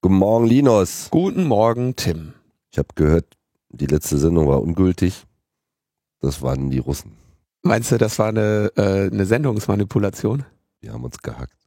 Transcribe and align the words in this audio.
Guten 0.00 0.14
Morgen, 0.14 0.46
Linus. 0.46 1.08
Guten 1.10 1.42
Morgen, 1.42 1.96
Tim. 1.96 2.34
Ich 2.70 2.78
habe 2.78 2.86
gehört, 2.94 3.36
die 3.70 3.86
letzte 3.86 4.16
Sendung 4.16 4.46
war 4.46 4.62
ungültig. 4.62 5.26
Das 6.20 6.40
waren 6.40 6.70
die 6.70 6.78
Russen. 6.78 7.16
Meinst 7.62 7.90
du, 7.90 7.98
das 7.98 8.16
war 8.20 8.28
eine, 8.28 8.70
äh, 8.76 9.10
eine 9.10 9.26
Sendungsmanipulation? 9.26 10.44
Die 10.82 10.90
haben 10.90 11.02
uns 11.02 11.18
gehackt. 11.18 11.57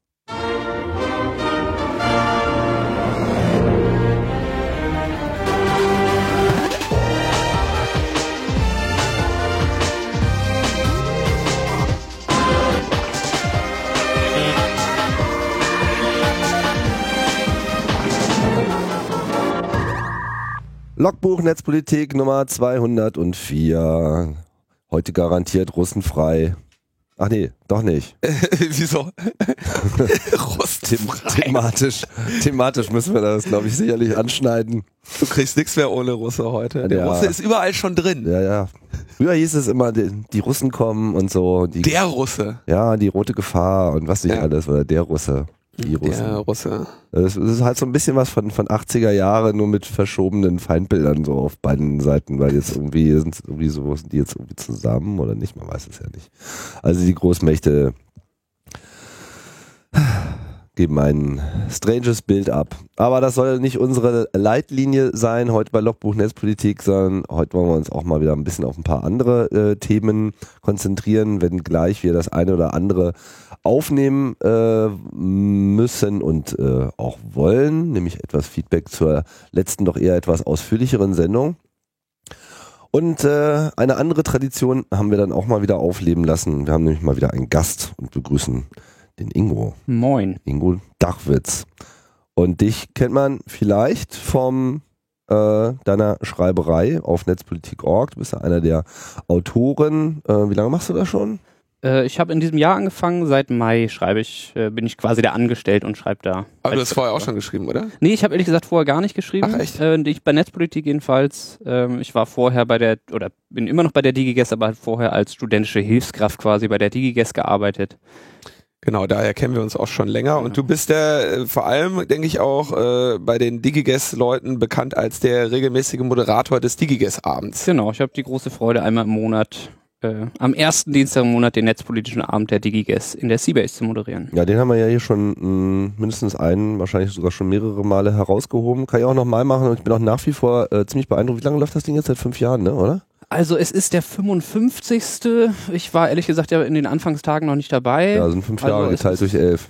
Logbuch 21.02 21.42
Netzpolitik 21.42 22.14
Nummer 22.14 22.46
204. 22.46 24.36
Heute 24.92 25.14
garantiert 25.14 25.76
russenfrei. 25.76 26.56
Ach 27.18 27.28
nee, 27.28 27.50
doch 27.68 27.82
nicht. 27.82 28.16
Wieso? 28.60 29.10
Them 30.84 31.00
thematisch, 31.28 32.04
thematisch 32.44 32.92
müssen 32.92 33.16
wir 33.16 33.22
das, 33.22 33.46
glaube 33.46 33.66
ich, 33.66 33.76
sicherlich 33.78 34.16
anschneiden. 34.16 34.84
Du 35.20 35.26
kriegst 35.26 35.58
nichts 35.58 35.76
mehr 35.76 35.90
ohne 35.90 36.12
Russe 36.12 36.44
heute. 36.52 36.88
Der 36.88 37.00
Ja. 37.00 37.08
Russe 37.12 37.26
ist 37.26 37.40
überall 37.40 37.74
schon 37.74 37.96
drin. 37.96 38.24
Ja, 38.30 38.40
ja. 38.42 38.68
Früher 39.18 39.34
hieß 39.34 39.56
es 39.56 39.68
immer, 39.68 39.92
die, 39.92 40.12
die 40.32 40.40
Russen 40.40 40.70
kommen 40.70 41.16
und 41.16 41.32
so. 41.32 41.66
Die, 41.66 41.82
Der 41.82 42.04
Russe. 42.04 42.60
ja, 42.68 42.96
die 42.96 43.08
rote 43.08 43.34
Gefahr 43.34 43.94
und 43.94 44.08
was 44.08 44.24
nicht 44.24 44.36
Ja. 44.36 44.42
alles, 44.44 44.68
oder 44.70 44.86
der 44.86 45.02
Russe. 45.02 45.48
Die 45.78 45.96
Russen. 45.96 46.26
Der 46.26 46.38
Russe. 46.38 46.88
Das 47.12 47.38
ist 47.38 47.62
halt 47.62 47.78
so 47.78 47.86
ein 47.86 47.92
bisschen 47.92 48.16
was 48.16 48.30
von, 48.30 48.52
von 48.52 48.68
80er 48.68 49.12
Jahre, 49.12 49.54
nur 49.54 49.68
mit 49.68 49.86
verschobenen 49.86 50.60
Feindbildern 50.60 51.24
so 51.24 51.34
auf 51.34 51.58
beiden 51.58 52.02
Seiten, 52.02 52.40
weil 52.40 52.54
jetzt 52.54 52.76
irgendwie 52.76 53.12
sind 53.18 53.40
irgendwie 53.46 53.70
so, 53.70 53.96
sind 53.96 54.12
die 54.12 54.18
jetzt 54.18 54.36
irgendwie 54.36 54.56
zusammen 54.56 55.20
oder 55.20 55.34
nicht, 55.34 55.56
man 55.56 55.68
weiß 55.68 55.88
es 55.88 56.00
ja 56.00 56.08
nicht. 56.14 56.30
Also 56.84 57.06
die 57.06 57.16
Großmächte 57.16 57.94
geben 60.76 61.00
ein 61.00 61.42
stranges 61.70 62.22
Bild 62.22 62.50
ab. 62.50 62.76
Aber 62.96 63.20
das 63.20 63.36
soll 63.36 63.60
nicht 63.60 63.78
unsere 63.78 64.30
Leitlinie 64.34 65.12
sein, 65.14 65.52
heute 65.52 65.72
bei 65.72 65.82
Logbuch 65.82 66.16
Netzpolitik, 66.16 66.82
sondern 66.82 67.24
heute 67.30 67.54
wollen 67.58 67.70
wir 67.70 67.76
uns 67.76 67.92
auch 67.92 68.04
mal 68.04 68.22
wieder 68.22 68.34
ein 68.34 68.46
bisschen 68.46 68.64
auf 68.64 68.78
ein 68.78 68.84
paar 68.84 69.04
andere 69.04 69.52
äh, 69.52 69.76
Themen 69.76 70.32
konzentrieren, 70.62 71.42
wenn 71.42 71.64
gleich 71.64 72.04
wir 72.04 72.14
das 72.14 72.30
eine 72.30 72.54
oder 72.54 72.74
andere 72.74 73.14
aufnehmen 73.64 74.36
äh, 74.42 74.88
müssen 74.88 76.22
und 76.22 76.58
äh, 76.58 76.88
auch 76.98 77.18
wollen, 77.34 77.92
nämlich 77.92 78.24
etwas 78.24 78.48
Feedback 78.48 78.90
zur 78.90 79.24
letzten 79.52 79.86
doch 79.86 79.98
eher 79.98 80.16
etwas 80.16 80.46
ausführlicheren 80.46 81.14
Sendung. 81.14 81.58
Und 82.92 83.24
äh, 83.24 83.72
eine 83.78 83.98
andere 83.98 84.24
Tradition 84.24 84.86
haben 84.94 85.12
wir 85.12 85.18
dann 85.18 85.32
auch 85.32 85.48
mal 85.48 85.62
wieder 85.62 85.78
aufleben 85.78 86.24
lassen. 86.26 86.66
Wir 86.66 86.74
haben 86.74 86.84
nämlich 86.84 87.02
mal 87.02 87.16
wieder 87.16 87.32
einen 87.32 87.50
Gast 87.50 87.94
und 87.98 88.12
begrüßen 88.12 88.66
den 89.22 89.32
Ingo. 89.32 89.74
Moin. 89.86 90.40
Ingo 90.46 90.82
Dachwitz. 91.00 91.66
Und 92.34 92.62
dich 92.62 92.94
kennt 92.94 93.14
man 93.14 93.40
vielleicht 93.48 94.16
vom 94.16 94.82
äh, 95.28 95.74
deiner 95.84 96.18
Schreiberei 96.22 97.00
auf 97.02 97.26
netzpolitik.org. 97.26 98.12
Du 98.12 98.20
bist 98.20 98.34
ja 98.34 98.40
einer 98.40 98.62
der 98.62 98.84
Autoren. 99.28 100.22
Äh, 100.28 100.50
wie 100.50 100.56
lange 100.56 100.70
machst 100.70 100.90
du 100.90 100.94
das 100.94 101.08
schon? 101.08 101.40
Äh, 101.84 102.06
ich 102.06 102.20
habe 102.20 102.34
in 102.34 102.40
diesem 102.40 102.58
Jahr 102.58 102.76
angefangen, 102.76 103.26
seit 103.26 103.50
Mai 103.50 103.88
schreibe 103.88 104.20
ich, 104.20 104.54
äh, 104.56 104.70
bin 104.70 104.86
ich 104.86 104.98
quasi 104.98 105.22
der 105.22 105.34
Angestellte 105.34 105.88
und 105.88 105.98
schreibe 105.98 106.20
da. 106.22 106.46
Aber 106.64 106.76
du 106.76 106.82
hast 106.82 106.94
vorher 106.94 107.14
auch 107.14 107.22
schon 107.22 107.36
geschrieben, 107.36 107.68
oder? 107.68 107.88
Nee, 108.00 108.14
ich 108.14 108.24
habe 108.24 108.34
ehrlich 108.34 108.46
gesagt 108.46 108.66
vorher 108.66 108.86
gar 108.86 109.02
nicht 109.02 109.16
geschrieben. 109.16 109.52
Ach, 109.54 109.60
echt? 109.60 109.80
Äh, 109.80 109.98
ich 110.02 110.24
bei 110.24 110.32
Netzpolitik 110.32 110.86
jedenfalls. 110.86 111.60
Ähm, 111.66 112.00
ich 112.00 112.14
war 112.14 112.26
vorher 112.26 112.66
bei 112.66 112.78
der, 112.78 112.98
oder 113.12 113.30
bin 113.50 113.68
immer 113.68 113.84
noch 113.84 113.92
bei 113.92 114.02
der 114.02 114.14
DigiGes, 114.14 114.54
aber 114.54 114.68
halt 114.68 114.78
vorher 114.78 115.14
als 115.14 115.34
studentische 115.34 115.80
Hilfskraft 115.80 116.40
quasi 116.40 116.68
bei 116.68 116.78
der 116.78 116.90
DigiGes 116.90 117.34
gearbeitet. 117.34 117.98
Genau, 118.84 119.06
daher 119.06 119.36
kennen 119.36 119.54
wir 119.54 119.62
uns 119.62 119.76
auch 119.76 119.88
schon 119.88 120.08
länger. 120.08 120.40
Und 120.40 120.58
du 120.58 120.64
bist 120.64 120.90
der, 120.90 121.32
äh, 121.32 121.46
vor 121.46 121.68
allem, 121.68 122.08
denke 122.08 122.26
ich, 122.26 122.40
auch 122.40 122.72
äh, 122.72 123.20
bei 123.20 123.38
den 123.38 123.62
Digiges-Leuten 123.62 124.58
bekannt 124.58 124.98
als 124.98 125.20
der 125.20 125.52
regelmäßige 125.52 126.00
Moderator 126.00 126.60
des 126.60 126.78
Digiges-Abends. 126.78 127.66
Genau, 127.66 127.92
ich 127.92 128.02
habe 128.02 128.12
die 128.16 128.24
große 128.24 128.50
Freude, 128.50 128.82
einmal 128.82 129.04
im 129.04 129.12
Monat, 129.12 129.70
äh, 130.02 130.26
am 130.40 130.56
ersten 130.56 130.94
Dienstag 130.94 131.22
im 131.22 131.32
Monat 131.32 131.56
den 131.56 131.66
netzpolitischen 131.66 132.24
Abend 132.24 132.50
der 132.50 132.60
DigiGes 132.60 133.14
in 133.14 133.30
der 133.30 133.38
Seabase 133.38 133.76
zu 133.76 133.84
moderieren. 133.84 134.30
Ja, 134.34 134.46
den 134.46 134.58
haben 134.58 134.70
wir 134.70 134.78
ja 134.78 134.88
hier 134.88 135.00
schon 135.00 135.36
mh, 135.38 135.92
mindestens 135.98 136.36
einen, 136.36 136.80
wahrscheinlich 136.80 137.12
sogar 137.12 137.30
schon 137.30 137.50
mehrere 137.50 137.86
Male 137.86 138.16
herausgehoben. 138.16 138.88
Kann 138.88 139.02
ich 139.02 139.06
auch 139.06 139.14
nochmal 139.14 139.44
machen 139.44 139.68
und 139.68 139.78
ich 139.78 139.84
bin 139.84 139.94
auch 139.94 140.00
nach 140.00 140.26
wie 140.26 140.34
vor 140.34 140.74
äh, 140.74 140.88
ziemlich 140.88 141.08
beeindruckt. 141.08 141.42
Wie 141.42 141.46
lange 141.46 141.60
läuft 141.60 141.76
das 141.76 141.84
Ding 141.84 141.94
jetzt? 141.94 142.08
Seit 142.08 142.18
fünf 142.18 142.40
Jahren, 142.40 142.64
ne, 142.64 142.74
oder? 142.74 143.04
Also 143.32 143.56
es 143.56 143.72
ist 143.72 143.94
der 143.94 144.02
55. 144.02 145.04
Ich 145.72 145.94
war 145.94 146.10
ehrlich 146.10 146.28
gesagt 146.28 146.52
ja 146.52 146.62
in 146.64 146.74
den 146.74 146.86
Anfangstagen 146.86 147.48
noch 147.48 147.56
nicht 147.56 147.72
dabei. 147.72 148.16
Ja, 148.16 148.30
sind 148.30 148.44
fünf 148.44 148.62
Also 148.62 148.76
Jahre 148.76 148.94
es 148.94 149.00
geteilt 149.00 149.22
durch 149.22 149.34
elf. 149.34 149.70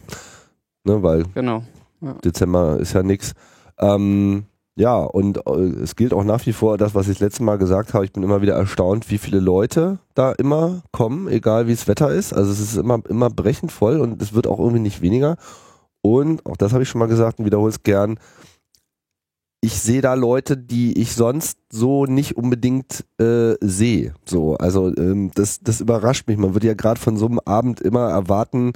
Ne, 0.83 1.03
weil 1.03 1.25
Genau. 1.35 1.63
Dezember 2.25 2.79
ist 2.79 2.93
ja 2.93 3.03
nix. 3.03 3.33
Ähm, 3.77 4.45
ja, 4.75 4.97
und 4.97 5.45
äh, 5.45 5.51
es 5.83 5.95
gilt 5.95 6.11
auch 6.11 6.23
nach 6.23 6.43
wie 6.47 6.53
vor 6.53 6.79
das, 6.79 6.95
was 6.95 7.07
ich 7.07 7.19
das 7.19 7.27
letzte 7.27 7.43
Mal 7.43 7.59
gesagt 7.59 7.93
habe. 7.93 8.03
Ich 8.03 8.11
bin 8.11 8.23
immer 8.23 8.41
wieder 8.41 8.55
erstaunt, 8.55 9.11
wie 9.11 9.19
viele 9.19 9.39
Leute 9.39 9.99
da 10.15 10.31
immer 10.31 10.81
kommen, 10.91 11.27
egal 11.27 11.67
wie 11.67 11.75
das 11.75 11.87
Wetter 11.87 12.09
ist. 12.09 12.33
Also 12.33 12.51
es 12.51 12.59
ist 12.59 12.77
immer, 12.77 12.99
immer 13.09 13.29
brechend 13.29 13.71
voll 13.71 13.99
und 13.99 14.19
es 14.23 14.33
wird 14.33 14.47
auch 14.47 14.57
irgendwie 14.57 14.79
nicht 14.79 15.01
weniger. 15.03 15.37
Und 16.01 16.43
auch 16.47 16.57
das 16.57 16.73
habe 16.73 16.81
ich 16.81 16.89
schon 16.89 16.97
mal 16.97 17.07
gesagt 17.07 17.37
und 17.37 17.45
wiederhole 17.45 17.69
es 17.69 17.83
gern. 17.83 18.17
Ich 19.63 19.79
sehe 19.79 20.01
da 20.01 20.15
Leute, 20.15 20.57
die 20.57 20.99
ich 20.99 21.13
sonst 21.13 21.59
so 21.71 22.05
nicht 22.07 22.35
unbedingt 22.35 23.05
äh, 23.19 23.53
sehe. 23.61 24.15
So, 24.25 24.55
also 24.55 24.87
ähm, 24.97 25.29
das, 25.35 25.59
das 25.61 25.81
überrascht 25.81 26.27
mich. 26.27 26.37
Man 26.37 26.55
würde 26.55 26.65
ja 26.65 26.73
gerade 26.73 26.99
von 26.99 27.15
so 27.15 27.27
einem 27.27 27.39
Abend 27.45 27.79
immer 27.79 28.09
erwarten, 28.09 28.73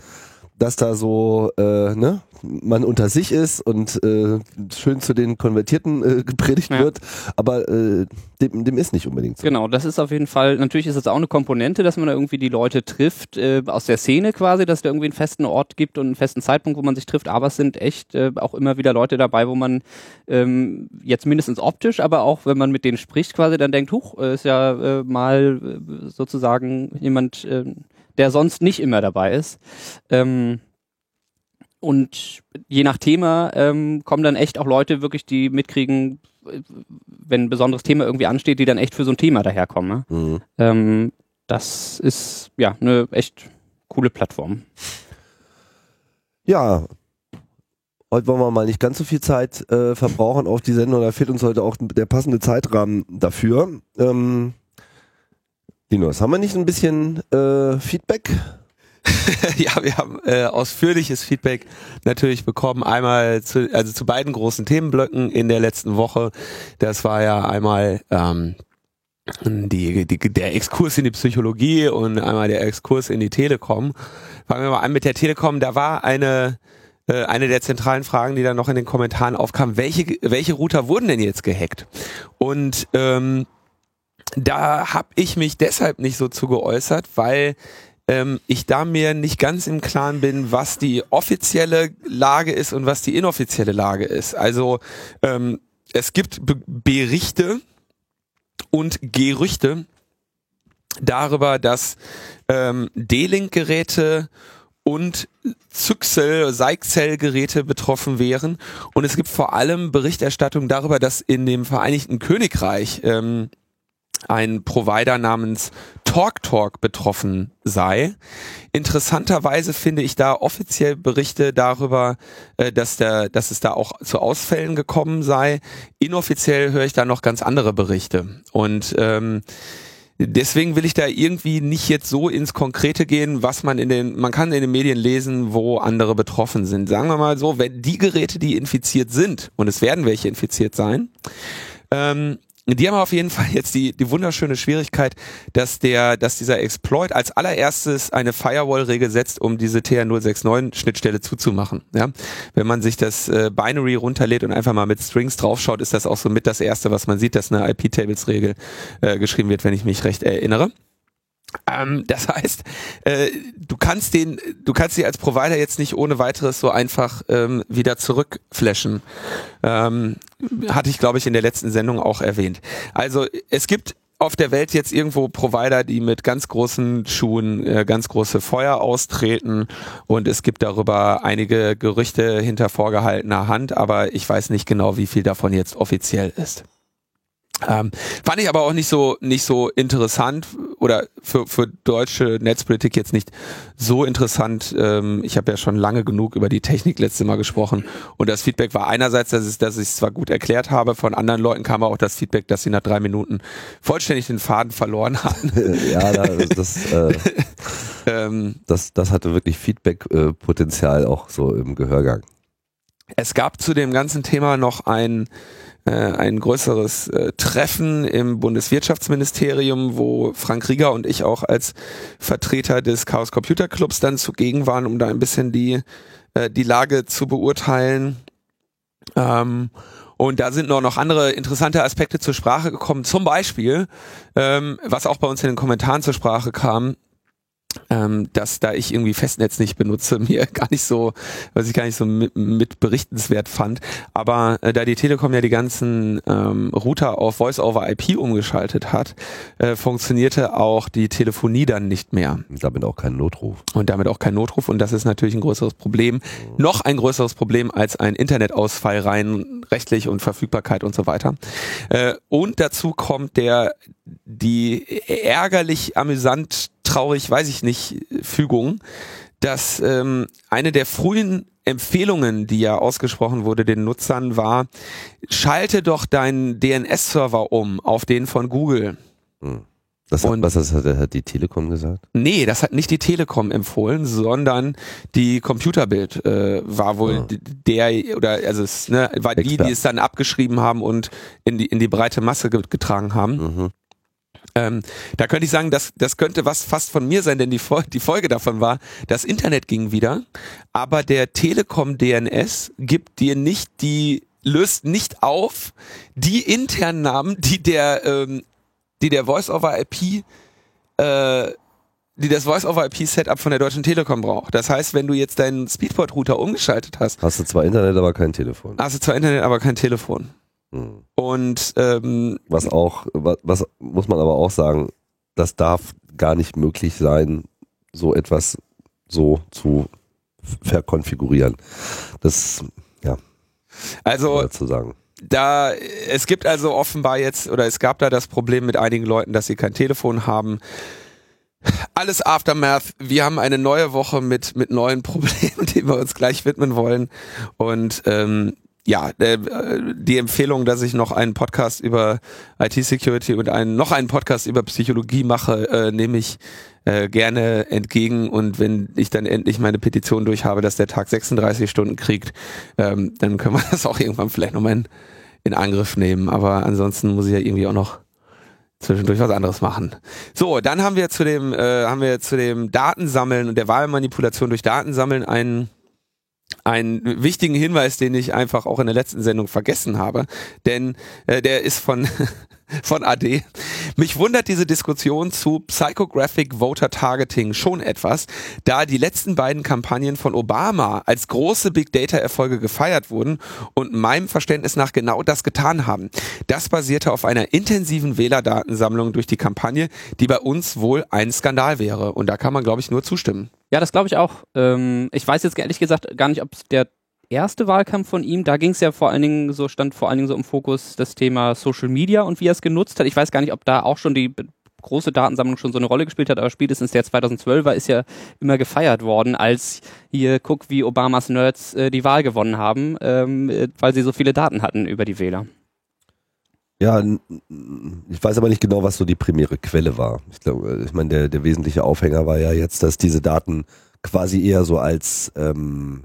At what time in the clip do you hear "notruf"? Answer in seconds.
253.17-253.63, 254.33-254.69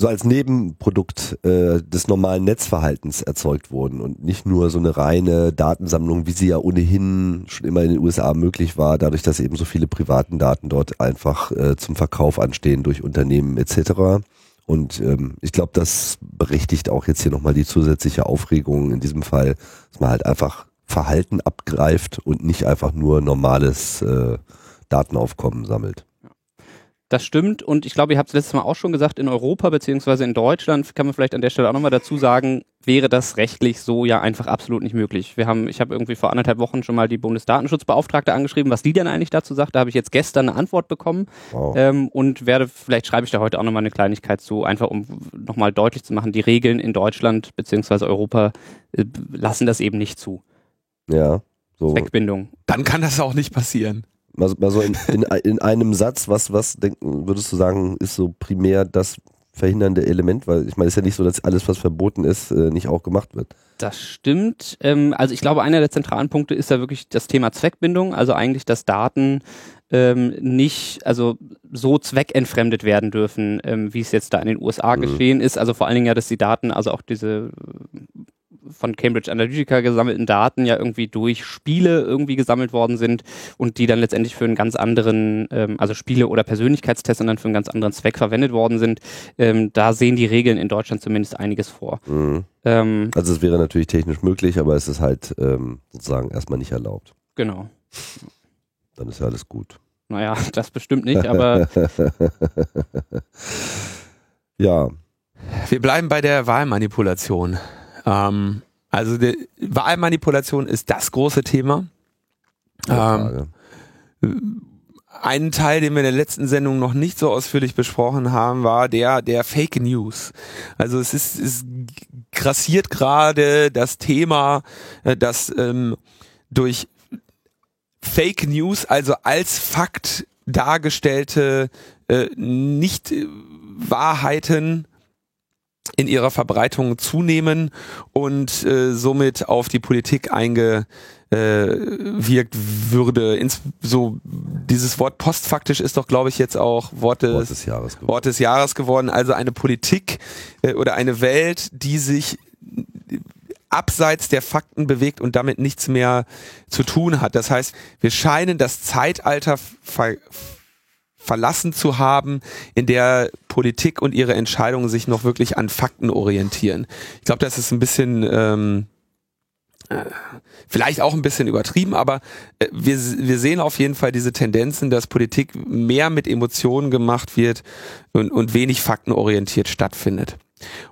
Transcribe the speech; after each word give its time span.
so 0.00 0.08
als 0.08 0.24
Nebenprodukt 0.24 1.38
äh, 1.44 1.82
des 1.82 2.08
normalen 2.08 2.44
Netzverhaltens 2.44 3.20
erzeugt 3.20 3.70
wurden 3.70 4.00
und 4.00 4.24
nicht 4.24 4.46
nur 4.46 4.70
so 4.70 4.78
eine 4.78 4.96
reine 4.96 5.52
Datensammlung, 5.52 6.26
wie 6.26 6.32
sie 6.32 6.46
ja 6.46 6.56
ohnehin 6.56 7.44
schon 7.48 7.68
immer 7.68 7.82
in 7.82 7.90
den 7.90 7.98
USA 7.98 8.32
möglich 8.32 8.78
war, 8.78 8.96
dadurch, 8.96 9.20
dass 9.20 9.40
eben 9.40 9.56
so 9.56 9.66
viele 9.66 9.86
privaten 9.86 10.38
Daten 10.38 10.70
dort 10.70 11.02
einfach 11.02 11.52
äh, 11.52 11.76
zum 11.76 11.96
Verkauf 11.96 12.38
anstehen 12.38 12.82
durch 12.82 13.04
Unternehmen 13.04 13.58
etc. 13.58 14.24
Und 14.64 15.00
ähm, 15.00 15.34
ich 15.42 15.52
glaube, 15.52 15.72
das 15.74 16.16
berechtigt 16.22 16.88
auch 16.88 17.06
jetzt 17.06 17.20
hier 17.20 17.30
nochmal 17.30 17.52
die 17.52 17.66
zusätzliche 17.66 18.24
Aufregung 18.24 18.92
in 18.92 19.00
diesem 19.00 19.20
Fall, 19.20 19.54
dass 19.92 20.00
man 20.00 20.08
halt 20.08 20.24
einfach 20.24 20.64
Verhalten 20.86 21.42
abgreift 21.42 22.20
und 22.20 22.42
nicht 22.42 22.64
einfach 22.64 22.94
nur 22.94 23.20
normales 23.20 24.00
äh, 24.00 24.38
Datenaufkommen 24.88 25.66
sammelt. 25.66 26.06
Das 27.10 27.24
stimmt 27.24 27.64
und 27.64 27.86
ich 27.86 27.94
glaube, 27.94 28.12
ihr 28.12 28.20
habt 28.20 28.28
es 28.28 28.34
letztes 28.34 28.54
Mal 28.54 28.62
auch 28.62 28.76
schon 28.76 28.92
gesagt, 28.92 29.18
in 29.18 29.26
Europa 29.26 29.68
beziehungsweise 29.68 30.22
in 30.22 30.32
Deutschland, 30.32 30.94
kann 30.94 31.06
man 31.06 31.12
vielleicht 31.12 31.34
an 31.34 31.40
der 31.40 31.50
Stelle 31.50 31.68
auch 31.68 31.72
nochmal 31.72 31.90
dazu 31.90 32.16
sagen, 32.16 32.62
wäre 32.84 33.08
das 33.08 33.36
rechtlich 33.36 33.80
so 33.80 34.04
ja 34.04 34.20
einfach 34.20 34.46
absolut 34.46 34.84
nicht 34.84 34.94
möglich. 34.94 35.36
Wir 35.36 35.48
haben, 35.48 35.66
ich 35.66 35.80
habe 35.80 35.92
irgendwie 35.92 36.14
vor 36.14 36.30
anderthalb 36.30 36.58
Wochen 36.58 36.84
schon 36.84 36.94
mal 36.94 37.08
die 37.08 37.18
Bundesdatenschutzbeauftragte 37.18 38.32
angeschrieben, 38.32 38.70
was 38.70 38.82
die 38.82 38.92
denn 38.92 39.08
eigentlich 39.08 39.30
dazu 39.30 39.54
sagt. 39.54 39.74
Da 39.74 39.80
habe 39.80 39.90
ich 39.90 39.96
jetzt 39.96 40.12
gestern 40.12 40.48
eine 40.48 40.56
Antwort 40.56 40.86
bekommen 40.86 41.26
wow. 41.50 41.74
ähm, 41.76 42.06
und 42.10 42.46
werde, 42.46 42.68
vielleicht 42.68 43.08
schreibe 43.08 43.24
ich 43.24 43.32
da 43.32 43.40
heute 43.40 43.58
auch 43.58 43.64
nochmal 43.64 43.82
eine 43.82 43.90
Kleinigkeit 43.90 44.40
zu, 44.40 44.62
einfach 44.62 44.86
um 44.86 45.04
nochmal 45.32 45.72
deutlich 45.72 46.04
zu 46.04 46.14
machen, 46.14 46.30
die 46.30 46.38
Regeln 46.38 46.78
in 46.78 46.92
Deutschland 46.92 47.56
beziehungsweise 47.56 48.06
Europa 48.06 48.52
äh, 48.92 49.04
lassen 49.32 49.66
das 49.66 49.80
eben 49.80 49.98
nicht 49.98 50.20
zu. 50.20 50.44
Ja. 51.08 51.42
So. 51.76 51.92
Zweckbindung. 51.92 52.50
Dann 52.66 52.84
kann 52.84 53.00
das 53.00 53.18
auch 53.18 53.34
nicht 53.34 53.52
passieren. 53.52 54.06
Mal, 54.34 54.54
mal 54.58 54.70
so 54.70 54.80
in, 54.80 54.96
in, 55.08 55.22
in, 55.22 55.58
einem 55.60 55.94
Satz, 55.94 56.28
was, 56.28 56.52
was 56.52 56.74
denken, 56.74 57.26
würdest 57.26 57.52
du 57.52 57.56
sagen, 57.56 57.96
ist 57.98 58.14
so 58.14 58.34
primär 58.38 58.84
das 58.84 59.16
verhindernde 59.52 60.06
Element? 60.06 60.46
Weil 60.46 60.68
ich 60.68 60.76
meine, 60.76 60.88
es 60.88 60.92
ist 60.92 60.96
ja 60.96 61.02
nicht 61.02 61.16
so, 61.16 61.24
dass 61.24 61.44
alles, 61.44 61.68
was 61.68 61.78
verboten 61.78 62.24
ist, 62.24 62.50
äh, 62.50 62.70
nicht 62.70 62.88
auch 62.88 63.02
gemacht 63.02 63.34
wird. 63.34 63.54
Das 63.78 64.00
stimmt. 64.00 64.76
Ähm, 64.80 65.14
also 65.16 65.34
ich 65.34 65.40
glaube, 65.40 65.62
einer 65.62 65.80
der 65.80 65.90
zentralen 65.90 66.28
Punkte 66.28 66.54
ist 66.54 66.70
da 66.70 66.78
wirklich 66.78 67.08
das 67.08 67.26
Thema 67.26 67.52
Zweckbindung, 67.52 68.14
also 68.14 68.32
eigentlich, 68.34 68.64
dass 68.64 68.84
Daten 68.84 69.42
ähm, 69.92 70.34
nicht, 70.40 71.04
also 71.04 71.36
so 71.72 71.98
zweckentfremdet 71.98 72.84
werden 72.84 73.10
dürfen, 73.10 73.60
ähm, 73.64 73.92
wie 73.92 74.00
es 74.00 74.12
jetzt 74.12 74.32
da 74.32 74.38
in 74.38 74.46
den 74.46 74.62
USA 74.62 74.96
mhm. 74.96 75.02
geschehen 75.02 75.40
ist. 75.40 75.58
Also 75.58 75.74
vor 75.74 75.86
allen 75.86 75.96
Dingen 75.96 76.06
ja, 76.06 76.14
dass 76.14 76.28
die 76.28 76.38
Daten, 76.38 76.70
also 76.70 76.92
auch 76.92 77.02
diese 77.02 77.50
von 78.70 78.96
Cambridge 78.96 79.30
Analytica 79.30 79.80
gesammelten 79.80 80.26
Daten 80.26 80.66
ja 80.66 80.76
irgendwie 80.76 81.08
durch 81.08 81.44
Spiele 81.44 82.00
irgendwie 82.00 82.36
gesammelt 82.36 82.72
worden 82.72 82.96
sind 82.96 83.22
und 83.56 83.78
die 83.78 83.86
dann 83.86 83.98
letztendlich 83.98 84.34
für 84.34 84.44
einen 84.44 84.54
ganz 84.54 84.76
anderen, 84.76 85.48
ähm, 85.50 85.76
also 85.78 85.94
Spiele 85.94 86.28
oder 86.28 86.42
Persönlichkeitstests 86.44 87.20
und 87.20 87.26
dann 87.26 87.38
für 87.38 87.46
einen 87.46 87.54
ganz 87.54 87.68
anderen 87.68 87.92
Zweck 87.92 88.18
verwendet 88.18 88.52
worden 88.52 88.78
sind. 88.78 89.00
Ähm, 89.38 89.72
da 89.72 89.92
sehen 89.92 90.16
die 90.16 90.26
Regeln 90.26 90.58
in 90.58 90.68
Deutschland 90.68 91.02
zumindest 91.02 91.38
einiges 91.38 91.68
vor. 91.68 92.00
Mhm. 92.06 92.44
Ähm, 92.64 93.10
also 93.14 93.32
es 93.32 93.42
wäre 93.42 93.58
natürlich 93.58 93.86
technisch 93.86 94.22
möglich, 94.22 94.58
aber 94.58 94.74
es 94.74 94.88
ist 94.88 95.00
halt 95.00 95.34
ähm, 95.38 95.80
sozusagen 95.90 96.30
erstmal 96.30 96.58
nicht 96.58 96.72
erlaubt. 96.72 97.14
Genau. 97.34 97.68
Dann 98.96 99.08
ist 99.08 99.20
ja 99.20 99.26
alles 99.26 99.48
gut. 99.48 99.78
Naja, 100.08 100.36
das 100.52 100.70
bestimmt 100.70 101.04
nicht, 101.04 101.26
aber 101.26 101.68
ja. 104.58 104.90
Wir 105.68 105.80
bleiben 105.80 106.08
bei 106.08 106.20
der 106.20 106.46
Wahlmanipulation. 106.46 107.58
Ähm, 108.06 108.62
also 108.90 109.18
die 109.18 109.48
Wahlmanipulation 109.60 110.66
ist 110.66 110.90
das 110.90 111.12
große 111.12 111.42
Thema. 111.42 111.86
Ähm, 112.88 113.48
ein 115.22 115.52
Teil, 115.52 115.80
den 115.80 115.92
wir 115.92 116.00
in 116.00 116.04
der 116.04 116.12
letzten 116.12 116.48
Sendung 116.48 116.78
noch 116.78 116.94
nicht 116.94 117.18
so 117.18 117.30
ausführlich 117.30 117.74
besprochen 117.74 118.32
haben, 118.32 118.62
war 118.62 118.88
der 118.88 119.22
der 119.22 119.44
Fake 119.44 119.80
News. 119.80 120.32
Also 120.78 120.98
es 120.98 121.14
ist 121.14 121.38
es 121.38 121.64
grassiert 122.32 122.90
gerade 122.90 123.70
das 123.70 123.98
Thema, 123.98 124.62
äh, 125.04 125.16
dass 125.16 125.52
ähm, 125.56 125.96
durch 126.50 126.88
Fake 128.02 128.48
News, 128.48 128.86
also 128.86 129.14
als 129.22 129.58
Fakt 129.58 130.26
dargestellte 130.46 131.68
äh, 132.08 132.28
nicht 132.34 133.12
Wahrheiten 133.76 134.86
in 135.96 136.08
ihrer 136.08 136.30
Verbreitung 136.30 136.98
zunehmen 136.98 137.70
und 138.12 138.64
äh, 138.64 138.92
somit 138.92 139.48
auf 139.48 139.68
die 139.68 139.78
Politik 139.78 140.32
eingewirkt 140.32 140.86
äh, 141.30 142.58
würde. 142.90 143.36
Ins, 143.36 143.60
so 143.80 144.18
dieses 144.24 144.98
Wort 144.98 145.18
postfaktisch 145.18 145.80
ist 145.80 145.96
doch, 145.96 146.06
glaube 146.06 146.28
ich, 146.28 146.38
jetzt 146.38 146.56
auch 146.56 146.90
Wort 146.92 147.22
des, 147.22 147.34
Wort 147.34 147.50
des, 147.50 147.66
Jahres, 147.66 147.94
geworden. 147.94 148.08
Wort 148.08 148.24
des 148.24 148.38
Jahres 148.38 148.74
geworden. 148.74 149.10
Also 149.10 149.32
eine 149.32 149.52
Politik 149.52 150.18
äh, 150.62 150.74
oder 150.74 150.94
eine 150.94 151.20
Welt, 151.20 151.70
die 151.72 151.98
sich 151.98 152.38
abseits 153.70 154.28
der 154.28 154.42
Fakten 154.42 154.86
bewegt 154.86 155.20
und 155.20 155.36
damit 155.36 155.58
nichts 155.58 155.88
mehr 155.88 156.26
zu 156.68 156.82
tun 156.82 157.20
hat. 157.20 157.34
Das 157.34 157.50
heißt, 157.50 157.72
wir 158.00 158.10
scheinen 158.10 158.58
das 158.58 158.82
Zeitalter 158.82 159.56
ver 159.56 160.16
verlassen 161.20 161.72
zu 161.72 161.98
haben, 161.98 162.40
in 162.74 162.86
der 162.86 163.30
Politik 163.48 164.02
und 164.02 164.14
ihre 164.14 164.34
Entscheidungen 164.34 164.88
sich 164.88 165.06
noch 165.06 165.22
wirklich 165.22 165.58
an 165.58 165.68
Fakten 165.68 166.10
orientieren. 166.10 166.86
Ich 167.18 167.26
glaube, 167.26 167.44
das 167.44 167.58
ist 167.58 167.70
ein 167.70 167.78
bisschen 167.78 168.26
ähm, 168.28 168.86
äh, 169.90 170.04
vielleicht 170.68 171.00
auch 171.00 171.14
ein 171.14 171.22
bisschen 171.22 171.46
übertrieben, 171.46 171.94
aber 171.94 172.20
äh, 172.58 172.68
wir, 172.72 172.96
wir 172.96 173.38
sehen 173.38 173.60
auf 173.60 173.78
jeden 173.78 173.94
Fall 173.94 174.12
diese 174.12 174.32
Tendenzen, 174.32 174.88
dass 174.88 175.06
Politik 175.06 175.54
mehr 175.68 176.10
mit 176.10 176.26
Emotionen 176.26 176.90
gemacht 176.90 177.36
wird 177.36 177.62
und, 178.12 178.30
und 178.30 178.54
wenig 178.54 178.80
faktenorientiert 178.80 179.68
stattfindet. 179.68 180.38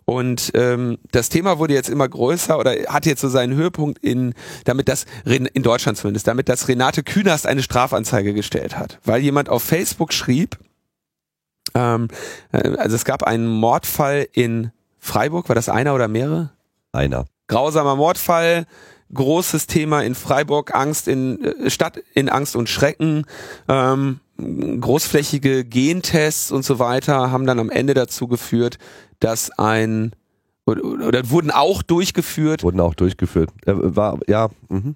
Und 0.05 0.51
ähm, 0.55 0.99
das 1.13 1.29
Thema 1.29 1.59
wurde 1.59 1.75
jetzt 1.75 1.89
immer 1.89 2.09
größer 2.09 2.59
oder 2.59 2.73
hat 2.89 3.07
jetzt 3.07 3.21
so 3.21 3.29
seinen 3.29 3.55
Höhepunkt 3.55 3.99
in, 3.99 4.35
damit 4.65 4.89
das 4.89 5.07
in 5.25 5.63
Deutschland 5.63 5.99
zumindest, 5.99 6.27
damit 6.27 6.49
das 6.49 6.69
Renate 6.69 7.03
Künast 7.03 7.47
eine 7.47 7.63
Strafanzeige 7.63 8.35
gestellt 8.35 8.79
hat, 8.79 8.99
weil 9.05 9.21
jemand 9.21 9.49
auf 9.49 9.63
Facebook 9.63 10.13
schrieb, 10.13 10.59
ähm, 11.75 12.09
äh, 12.53 12.77
also 12.77 12.97
es 12.97 13.05
gab 13.05 13.23
einen 13.23 13.47
Mordfall 13.47 14.29
in 14.33 14.73
Freiburg, 14.99 15.49
war 15.49 15.55
das 15.55 15.69
einer 15.69 15.95
oder 15.95 16.09
mehrere? 16.09 16.51
Einer. 16.93 17.27
Grausamer 17.47 17.97
Mordfall, 17.97 18.67
großes 19.13 19.67
Thema 19.67 20.03
in 20.03 20.15
Freiburg, 20.15 20.75
Angst 20.75 21.09
in 21.09 21.43
äh, 21.45 21.71
Stadt 21.71 21.99
in 22.15 22.29
Angst 22.29 22.57
und 22.57 22.69
Schrecken. 22.69 23.25
Ähm, 23.69 24.21
großflächige 24.39 25.65
Gentests 25.65 26.53
und 26.53 26.65
so 26.65 26.79
weiter 26.79 27.33
haben 27.33 27.47
dann 27.47 27.59
am 27.59 27.71
Ende 27.71 27.95
dazu 27.95 28.29
geführt, 28.29 28.79
dass 29.21 29.51
ein 29.59 30.13
oder, 30.67 30.85
oder 30.85 31.31
wurden 31.31 31.51
auch 31.51 31.83
durchgeführt. 31.83 32.63
Wurden 32.63 32.81
auch 32.81 32.95
durchgeführt. 32.95 33.51
Äh, 33.67 33.73
war 33.75 34.19
ja, 34.27 34.49
mh. 34.69 34.95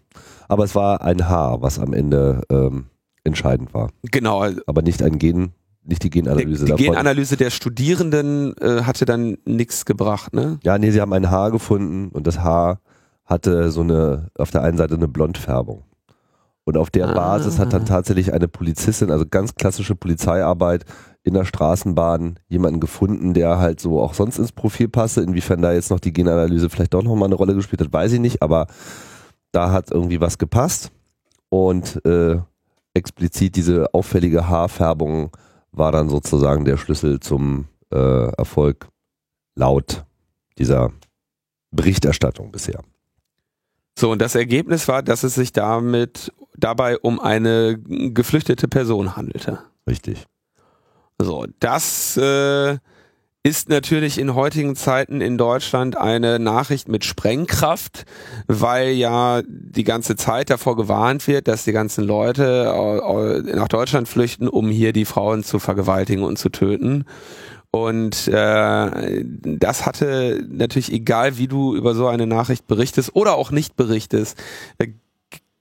aber 0.49 0.65
es 0.65 0.75
war 0.75 1.03
ein 1.03 1.29
Haar, 1.29 1.63
was 1.63 1.79
am 1.79 1.95
Ende 1.95 2.43
ähm, 2.51 2.87
entscheidend 3.25 3.73
war. 3.73 3.91
Genau. 4.03 4.47
Aber 4.67 4.83
nicht 4.83 5.03
ein 5.03 5.19
Gen, 5.19 5.53
nicht 5.85 6.03
die 6.03 6.11
Genanalyse. 6.11 6.67
Die, 6.67 6.75
die 6.75 6.85
Genanalyse 6.85 7.37
der 7.37 7.51
Studierenden 7.51 8.55
äh, 8.59 8.83
hatte 8.83 9.05
dann 9.05 9.39
nichts 9.45 9.85
gebracht, 9.85 10.35
ne? 10.35 10.59
Ja, 10.63 10.79
nee, 10.79 10.91
sie 10.91 11.01
haben 11.01 11.13
ein 11.13 11.31
Haar 11.31 11.51
gefunden 11.51 12.09
und 12.09 12.27
das 12.27 12.41
Haar 12.41 12.81
hatte 13.25 13.71
so 13.71 13.81
eine 13.81 14.31
auf 14.37 14.51
der 14.51 14.63
einen 14.63 14.77
Seite 14.77 14.95
eine 14.95 15.09
Blondfärbung. 15.09 15.85
Und 16.65 16.77
auf 16.77 16.91
der 16.91 17.09
ah. 17.09 17.15
Basis 17.15 17.59
hat 17.59 17.73
dann 17.73 17.87
tatsächlich 17.87 18.33
eine 18.33 18.47
Polizistin, 18.47 19.11
also 19.11 19.25
ganz 19.29 19.57
klassische 19.57 19.97
Polizeiarbeit, 19.97 20.85
in 21.25 21.35
der 21.35 21.45
Straßenbahn 21.45 22.39
jemanden 22.49 22.81
gefunden, 22.81 23.35
der 23.35 23.59
halt 23.59 23.81
so 23.81 24.01
auch 24.01 24.15
sonst 24.15 24.39
ins 24.39 24.53
Profil 24.53 24.89
passe. 24.89 25.23
Inwiefern 25.23 25.63
da 25.63 25.73
jetzt 25.73 25.91
noch 25.91 26.01
die 26.01 26.13
Genanalyse 26.13 26.69
vielleicht 26.69 26.95
doch 26.95 27.03
nochmal 27.03 27.29
eine 27.29 27.37
Rolle 27.37 27.55
gespielt 27.55 27.81
hat, 27.81 27.93
weiß 27.93 28.13
ich 28.13 28.21
nicht, 28.21 28.43
aber 28.43 28.67
da 29.53 29.71
hat 29.71 29.91
irgendwie 29.91 30.21
was 30.21 30.39
gepasst. 30.39 30.91
Und 31.49 32.05
äh, 32.05 32.41
explizit 32.95 33.57
diese 33.57 33.93
auffällige 33.95 34.49
Haarfärbung 34.49 35.31
war 35.71 35.93
dann 35.93 36.09
sozusagen 36.09 36.65
der 36.65 36.77
Schlüssel 36.77 37.21
zum 37.21 37.69
äh, 37.93 38.33
Erfolg 38.33 38.89
laut 39.55 40.05
dieser 40.59 40.91
Berichterstattung 41.71 42.51
bisher. 42.51 42.83
So, 43.99 44.11
und 44.11 44.21
das 44.21 44.35
Ergebnis 44.35 44.89
war, 44.89 45.03
dass 45.03 45.23
es 45.23 45.35
sich 45.35 45.53
damit 45.53 46.33
dabei 46.57 46.99
um 46.99 47.21
eine 47.21 47.79
geflüchtete 47.79 48.69
Person 48.69 49.17
handelte. 49.17 49.59
Richtig. 49.87 50.27
So, 51.21 51.47
das 51.61 52.17
äh, 52.17 52.79
ist 53.45 53.69
natürlich 53.69 54.19
in 54.19 54.35
heutigen 54.35 54.77
Zeiten 54.77 55.21
in 55.21 55.37
Deutschland 55.37 55.97
eine 55.97 56.39
Nachricht 56.39 56.89
mit 56.89 57.05
Sprengkraft, 57.05 58.05
weil 58.47 58.91
ja 58.91 59.43
die 59.47 59.85
ganze 59.85 60.15
Zeit 60.15 60.51
davor 60.51 60.77
gewarnt 60.77 61.27
wird, 61.27 61.49
dass 61.49 61.65
die 61.65 61.73
ganzen 61.73 62.05
Leute 62.05 62.73
nach 63.55 63.69
Deutschland 63.69 64.09
flüchten, 64.09 64.49
um 64.49 64.71
hier 64.71 64.93
die 64.93 65.05
Frauen 65.05 65.43
zu 65.43 65.59
vergewaltigen 65.59 66.23
und 66.23 66.39
zu 66.39 66.51
töten. 66.51 67.05
Und 67.73 68.29
äh, 68.29 69.25
das 69.25 69.87
hatte 69.87 70.47
natürlich, 70.49 70.93
egal 70.93 71.39
wie 71.39 71.49
du 71.49 71.75
über 71.75 71.95
so 71.95 72.07
eine 72.07 72.27
Nachricht 72.27 72.67
berichtest 72.67 73.17
oder 73.17 73.35
auch 73.35 73.51
nicht 73.51 73.77
berichtest, 73.77 74.39
äh, 74.79 74.89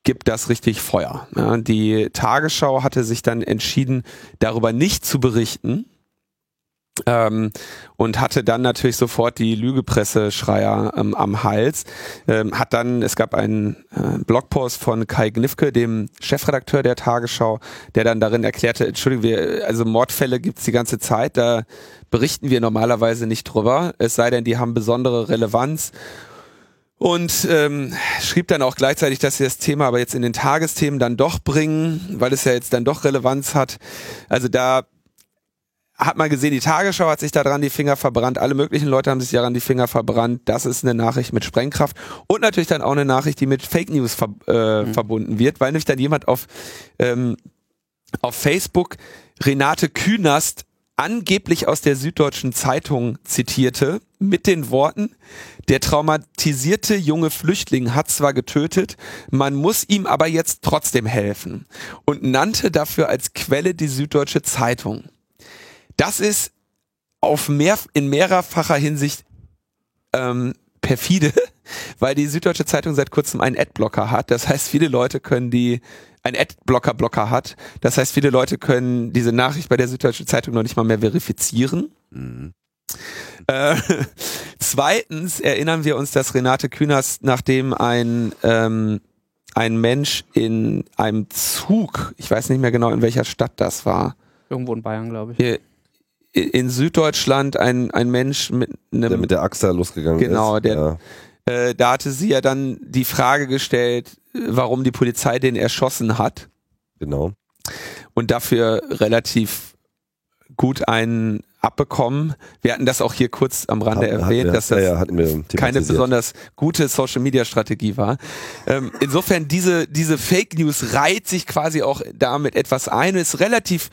gibt 0.04 0.28
das 0.28 0.50
richtig 0.50 0.82
Feuer. 0.82 1.28
Ja, 1.36 1.58
die 1.58 2.10
Tagesschau 2.12 2.84
hatte 2.84 3.04
sich 3.04 3.22
dann 3.22 3.42
entschieden, 3.42 4.04
darüber 4.40 4.74
nicht 4.74 5.06
zu 5.06 5.20
berichten 5.20 5.86
ähm, 7.06 7.52
und 7.98 8.20
hatte 8.20 8.44
dann 8.44 8.62
natürlich 8.62 8.98
sofort 8.98 9.40
die 9.40 9.56
Lügepresse-Schreier 9.56 10.94
ähm, 10.98 11.16
am 11.16 11.44
Hals. 11.44 11.86
Ähm, 12.28 12.58
hat 12.58 12.74
dann, 12.74 13.02
es 13.02 13.16
gab 13.16 13.34
einen 13.34 13.78
äh, 13.92 14.18
Blogpost 14.26 14.82
von 14.82 15.08
Kai 15.08 15.30
Gnifke, 15.30 15.72
dem 15.72 16.08
Chefredakteur 16.20 16.84
der 16.84 16.96
Tagesschau, 16.96 17.60
der 17.96 18.04
dann 18.04 18.20
darin 18.20 18.44
erklärte, 18.44 18.88
Entschuldigung, 18.88 19.24
wir, 19.24 19.68
also 19.68 19.86
Mordfälle 19.86 20.40
gibt's 20.40 20.66
die 20.66 20.72
ganze 20.72 21.00
Zeit, 21.00 21.38
da 21.38 21.64
berichten 22.10 22.50
wir 22.50 22.60
normalerweise 22.60 23.28
nicht 23.28 23.46
drüber, 23.46 23.94
es 23.98 24.16
sei 24.16 24.30
denn, 24.30 24.44
die 24.44 24.58
haben 24.58 24.74
besondere 24.74 25.30
Relevanz. 25.30 25.92
Und 27.02 27.48
ähm, 27.50 27.96
schrieb 28.22 28.48
dann 28.50 28.62
auch 28.62 28.76
gleichzeitig, 28.76 29.18
dass 29.18 29.38
sie 29.38 29.44
das 29.44 29.58
Thema 29.58 29.88
aber 29.88 29.98
jetzt 29.98 30.14
in 30.14 30.22
den 30.22 30.34
Tagesthemen 30.34 31.00
dann 31.00 31.18
doch 31.18 31.40
bringen, 31.40 32.18
weil 32.20 32.32
es 32.32 32.44
ja 32.44 32.52
jetzt 32.52 32.74
dann 32.74 32.86
doch 32.86 33.06
Relevanz 33.06 33.56
hat. 33.56 33.78
Also 34.30 34.48
da 34.48 34.84
hat 35.96 36.16
man 36.16 36.30
gesehen, 36.30 36.52
die 36.52 36.60
Tagesschau 36.60 37.10
hat 37.10 37.20
sich 37.20 37.32
daran 37.32 37.64
die 37.64 37.72
Finger 37.72 37.96
verbrannt, 37.96 38.38
alle 38.38 38.54
möglichen 38.54 38.88
Leute 38.88 39.10
haben 39.10 39.20
sich 39.20 39.32
daran 39.32 39.56
die 39.56 39.62
Finger 39.62 39.88
verbrannt. 39.88 40.44
Das 40.46 40.68
ist 40.68 40.84
eine 40.84 40.94
Nachricht 40.94 41.34
mit 41.34 41.44
Sprengkraft 41.44 41.98
und 42.28 42.42
natürlich 42.42 42.68
dann 42.68 42.84
auch 42.84 42.92
eine 42.92 43.04
Nachricht, 43.04 43.40
die 43.40 43.48
mit 43.48 43.64
Fake 43.64 43.90
News 43.90 44.14
ver 44.14 44.30
äh, 44.46 44.84
mhm. 44.84 44.94
verbunden 44.94 45.40
wird, 45.40 45.60
weil 45.60 45.72
nämlich 45.72 45.86
dann 45.86 45.98
jemand 45.98 46.28
auf, 46.28 46.46
ähm, 47.00 47.36
auf 48.22 48.36
Facebook 48.36 48.98
Renate 49.42 49.90
Künast 49.90 50.66
angeblich 50.98 51.68
aus 51.68 51.82
der 51.82 51.96
Süddeutschen 51.96 52.54
Zeitung 52.54 53.18
zitierte 53.24 54.02
mit 54.22 54.48
den 54.48 54.70
Worten, 54.70 55.16
der 55.68 55.80
traumatisierte 55.80 56.96
junge 56.96 57.30
Flüchtling 57.30 57.94
hat 57.96 58.10
zwar 58.10 58.34
getötet, 58.34 58.98
man 59.30 59.56
muss 59.56 59.84
ihm 59.88 60.06
aber 60.06 60.28
jetzt 60.28 60.62
trotzdem 60.62 61.06
helfen 61.06 61.66
und 62.06 62.24
nannte 62.24 62.72
dafür 62.72 63.10
als 63.10 63.34
Quelle 63.34 63.74
die 63.74 63.88
Süddeutsche 63.88 64.42
Zeitung. 64.42 65.06
Das 65.98 66.20
ist 66.20 66.54
auf 67.20 67.50
mehr, 67.50 67.78
in 67.94 68.08
mehrerfacher 68.08 68.76
Hinsicht 68.76 69.26
ähm, 70.14 70.54
perfide, 70.82 71.34
weil 72.00 72.16
die 72.16 72.28
Süddeutsche 72.28 72.66
Zeitung 72.66 72.96
seit 72.96 73.12
kurzem 73.12 73.42
einen 73.42 73.58
Adblocker 73.58 74.12
hat. 74.12 74.32
Das 74.32 74.48
heißt, 74.48 74.68
viele 74.68 74.88
Leute 74.88 75.20
können 75.20 75.52
die 75.52 75.82
ein 76.24 76.36
Adblocker-Blocker 76.36 77.30
hat. 77.30 77.56
Das 77.82 77.98
heißt, 77.98 78.14
viele 78.14 78.30
Leute 78.30 78.60
können 78.60 79.12
diese 79.12 79.32
Nachricht 79.32 79.70
bei 79.70 79.78
der 79.78 79.88
Süddeutschen 79.88 80.28
Zeitung 80.28 80.54
noch 80.54 80.64
nicht 80.64 80.76
mal 80.76 80.84
mehr 80.84 81.00
verifizieren. 81.00 81.92
Mhm. 82.12 82.54
Äh, 83.48 83.76
zweitens 84.60 85.40
erinnern 85.40 85.84
wir 85.84 85.98
uns, 85.98 86.12
dass 86.12 86.34
Renate 86.34 86.70
Künast, 86.70 87.24
nachdem 87.24 87.74
ein 87.74 88.34
ähm, 88.44 89.02
ein 89.54 89.78
Mensch 89.82 90.24
in 90.34 90.86
einem 90.96 91.30
Zug, 91.30 92.14
ich 92.18 92.32
weiß 92.32 92.50
nicht 92.50 92.62
mehr 92.62 92.72
genau, 92.72 92.90
in 92.92 93.02
welcher 93.02 93.26
Stadt 93.26 93.52
das 93.58 93.86
war. 93.86 94.16
Irgendwo 94.50 94.74
in 94.74 94.82
Bayern, 94.82 95.10
glaube 95.10 95.34
ich 95.38 95.60
in 96.34 96.70
Süddeutschland 96.70 97.58
ein, 97.58 97.92
ein 97.92 98.10
Mensch 98.10 98.52
mit 98.52 98.72
einem... 98.92 99.10
Der 99.10 99.18
mit 99.18 99.32
der 99.32 99.42
AXA 99.42 99.72
losgegangen 99.72 100.20
genau, 100.20 100.58
ist. 100.58 100.64
Genau, 100.64 100.98
der, 101.46 101.54
ja. 101.54 101.70
äh, 101.70 101.76
da 101.76 101.94
hatte 101.94 102.12
sie 102.12 102.30
ja 102.30 102.42
dann 102.42 102.80
die 102.82 103.06
Frage 103.06 103.48
gestellt, 103.48 104.18
warum 104.34 104.84
die 104.84 104.92
Polizei 104.92 105.40
den 105.40 105.56
erschossen 105.56 106.18
hat. 106.18 106.50
Genau. 107.00 107.34
Und 108.14 108.32
dafür 108.32 108.82
relativ 108.90 109.76
gut 110.56 110.88
einen 110.88 111.44
abbekommen. 111.62 112.34
Wir 112.62 112.74
hatten 112.74 112.86
das 112.86 113.02
auch 113.02 113.14
hier 113.14 113.30
kurz 113.30 113.66
am 113.68 113.82
Rande 113.82 114.08
Hab, 114.08 114.22
erwähnt, 114.22 114.46
wir, 114.46 114.52
dass 114.52 114.70
das 114.70 114.84
ja, 114.84 115.06
keine 115.56 115.82
besonders 115.82 116.34
gute 116.56 116.88
Social 116.88 117.22
Media 117.22 117.46
Strategie 117.46 117.96
war. 117.98 118.18
Ähm, 118.66 118.92
insofern 119.00 119.48
diese, 119.48 119.88
diese 119.88 120.18
Fake 120.18 120.58
News 120.58 120.94
reiht 120.94 121.28
sich 121.28 121.46
quasi 121.46 121.84
auch 121.84 122.02
damit 122.16 122.56
etwas 122.56 122.88
ein, 122.88 123.16
ist 123.16 123.40
relativ 123.40 123.90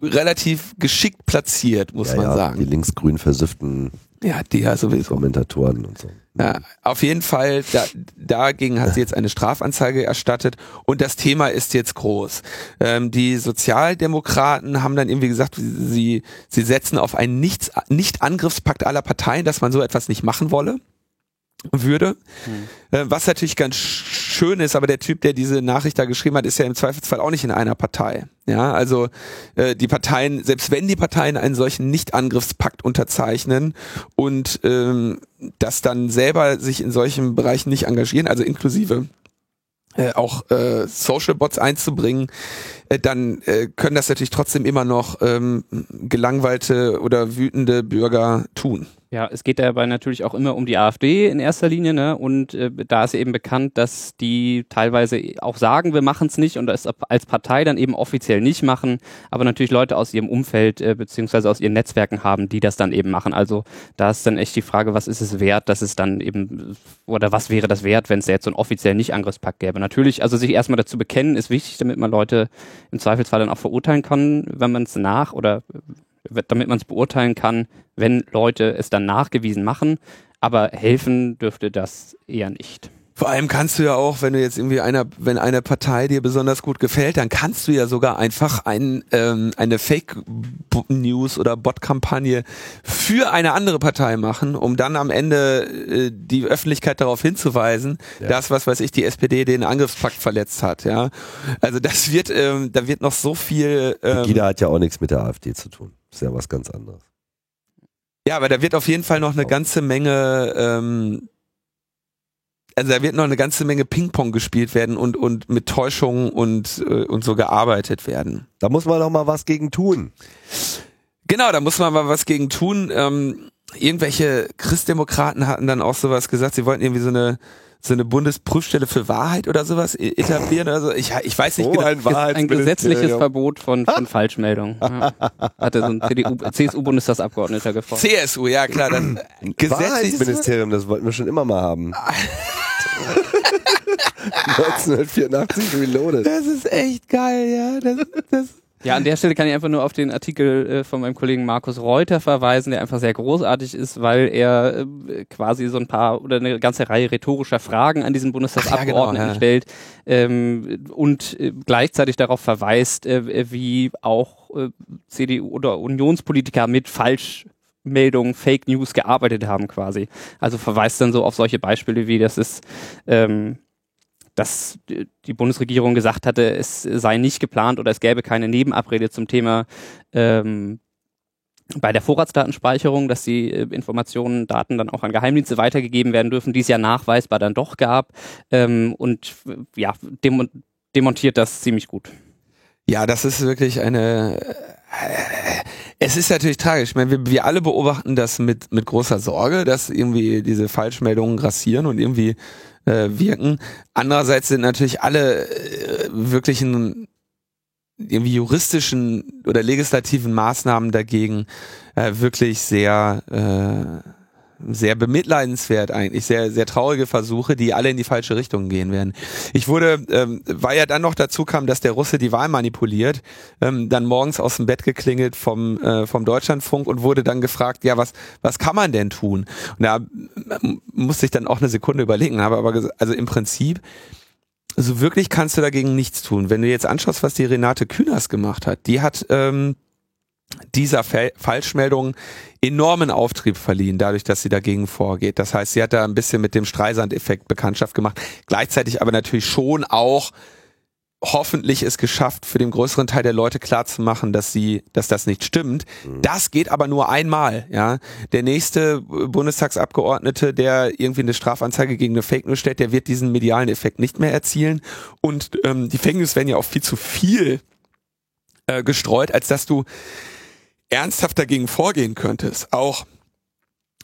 relativ 0.00 0.74
geschickt 0.78 1.26
platziert, 1.26 1.94
muss 1.94 2.10
ja, 2.10 2.16
man 2.16 2.24
ja, 2.26 2.36
sagen. 2.36 2.58
Die 2.58 2.64
linksgrün 2.64 3.18
versifften 3.18 3.90
ja, 4.22 4.42
die 4.42 4.60
ja 4.60 4.76
sowieso. 4.76 5.14
Kommentatoren 5.14 5.84
und 5.84 5.98
so. 5.98 6.08
Ja, 6.38 6.60
auf 6.80 7.02
jeden 7.02 7.20
Fall, 7.20 7.62
da, 7.72 7.84
dagegen 8.16 8.80
hat 8.80 8.94
sie 8.94 9.00
jetzt 9.00 9.14
eine 9.14 9.28
Strafanzeige 9.28 10.04
erstattet 10.04 10.56
und 10.86 11.02
das 11.02 11.16
Thema 11.16 11.48
ist 11.48 11.74
jetzt 11.74 11.94
groß. 11.94 12.42
Ähm, 12.80 13.10
die 13.10 13.36
Sozialdemokraten 13.36 14.82
haben 14.82 14.96
dann 14.96 15.10
irgendwie 15.10 15.28
gesagt, 15.28 15.56
sie, 15.56 16.22
sie 16.48 16.62
setzen 16.62 16.96
auf 16.96 17.14
einen 17.14 17.38
Nicht-Angriffspakt 17.40 18.86
aller 18.86 19.02
Parteien, 19.02 19.44
dass 19.44 19.60
man 19.60 19.72
so 19.72 19.82
etwas 19.82 20.08
nicht 20.08 20.22
machen 20.22 20.50
wolle 20.50 20.78
würde. 21.70 22.16
Hm. 22.90 23.10
Was 23.10 23.26
natürlich 23.26 23.56
ganz 23.56 23.76
schön 23.76 24.60
ist, 24.60 24.76
aber 24.76 24.86
der 24.86 24.98
Typ, 24.98 25.20
der 25.20 25.32
diese 25.32 25.62
Nachricht 25.62 25.98
da 25.98 26.04
geschrieben 26.04 26.36
hat, 26.36 26.46
ist 26.46 26.58
ja 26.58 26.66
im 26.66 26.74
Zweifelsfall 26.74 27.20
auch 27.20 27.30
nicht 27.30 27.44
in 27.44 27.50
einer 27.50 27.74
Partei. 27.74 28.24
Ja, 28.46 28.72
also 28.72 29.08
äh, 29.54 29.76
die 29.76 29.86
Parteien, 29.86 30.42
selbst 30.42 30.70
wenn 30.70 30.88
die 30.88 30.96
Parteien 30.96 31.36
einen 31.36 31.54
solchen 31.54 31.90
Nicht-Angriffspakt 31.90 32.84
unterzeichnen 32.84 33.74
und 34.16 34.60
ähm, 34.64 35.20
das 35.58 35.80
dann 35.80 36.10
selber 36.10 36.58
sich 36.58 36.80
in 36.80 36.90
solchen 36.90 37.34
Bereichen 37.34 37.70
nicht 37.70 37.84
engagieren, 37.84 38.26
also 38.26 38.42
inklusive 38.42 39.06
äh, 39.94 40.12
auch 40.14 40.50
äh, 40.50 40.86
Social 40.88 41.34
Bots 41.34 41.58
einzubringen, 41.58 42.28
äh, 42.88 42.98
dann 42.98 43.42
äh, 43.42 43.68
können 43.74 43.94
das 43.94 44.08
natürlich 44.08 44.30
trotzdem 44.30 44.64
immer 44.64 44.84
noch 44.84 45.18
ähm, 45.20 45.64
gelangweilte 45.90 47.00
oder 47.00 47.36
wütende 47.36 47.82
Bürger 47.82 48.46
tun. 48.54 48.86
Ja, 49.12 49.28
es 49.30 49.44
geht 49.44 49.58
dabei 49.58 49.84
natürlich 49.84 50.24
auch 50.24 50.32
immer 50.32 50.56
um 50.56 50.64
die 50.64 50.78
AfD 50.78 51.28
in 51.28 51.38
erster 51.38 51.68
Linie, 51.68 51.92
ne? 51.92 52.16
Und 52.16 52.54
äh, 52.54 52.70
da 52.88 53.04
ist 53.04 53.12
eben 53.12 53.30
bekannt, 53.30 53.76
dass 53.76 54.16
die 54.16 54.64
teilweise 54.70 55.20
auch 55.42 55.58
sagen, 55.58 55.92
wir 55.92 56.00
machen 56.00 56.28
es 56.28 56.38
nicht 56.38 56.56
und 56.56 56.64
das 56.64 56.88
als 57.10 57.26
Partei 57.26 57.62
dann 57.64 57.76
eben 57.76 57.94
offiziell 57.94 58.40
nicht 58.40 58.62
machen, 58.62 58.96
aber 59.30 59.44
natürlich 59.44 59.70
Leute 59.70 59.98
aus 59.98 60.14
ihrem 60.14 60.30
Umfeld 60.30 60.80
äh, 60.80 60.94
beziehungsweise 60.94 61.50
aus 61.50 61.60
ihren 61.60 61.74
Netzwerken 61.74 62.24
haben, 62.24 62.48
die 62.48 62.60
das 62.60 62.76
dann 62.76 62.94
eben 62.94 63.10
machen. 63.10 63.34
Also 63.34 63.64
da 63.98 64.08
ist 64.08 64.26
dann 64.26 64.38
echt 64.38 64.56
die 64.56 64.62
Frage, 64.62 64.94
was 64.94 65.08
ist 65.08 65.20
es 65.20 65.40
wert, 65.40 65.68
dass 65.68 65.82
es 65.82 65.94
dann 65.94 66.22
eben 66.22 66.74
oder 67.04 67.32
was 67.32 67.50
wäre 67.50 67.68
das 67.68 67.84
wert, 67.84 68.08
wenn 68.08 68.20
es 68.20 68.26
jetzt 68.28 68.46
so 68.46 68.50
einen 68.50 68.56
offiziellen 68.56 68.96
Nicht-Angriffspakt 68.96 69.60
gäbe. 69.60 69.78
Natürlich, 69.78 70.22
also 70.22 70.38
sich 70.38 70.52
erstmal 70.52 70.78
dazu 70.78 70.96
bekennen, 70.96 71.36
ist 71.36 71.50
wichtig, 71.50 71.76
damit 71.76 71.98
man 71.98 72.10
Leute 72.10 72.48
im 72.90 72.98
Zweifelsfall 72.98 73.40
dann 73.40 73.50
auch 73.50 73.58
verurteilen 73.58 74.00
kann, 74.00 74.46
wenn 74.48 74.72
man 74.72 74.84
es 74.84 74.96
nach 74.96 75.34
oder 75.34 75.62
damit 76.48 76.68
man 76.68 76.78
es 76.78 76.84
beurteilen 76.84 77.34
kann, 77.34 77.66
wenn 77.96 78.24
Leute 78.30 78.76
es 78.76 78.90
dann 78.90 79.06
nachgewiesen 79.06 79.64
machen. 79.64 79.98
Aber 80.40 80.70
helfen 80.72 81.38
dürfte 81.38 81.70
das 81.70 82.16
eher 82.26 82.50
nicht. 82.50 82.90
Vor 83.14 83.28
allem 83.28 83.46
kannst 83.46 83.78
du 83.78 83.82
ja 83.82 83.94
auch, 83.94 84.22
wenn 84.22 84.32
du 84.32 84.40
jetzt 84.40 84.56
irgendwie 84.56 84.80
einer, 84.80 85.04
wenn 85.18 85.36
eine 85.36 85.60
Partei 85.60 86.08
dir 86.08 86.22
besonders 86.22 86.62
gut 86.62 86.78
gefällt, 86.80 87.18
dann 87.18 87.28
kannst 87.28 87.68
du 87.68 87.72
ja 87.72 87.86
sogar 87.86 88.18
einfach 88.18 88.64
ein, 88.64 89.04
ähm, 89.12 89.52
eine 89.56 89.78
Fake 89.78 90.16
News 90.88 91.38
oder 91.38 91.56
Bot-Kampagne 91.56 92.42
für 92.82 93.30
eine 93.30 93.52
andere 93.52 93.78
Partei 93.78 94.16
machen, 94.16 94.54
um 94.54 94.76
dann 94.76 94.96
am 94.96 95.10
Ende 95.10 95.62
äh, 95.62 96.10
die 96.12 96.44
Öffentlichkeit 96.44 97.00
darauf 97.00 97.20
hinzuweisen, 97.20 97.98
ja. 98.20 98.28
dass 98.28 98.50
was 98.50 98.66
weiß 98.66 98.80
ich 98.80 98.90
die 98.90 99.04
SPD 99.04 99.44
den 99.44 99.62
Angriffspakt 99.62 100.16
verletzt 100.16 100.62
hat. 100.62 100.84
Ja, 100.84 101.10
also 101.60 101.80
das 101.80 102.12
wird, 102.12 102.30
ähm, 102.30 102.72
da 102.72 102.86
wird 102.86 103.02
noch 103.02 103.12
so 103.12 103.34
viel. 103.34 103.98
Ähm, 104.02 104.24
Jeder 104.24 104.46
hat 104.46 104.60
ja 104.60 104.68
auch 104.68 104.78
nichts 104.78 105.00
mit 105.00 105.10
der 105.10 105.22
AfD 105.24 105.52
zu 105.52 105.68
tun. 105.68 105.92
ist 106.10 106.22
ja 106.22 106.32
was 106.32 106.48
ganz 106.48 106.70
anderes. 106.70 107.02
Ja, 108.26 108.36
aber 108.36 108.48
da 108.48 108.62
wird 108.62 108.74
auf 108.74 108.86
jeden 108.86 109.02
Fall 109.02 109.18
noch 109.18 109.32
eine 109.32 109.46
ganze 109.46 109.82
Menge 109.82 110.54
ähm, 110.56 111.28
also 112.76 112.90
da 112.90 113.02
wird 113.02 113.14
noch 113.14 113.24
eine 113.24 113.36
ganze 113.36 113.64
Menge 113.64 113.84
Ping-Pong 113.84 114.32
gespielt 114.32 114.74
werden 114.74 114.96
und, 114.96 115.16
und 115.16 115.48
mit 115.48 115.66
Täuschungen 115.66 116.30
und, 116.30 116.84
äh, 116.86 117.04
und 117.04 117.24
so 117.24 117.34
gearbeitet 117.34 118.06
werden. 118.06 118.46
Da 118.58 118.68
muss 118.68 118.84
man 118.84 118.98
noch 118.98 119.10
mal 119.10 119.26
was 119.26 119.44
gegen 119.44 119.70
tun. 119.70 120.12
Genau, 121.26 121.52
da 121.52 121.60
muss 121.60 121.78
man 121.78 121.92
mal 121.92 122.08
was 122.08 122.24
gegen 122.24 122.48
tun. 122.48 122.90
Ähm, 122.94 123.50
irgendwelche 123.74 124.48
Christdemokraten 124.56 125.46
hatten 125.46 125.66
dann 125.66 125.82
auch 125.82 125.94
sowas 125.94 126.28
gesagt, 126.28 126.54
sie 126.54 126.66
wollten 126.66 126.82
irgendwie 126.82 127.02
so 127.02 127.08
eine 127.08 127.38
so 127.84 127.94
eine 127.94 128.04
Bundesprüfstelle 128.04 128.86
für 128.86 129.08
Wahrheit 129.08 129.48
oder 129.48 129.64
sowas 129.64 129.96
etablieren 129.96 130.68
oder 130.68 130.80
so. 130.80 130.92
Ich, 130.92 131.12
ich 131.24 131.36
weiß 131.36 131.58
nicht 131.58 131.66
oh, 131.66 131.72
genau. 131.72 131.84
Ein, 131.84 132.36
ein 132.36 132.46
gesetzliches 132.46 133.10
Verbot 133.10 133.58
von, 133.58 133.86
von 133.92 134.06
Falschmeldungen. 134.06 134.76
Ja. 134.80 135.12
Hatte 135.58 135.80
so 135.80 135.86
ein 135.86 136.00
CSU-Bundestagsabgeordneter 136.52 137.72
gefordert. 137.72 138.08
CSU, 138.08 138.46
ja 138.46 138.68
klar. 138.68 138.90
Dann 138.90 139.18
Gesetzesministerium, 139.56 140.70
das 140.70 140.86
wollten 140.86 141.04
wir 141.04 141.12
schon 141.12 141.26
immer 141.26 141.44
mal 141.44 141.60
haben. 141.60 141.92
1984 144.46 145.80
Reloaded. 145.80 146.26
Das 146.26 146.46
ist 146.46 146.70
echt 146.72 147.08
geil, 147.08 147.48
ja. 147.48 147.80
Das, 147.80 148.06
das 148.30 148.48
Ja, 148.84 148.96
an 148.96 149.04
der 149.04 149.16
Stelle 149.16 149.34
kann 149.34 149.46
ich 149.46 149.54
einfach 149.54 149.68
nur 149.68 149.84
auf 149.84 149.92
den 149.92 150.10
Artikel 150.10 150.66
äh, 150.66 150.84
von 150.84 151.00
meinem 151.00 151.14
Kollegen 151.14 151.44
Markus 151.44 151.80
Reuter 151.80 152.20
verweisen, 152.20 152.70
der 152.72 152.80
einfach 152.80 152.98
sehr 152.98 153.12
großartig 153.12 153.74
ist, 153.74 154.00
weil 154.00 154.28
er 154.32 154.86
äh, 155.08 155.24
quasi 155.26 155.68
so 155.68 155.78
ein 155.78 155.86
paar 155.86 156.22
oder 156.22 156.36
eine 156.36 156.58
ganze 156.58 156.88
Reihe 156.88 157.10
rhetorischer 157.10 157.60
Fragen 157.60 158.02
an 158.02 158.12
diesen 158.12 158.32
Bundestagsabgeordneten 158.32 159.16
ja, 159.16 159.22
genau, 159.22 159.32
ja. 159.32 159.34
stellt 159.34 159.64
ähm, 160.06 160.86
und 160.92 161.38
äh, 161.38 161.52
gleichzeitig 161.64 162.16
darauf 162.16 162.40
verweist, 162.40 163.06
äh, 163.06 163.50
wie 163.52 163.92
auch 164.00 164.50
äh, 164.56 164.70
CDU 165.06 165.48
oder 165.48 165.78
Unionspolitiker 165.78 166.66
mit 166.66 166.88
falsch 166.88 167.46
Meldungen, 167.84 168.34
Fake 168.34 168.68
News 168.68 168.94
gearbeitet 168.94 169.46
haben 169.46 169.68
quasi. 169.68 170.08
Also 170.38 170.58
verweist 170.58 171.00
dann 171.00 171.12
so 171.12 171.24
auf 171.24 171.34
solche 171.34 171.58
Beispiele 171.58 172.06
wie 172.06 172.18
das 172.18 172.38
ist, 172.38 172.64
ähm, 173.06 173.58
dass 174.34 174.78
die 174.88 175.34
Bundesregierung 175.34 175.94
gesagt 175.94 176.26
hatte, 176.26 176.54
es 176.54 176.82
sei 176.82 177.18
nicht 177.18 177.40
geplant 177.40 177.78
oder 177.78 177.90
es 177.90 178.00
gäbe 178.00 178.22
keine 178.22 178.48
Nebenabrede 178.48 179.10
zum 179.10 179.28
Thema 179.28 179.66
ähm, 180.12 180.80
bei 181.80 181.92
der 181.92 182.02
Vorratsdatenspeicherung, 182.02 183.08
dass 183.08 183.24
die 183.24 183.50
äh, 183.50 183.66
Informationen, 183.70 184.46
Daten 184.46 184.78
dann 184.78 184.90
auch 184.90 185.02
an 185.02 185.12
Geheimdienste 185.12 185.56
weitergegeben 185.56 186.12
werden 186.12 186.30
dürfen, 186.30 186.52
die 186.52 186.60
es 186.60 186.68
ja 186.68 186.78
nachweisbar 186.78 187.38
dann 187.38 187.54
doch 187.54 187.76
gab 187.76 188.12
ähm, 188.50 188.94
und 188.96 189.34
ja, 189.76 189.92
dem, 190.24 190.48
demontiert 190.94 191.36
das 191.36 191.60
ziemlich 191.60 191.86
gut. 191.86 192.10
Ja, 192.88 193.06
das 193.06 193.24
ist 193.24 193.40
wirklich 193.42 193.80
eine. 193.80 194.40
Äh, 194.40 195.64
es 195.98 196.16
ist 196.16 196.30
natürlich 196.30 196.56
tragisch. 196.56 196.90
Ich 196.90 196.94
meine, 196.96 197.10
wir, 197.10 197.26
wir 197.26 197.44
alle 197.44 197.60
beobachten 197.62 198.16
das 198.16 198.40
mit, 198.40 198.72
mit 198.72 198.86
großer 198.86 199.20
Sorge, 199.20 199.64
dass 199.64 199.88
irgendwie 199.88 200.42
diese 200.42 200.68
Falschmeldungen 200.68 201.36
grassieren 201.36 201.86
und 201.86 201.98
irgendwie 201.98 202.34
äh, 202.86 203.08
wirken. 203.10 203.58
Andererseits 203.94 204.48
sind 204.48 204.62
natürlich 204.62 205.00
alle 205.00 205.46
äh, 205.46 206.08
wirklichen 206.10 207.06
irgendwie 207.98 208.34
juristischen 208.34 209.42
oder 209.46 209.62
legislativen 209.62 210.32
Maßnahmen 210.32 210.90
dagegen 210.90 211.46
äh, 211.94 212.12
wirklich 212.14 212.60
sehr 212.60 213.22
äh, 213.30 214.21
sehr 214.68 214.94
bemitleidenswert 214.94 215.90
eigentlich, 215.90 216.24
sehr, 216.24 216.50
sehr 216.50 216.66
traurige 216.66 217.06
Versuche, 217.06 217.56
die 217.56 217.74
alle 217.74 217.90
in 217.90 217.96
die 217.96 218.04
falsche 218.04 218.36
Richtung 218.36 218.68
gehen 218.68 218.92
werden. 218.92 219.12
Ich 219.52 219.68
wurde, 219.68 220.04
ähm, 220.10 220.42
weil 220.46 220.76
ja 220.76 220.86
dann 220.86 221.02
noch 221.02 221.14
dazu 221.14 221.44
kam, 221.44 221.66
dass 221.66 221.80
der 221.80 221.92
Russe 221.92 222.18
die 222.18 222.32
Wahl 222.32 222.48
manipuliert, 222.48 223.22
ähm, 223.60 223.88
dann 223.88 224.04
morgens 224.04 224.40
aus 224.40 224.56
dem 224.56 224.66
Bett 224.66 224.84
geklingelt 224.84 225.36
vom, 225.36 225.80
äh, 225.82 226.06
vom 226.06 226.24
Deutschlandfunk 226.24 226.86
und 226.86 227.02
wurde 227.02 227.24
dann 227.24 227.40
gefragt, 227.40 227.84
ja, 227.84 227.96
was, 227.96 228.12
was 228.42 228.58
kann 228.58 228.76
man 228.76 228.92
denn 228.92 229.10
tun? 229.10 229.46
Und 229.78 229.82
da 229.82 230.00
musste 230.92 231.26
ich 231.26 231.30
dann 231.30 231.46
auch 231.46 231.60
eine 231.60 231.68
Sekunde 231.68 232.02
überlegen, 232.02 232.40
habe 232.40 232.56
aber 232.56 232.72
gesagt, 232.72 233.00
also 233.00 233.12
im 233.12 233.26
Prinzip, 233.26 233.80
so 234.76 235.00
wirklich 235.00 235.28
kannst 235.28 235.56
du 235.56 235.60
dagegen 235.60 235.94
nichts 235.94 236.22
tun. 236.22 236.50
Wenn 236.50 236.62
du 236.62 236.68
jetzt 236.68 236.86
anschaust, 236.86 237.22
was 237.22 237.34
die 237.34 237.44
Renate 237.44 237.86
Künast 237.86 238.28
gemacht 238.28 238.66
hat, 238.66 238.86
die 238.86 239.00
hat 239.00 239.26
ähm, 239.28 239.76
dieser 240.74 241.04
Fe 241.04 241.32
Falschmeldung 241.36 242.14
enormen 242.60 243.10
Auftrieb 243.10 243.56
verliehen, 243.56 243.98
dadurch, 243.98 244.24
dass 244.24 244.42
sie 244.42 244.48
dagegen 244.48 244.86
vorgeht. 244.86 245.38
Das 245.38 245.54
heißt, 245.54 245.72
sie 245.72 245.82
hat 245.82 245.92
da 245.92 246.04
ein 246.04 246.14
bisschen 246.14 246.40
mit 246.40 246.54
dem 246.54 246.64
Streisand-Effekt 246.64 247.48
Bekanntschaft 247.48 247.94
gemacht, 247.94 248.20
gleichzeitig 248.46 249.02
aber 249.02 249.12
natürlich 249.12 249.46
schon 249.46 249.84
auch 249.84 250.32
hoffentlich 251.22 251.84
es 251.84 251.98
geschafft, 251.98 252.44
für 252.44 252.58
den 252.58 252.72
größeren 252.72 253.06
Teil 253.06 253.22
der 253.22 253.32
Leute 253.32 253.60
klarzumachen, 253.60 254.32
dass 254.32 254.52
sie, 254.52 254.82
dass 254.92 255.06
das 255.06 255.26
nicht 255.26 255.44
stimmt. 255.44 255.84
Mhm. 256.04 256.20
Das 256.20 256.50
geht 256.50 256.68
aber 256.68 256.88
nur 256.88 257.08
einmal, 257.08 257.66
ja. 257.70 257.98
Der 258.32 258.42
nächste 258.42 259.00
Bundestagsabgeordnete, 259.02 260.52
der 260.52 260.98
irgendwie 260.98 261.20
eine 261.20 261.34
Strafanzeige 261.34 261.96
gegen 261.96 262.14
eine 262.14 262.22
Fake 262.22 262.46
News 262.46 262.58
stellt, 262.58 262.80
der 262.80 262.90
wird 262.90 263.06
diesen 263.06 263.30
medialen 263.30 263.68
Effekt 263.68 264.00
nicht 264.00 264.18
mehr 264.18 264.32
erzielen. 264.32 264.80
Und 265.20 265.50
ähm, 265.62 265.88
die 265.88 265.98
Fake 265.98 266.16
News 266.16 266.34
werden 266.34 266.48
ja 266.48 266.56
auch 266.56 266.64
viel 266.64 266.82
zu 266.82 266.96
viel 266.96 267.60
äh, 268.66 268.82
gestreut, 268.82 269.32
als 269.32 269.46
dass 269.46 269.64
du 269.64 269.84
ernsthaft 270.92 271.38
dagegen 271.38 271.68
vorgehen 271.68 272.14
könntest, 272.14 272.72
auch 272.72 273.06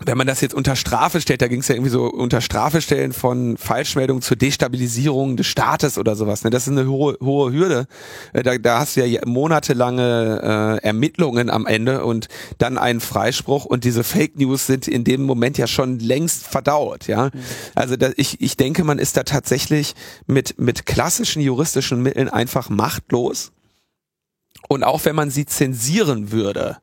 wenn 0.05 0.17
man 0.17 0.27
das 0.27 0.41
jetzt 0.41 0.55
unter 0.55 0.77
Strafe 0.77 1.21
stellt, 1.21 1.43
da 1.43 1.49
ging 1.49 1.61
es 1.61 1.69
ja 1.69 1.75
irgendwie 1.75 1.91
so 1.91 2.05
unter 2.05 2.41
Strafe 2.41 2.81
stellen 2.81 3.13
von 3.13 3.57
Falschmeldungen 3.57 4.23
zur 4.23 4.37
Destabilisierung 4.37 5.37
des 5.37 5.47
Staates 5.47 5.99
oder 5.99 6.15
sowas. 6.15 6.45
Ne? 6.45 6.51
Das 6.51 6.67
ist 6.67 6.73
eine 6.73 6.89
hohe, 6.89 7.17
hohe 7.21 7.53
Hürde. 7.53 7.87
Äh, 8.33 8.43
da, 8.43 8.57
da 8.59 8.79
hast 8.81 8.97
du 8.97 9.05
ja 9.05 9.21
monatelange 9.27 10.79
äh, 10.83 10.87
Ermittlungen 10.87 11.51
am 11.51 11.67
Ende 11.67 12.05
und 12.05 12.29
dann 12.59 12.79
einen 12.79 13.01
Freispruch 13.01 13.65
und 13.65 13.85
diese 13.85 14.05
Fake 14.05 14.39
News 14.39 14.67
sind 14.67 14.87
in 14.87 15.05
dem 15.05 15.23
Moment 15.23 15.59
ja 15.59 15.67
schon 15.67 15.99
längst 15.99 16.47
verdaut. 16.47 17.09
Ja, 17.09 17.27
mhm. 17.27 17.41
also 17.75 17.97
da, 17.97 18.11
ich, 18.17 18.41
ich 18.41 18.57
denke, 18.57 18.85
man 18.85 18.99
ist 18.99 19.17
da 19.17 19.25
tatsächlich 19.25 19.95
mit 20.27 20.59
mit 20.59 20.87
klassischen 20.87 21.43
juristischen 21.43 22.03
Mitteln 22.03 22.29
einfach 22.29 22.69
machtlos 22.69 23.51
und 24.69 24.85
auch 24.85 25.05
wenn 25.05 25.17
man 25.17 25.31
sie 25.31 25.47
zensieren 25.47 26.31
würde, 26.31 26.79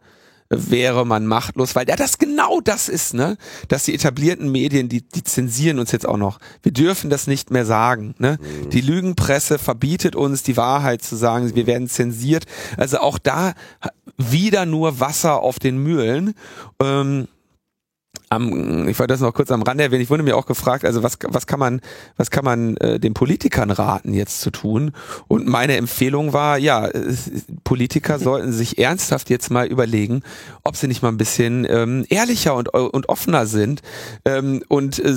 wäre 0.49 1.05
man 1.05 1.25
machtlos, 1.25 1.75
weil 1.75 1.87
ja 1.89 1.95
das 1.95 2.17
genau 2.17 2.61
das 2.61 2.87
ist, 2.87 3.13
ne? 3.13 3.37
Dass 3.67 3.85
die 3.85 3.95
etablierten 3.95 4.51
Medien, 4.51 4.89
die, 4.89 5.01
die 5.01 5.23
zensieren 5.23 5.79
uns 5.79 5.91
jetzt 5.91 6.07
auch 6.07 6.17
noch. 6.17 6.39
Wir 6.61 6.71
dürfen 6.71 7.09
das 7.09 7.25
nicht 7.25 7.49
mehr 7.49 7.65
sagen, 7.65 8.13
ne? 8.19 8.37
Mhm. 8.39 8.69
Die 8.69 8.81
Lügenpresse 8.81 9.57
verbietet 9.57 10.15
uns, 10.15 10.43
die 10.43 10.55
Wahrheit 10.57 11.01
zu 11.01 11.15
sagen. 11.15 11.55
Wir 11.55 11.65
werden 11.65 11.89
zensiert. 11.89 12.45
Also 12.77 12.99
auch 12.99 13.17
da 13.17 13.53
wieder 14.17 14.65
nur 14.65 14.99
Wasser 14.99 15.41
auf 15.41 15.57
den 15.57 15.77
Mühlen. 15.77 16.35
Ähm, 16.79 17.27
am, 18.29 18.87
ich 18.87 18.97
wollte 18.99 19.13
das 19.13 19.21
noch 19.21 19.33
kurz 19.33 19.51
am 19.51 19.61
Rande 19.61 19.83
erwähnen, 19.83 20.01
ich 20.01 20.09
wurde 20.09 20.23
mir 20.23 20.35
auch 20.35 20.45
gefragt, 20.45 20.85
also 20.85 21.03
was, 21.03 21.17
was 21.27 21.47
kann 21.47 21.59
man, 21.59 21.81
was 22.17 22.31
kann 22.31 22.45
man 22.45 22.77
äh, 22.77 22.99
den 22.99 23.13
Politikern 23.13 23.71
raten 23.71 24.13
jetzt 24.13 24.41
zu 24.41 24.51
tun? 24.51 24.91
Und 25.27 25.47
meine 25.47 25.77
Empfehlung 25.77 26.33
war, 26.33 26.57
ja, 26.57 26.89
Politiker 27.63 28.19
sollten 28.19 28.51
sich 28.51 28.77
ernsthaft 28.77 29.29
jetzt 29.29 29.51
mal 29.51 29.67
überlegen, 29.67 30.21
ob 30.63 30.75
sie 30.75 30.87
nicht 30.87 31.01
mal 31.01 31.09
ein 31.09 31.17
bisschen 31.17 31.65
ähm, 31.69 32.05
ehrlicher 32.09 32.55
und, 32.55 32.69
und 32.73 33.09
offener 33.09 33.45
sind 33.45 33.81
ähm, 34.25 34.63
und 34.67 34.99
äh, 34.99 35.13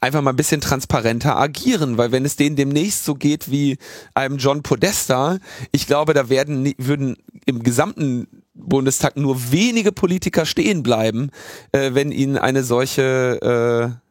einfach 0.00 0.22
mal 0.22 0.30
ein 0.30 0.36
bisschen 0.36 0.60
transparenter 0.60 1.36
agieren, 1.36 1.98
weil 1.98 2.12
wenn 2.12 2.24
es 2.24 2.36
denen 2.36 2.56
demnächst 2.56 3.04
so 3.04 3.14
geht 3.14 3.50
wie 3.50 3.78
einem 4.14 4.38
John 4.38 4.62
Podesta, 4.62 5.38
ich 5.72 5.86
glaube, 5.86 6.14
da 6.14 6.28
werden 6.28 6.72
würden 6.78 7.16
im 7.46 7.62
gesamten 7.62 8.43
Bundestag 8.54 9.16
nur 9.16 9.52
wenige 9.52 9.92
Politiker 9.92 10.46
stehen 10.46 10.82
bleiben, 10.82 11.30
äh, 11.72 11.90
wenn 11.94 12.12
ihnen 12.12 12.38
eine 12.38 12.62
solche 12.62 13.98
äh, 14.00 14.03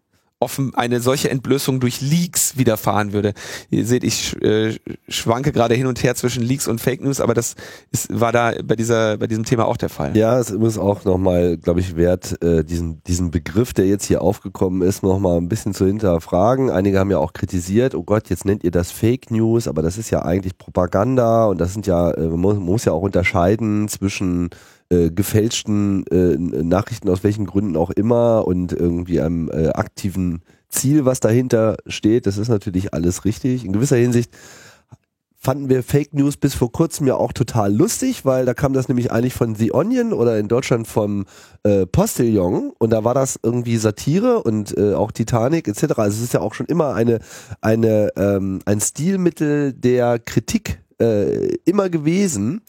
offen 0.43 0.75
eine 0.75 0.99
solche 0.99 1.29
Entblößung 1.29 1.79
durch 1.79 2.01
Leaks 2.01 2.57
widerfahren 2.57 3.13
würde. 3.13 3.33
Ihr 3.69 3.85
seht, 3.85 4.03
ich 4.03 4.35
äh, 4.41 4.77
schwanke 5.07 5.53
gerade 5.53 5.73
hin 5.73 5.87
und 5.87 6.03
her 6.03 6.15
zwischen 6.15 6.43
Leaks 6.43 6.67
und 6.67 6.81
Fake 6.81 7.01
News, 7.01 7.21
aber 7.21 7.33
das 7.33 7.55
ist, 7.91 8.19
war 8.19 8.33
da 8.33 8.51
bei 8.61 8.75
dieser 8.75 9.17
bei 9.17 9.27
diesem 9.27 9.45
Thema 9.45 9.65
auch 9.65 9.77
der 9.77 9.87
Fall. 9.87 10.15
Ja, 10.17 10.37
es 10.37 10.49
ist 10.49 10.77
auch 10.77 11.05
nochmal, 11.05 11.57
glaube 11.57 11.79
ich, 11.79 11.95
wert, 11.95 12.41
äh, 12.43 12.65
diesen 12.65 13.01
diesen 13.05 13.31
Begriff, 13.31 13.73
der 13.73 13.87
jetzt 13.87 14.05
hier 14.05 14.21
aufgekommen 14.21 14.81
ist, 14.81 15.01
nochmal 15.01 15.37
ein 15.37 15.47
bisschen 15.47 15.73
zu 15.73 15.85
hinterfragen. 15.85 16.69
Einige 16.69 16.99
haben 16.99 17.09
ja 17.09 17.19
auch 17.19 17.31
kritisiert, 17.31 17.95
oh 17.95 18.03
Gott, 18.03 18.29
jetzt 18.29 18.43
nennt 18.43 18.65
ihr 18.65 18.71
das 18.71 18.91
Fake 18.91 19.31
News, 19.31 19.69
aber 19.69 19.81
das 19.81 19.97
ist 19.97 20.09
ja 20.09 20.23
eigentlich 20.23 20.57
Propaganda 20.57 21.45
und 21.45 21.61
das 21.61 21.71
sind 21.71 21.87
ja, 21.87 22.11
äh, 22.11 22.27
man 22.27 22.39
muss, 22.39 22.57
muss 22.57 22.85
ja 22.85 22.91
auch 22.91 23.01
unterscheiden 23.01 23.87
zwischen 23.87 24.49
äh, 24.93 25.09
gefälschten 25.09 26.05
äh, 26.07 26.37
Nachrichten 26.37 27.09
aus 27.09 27.23
welchen 27.23 27.45
Gründen 27.45 27.75
auch 27.77 27.89
immer 27.89 28.45
und 28.47 28.73
irgendwie 28.73 29.19
einem 29.21 29.49
äh, 29.49 29.69
aktiven 29.69 30.41
Ziel, 30.69 31.05
was 31.05 31.19
dahinter 31.19 31.77
steht. 31.87 32.25
Das 32.25 32.37
ist 32.37 32.49
natürlich 32.49 32.93
alles 32.93 33.25
richtig. 33.25 33.65
In 33.65 33.73
gewisser 33.73 33.97
Hinsicht 33.97 34.31
fanden 35.43 35.67
wir 35.67 35.83
Fake 35.83 36.13
News 36.13 36.37
bis 36.37 36.55
vor 36.55 36.71
kurzem 36.71 37.05
ja 37.05 37.15
auch 37.15 37.33
total 37.33 37.75
lustig, 37.75 38.23
weil 38.23 38.45
da 38.45 38.53
kam 38.53 38.71
das 38.71 38.87
nämlich 38.87 39.11
eigentlich 39.11 39.33
von 39.33 39.55
The 39.55 39.73
Onion 39.73 40.13
oder 40.13 40.39
in 40.39 40.47
Deutschland 40.47 40.87
vom 40.87 41.25
äh, 41.63 41.85
Postillon 41.85 42.71
und 42.79 42.91
da 42.91 43.03
war 43.03 43.13
das 43.13 43.37
irgendwie 43.43 43.75
Satire 43.75 44.41
und 44.41 44.77
äh, 44.77 44.93
auch 44.93 45.11
Titanic 45.11 45.67
etc. 45.67 45.83
Also 45.97 46.17
es 46.17 46.21
ist 46.23 46.33
ja 46.33 46.39
auch 46.39 46.53
schon 46.53 46.67
immer 46.67 46.93
eine 46.93 47.19
eine 47.59 48.11
ähm, 48.15 48.59
ein 48.65 48.79
Stilmittel 48.79 49.73
der 49.73 50.17
Kritik 50.17 50.79
äh, 51.01 51.55
immer 51.65 51.89
gewesen 51.89 52.61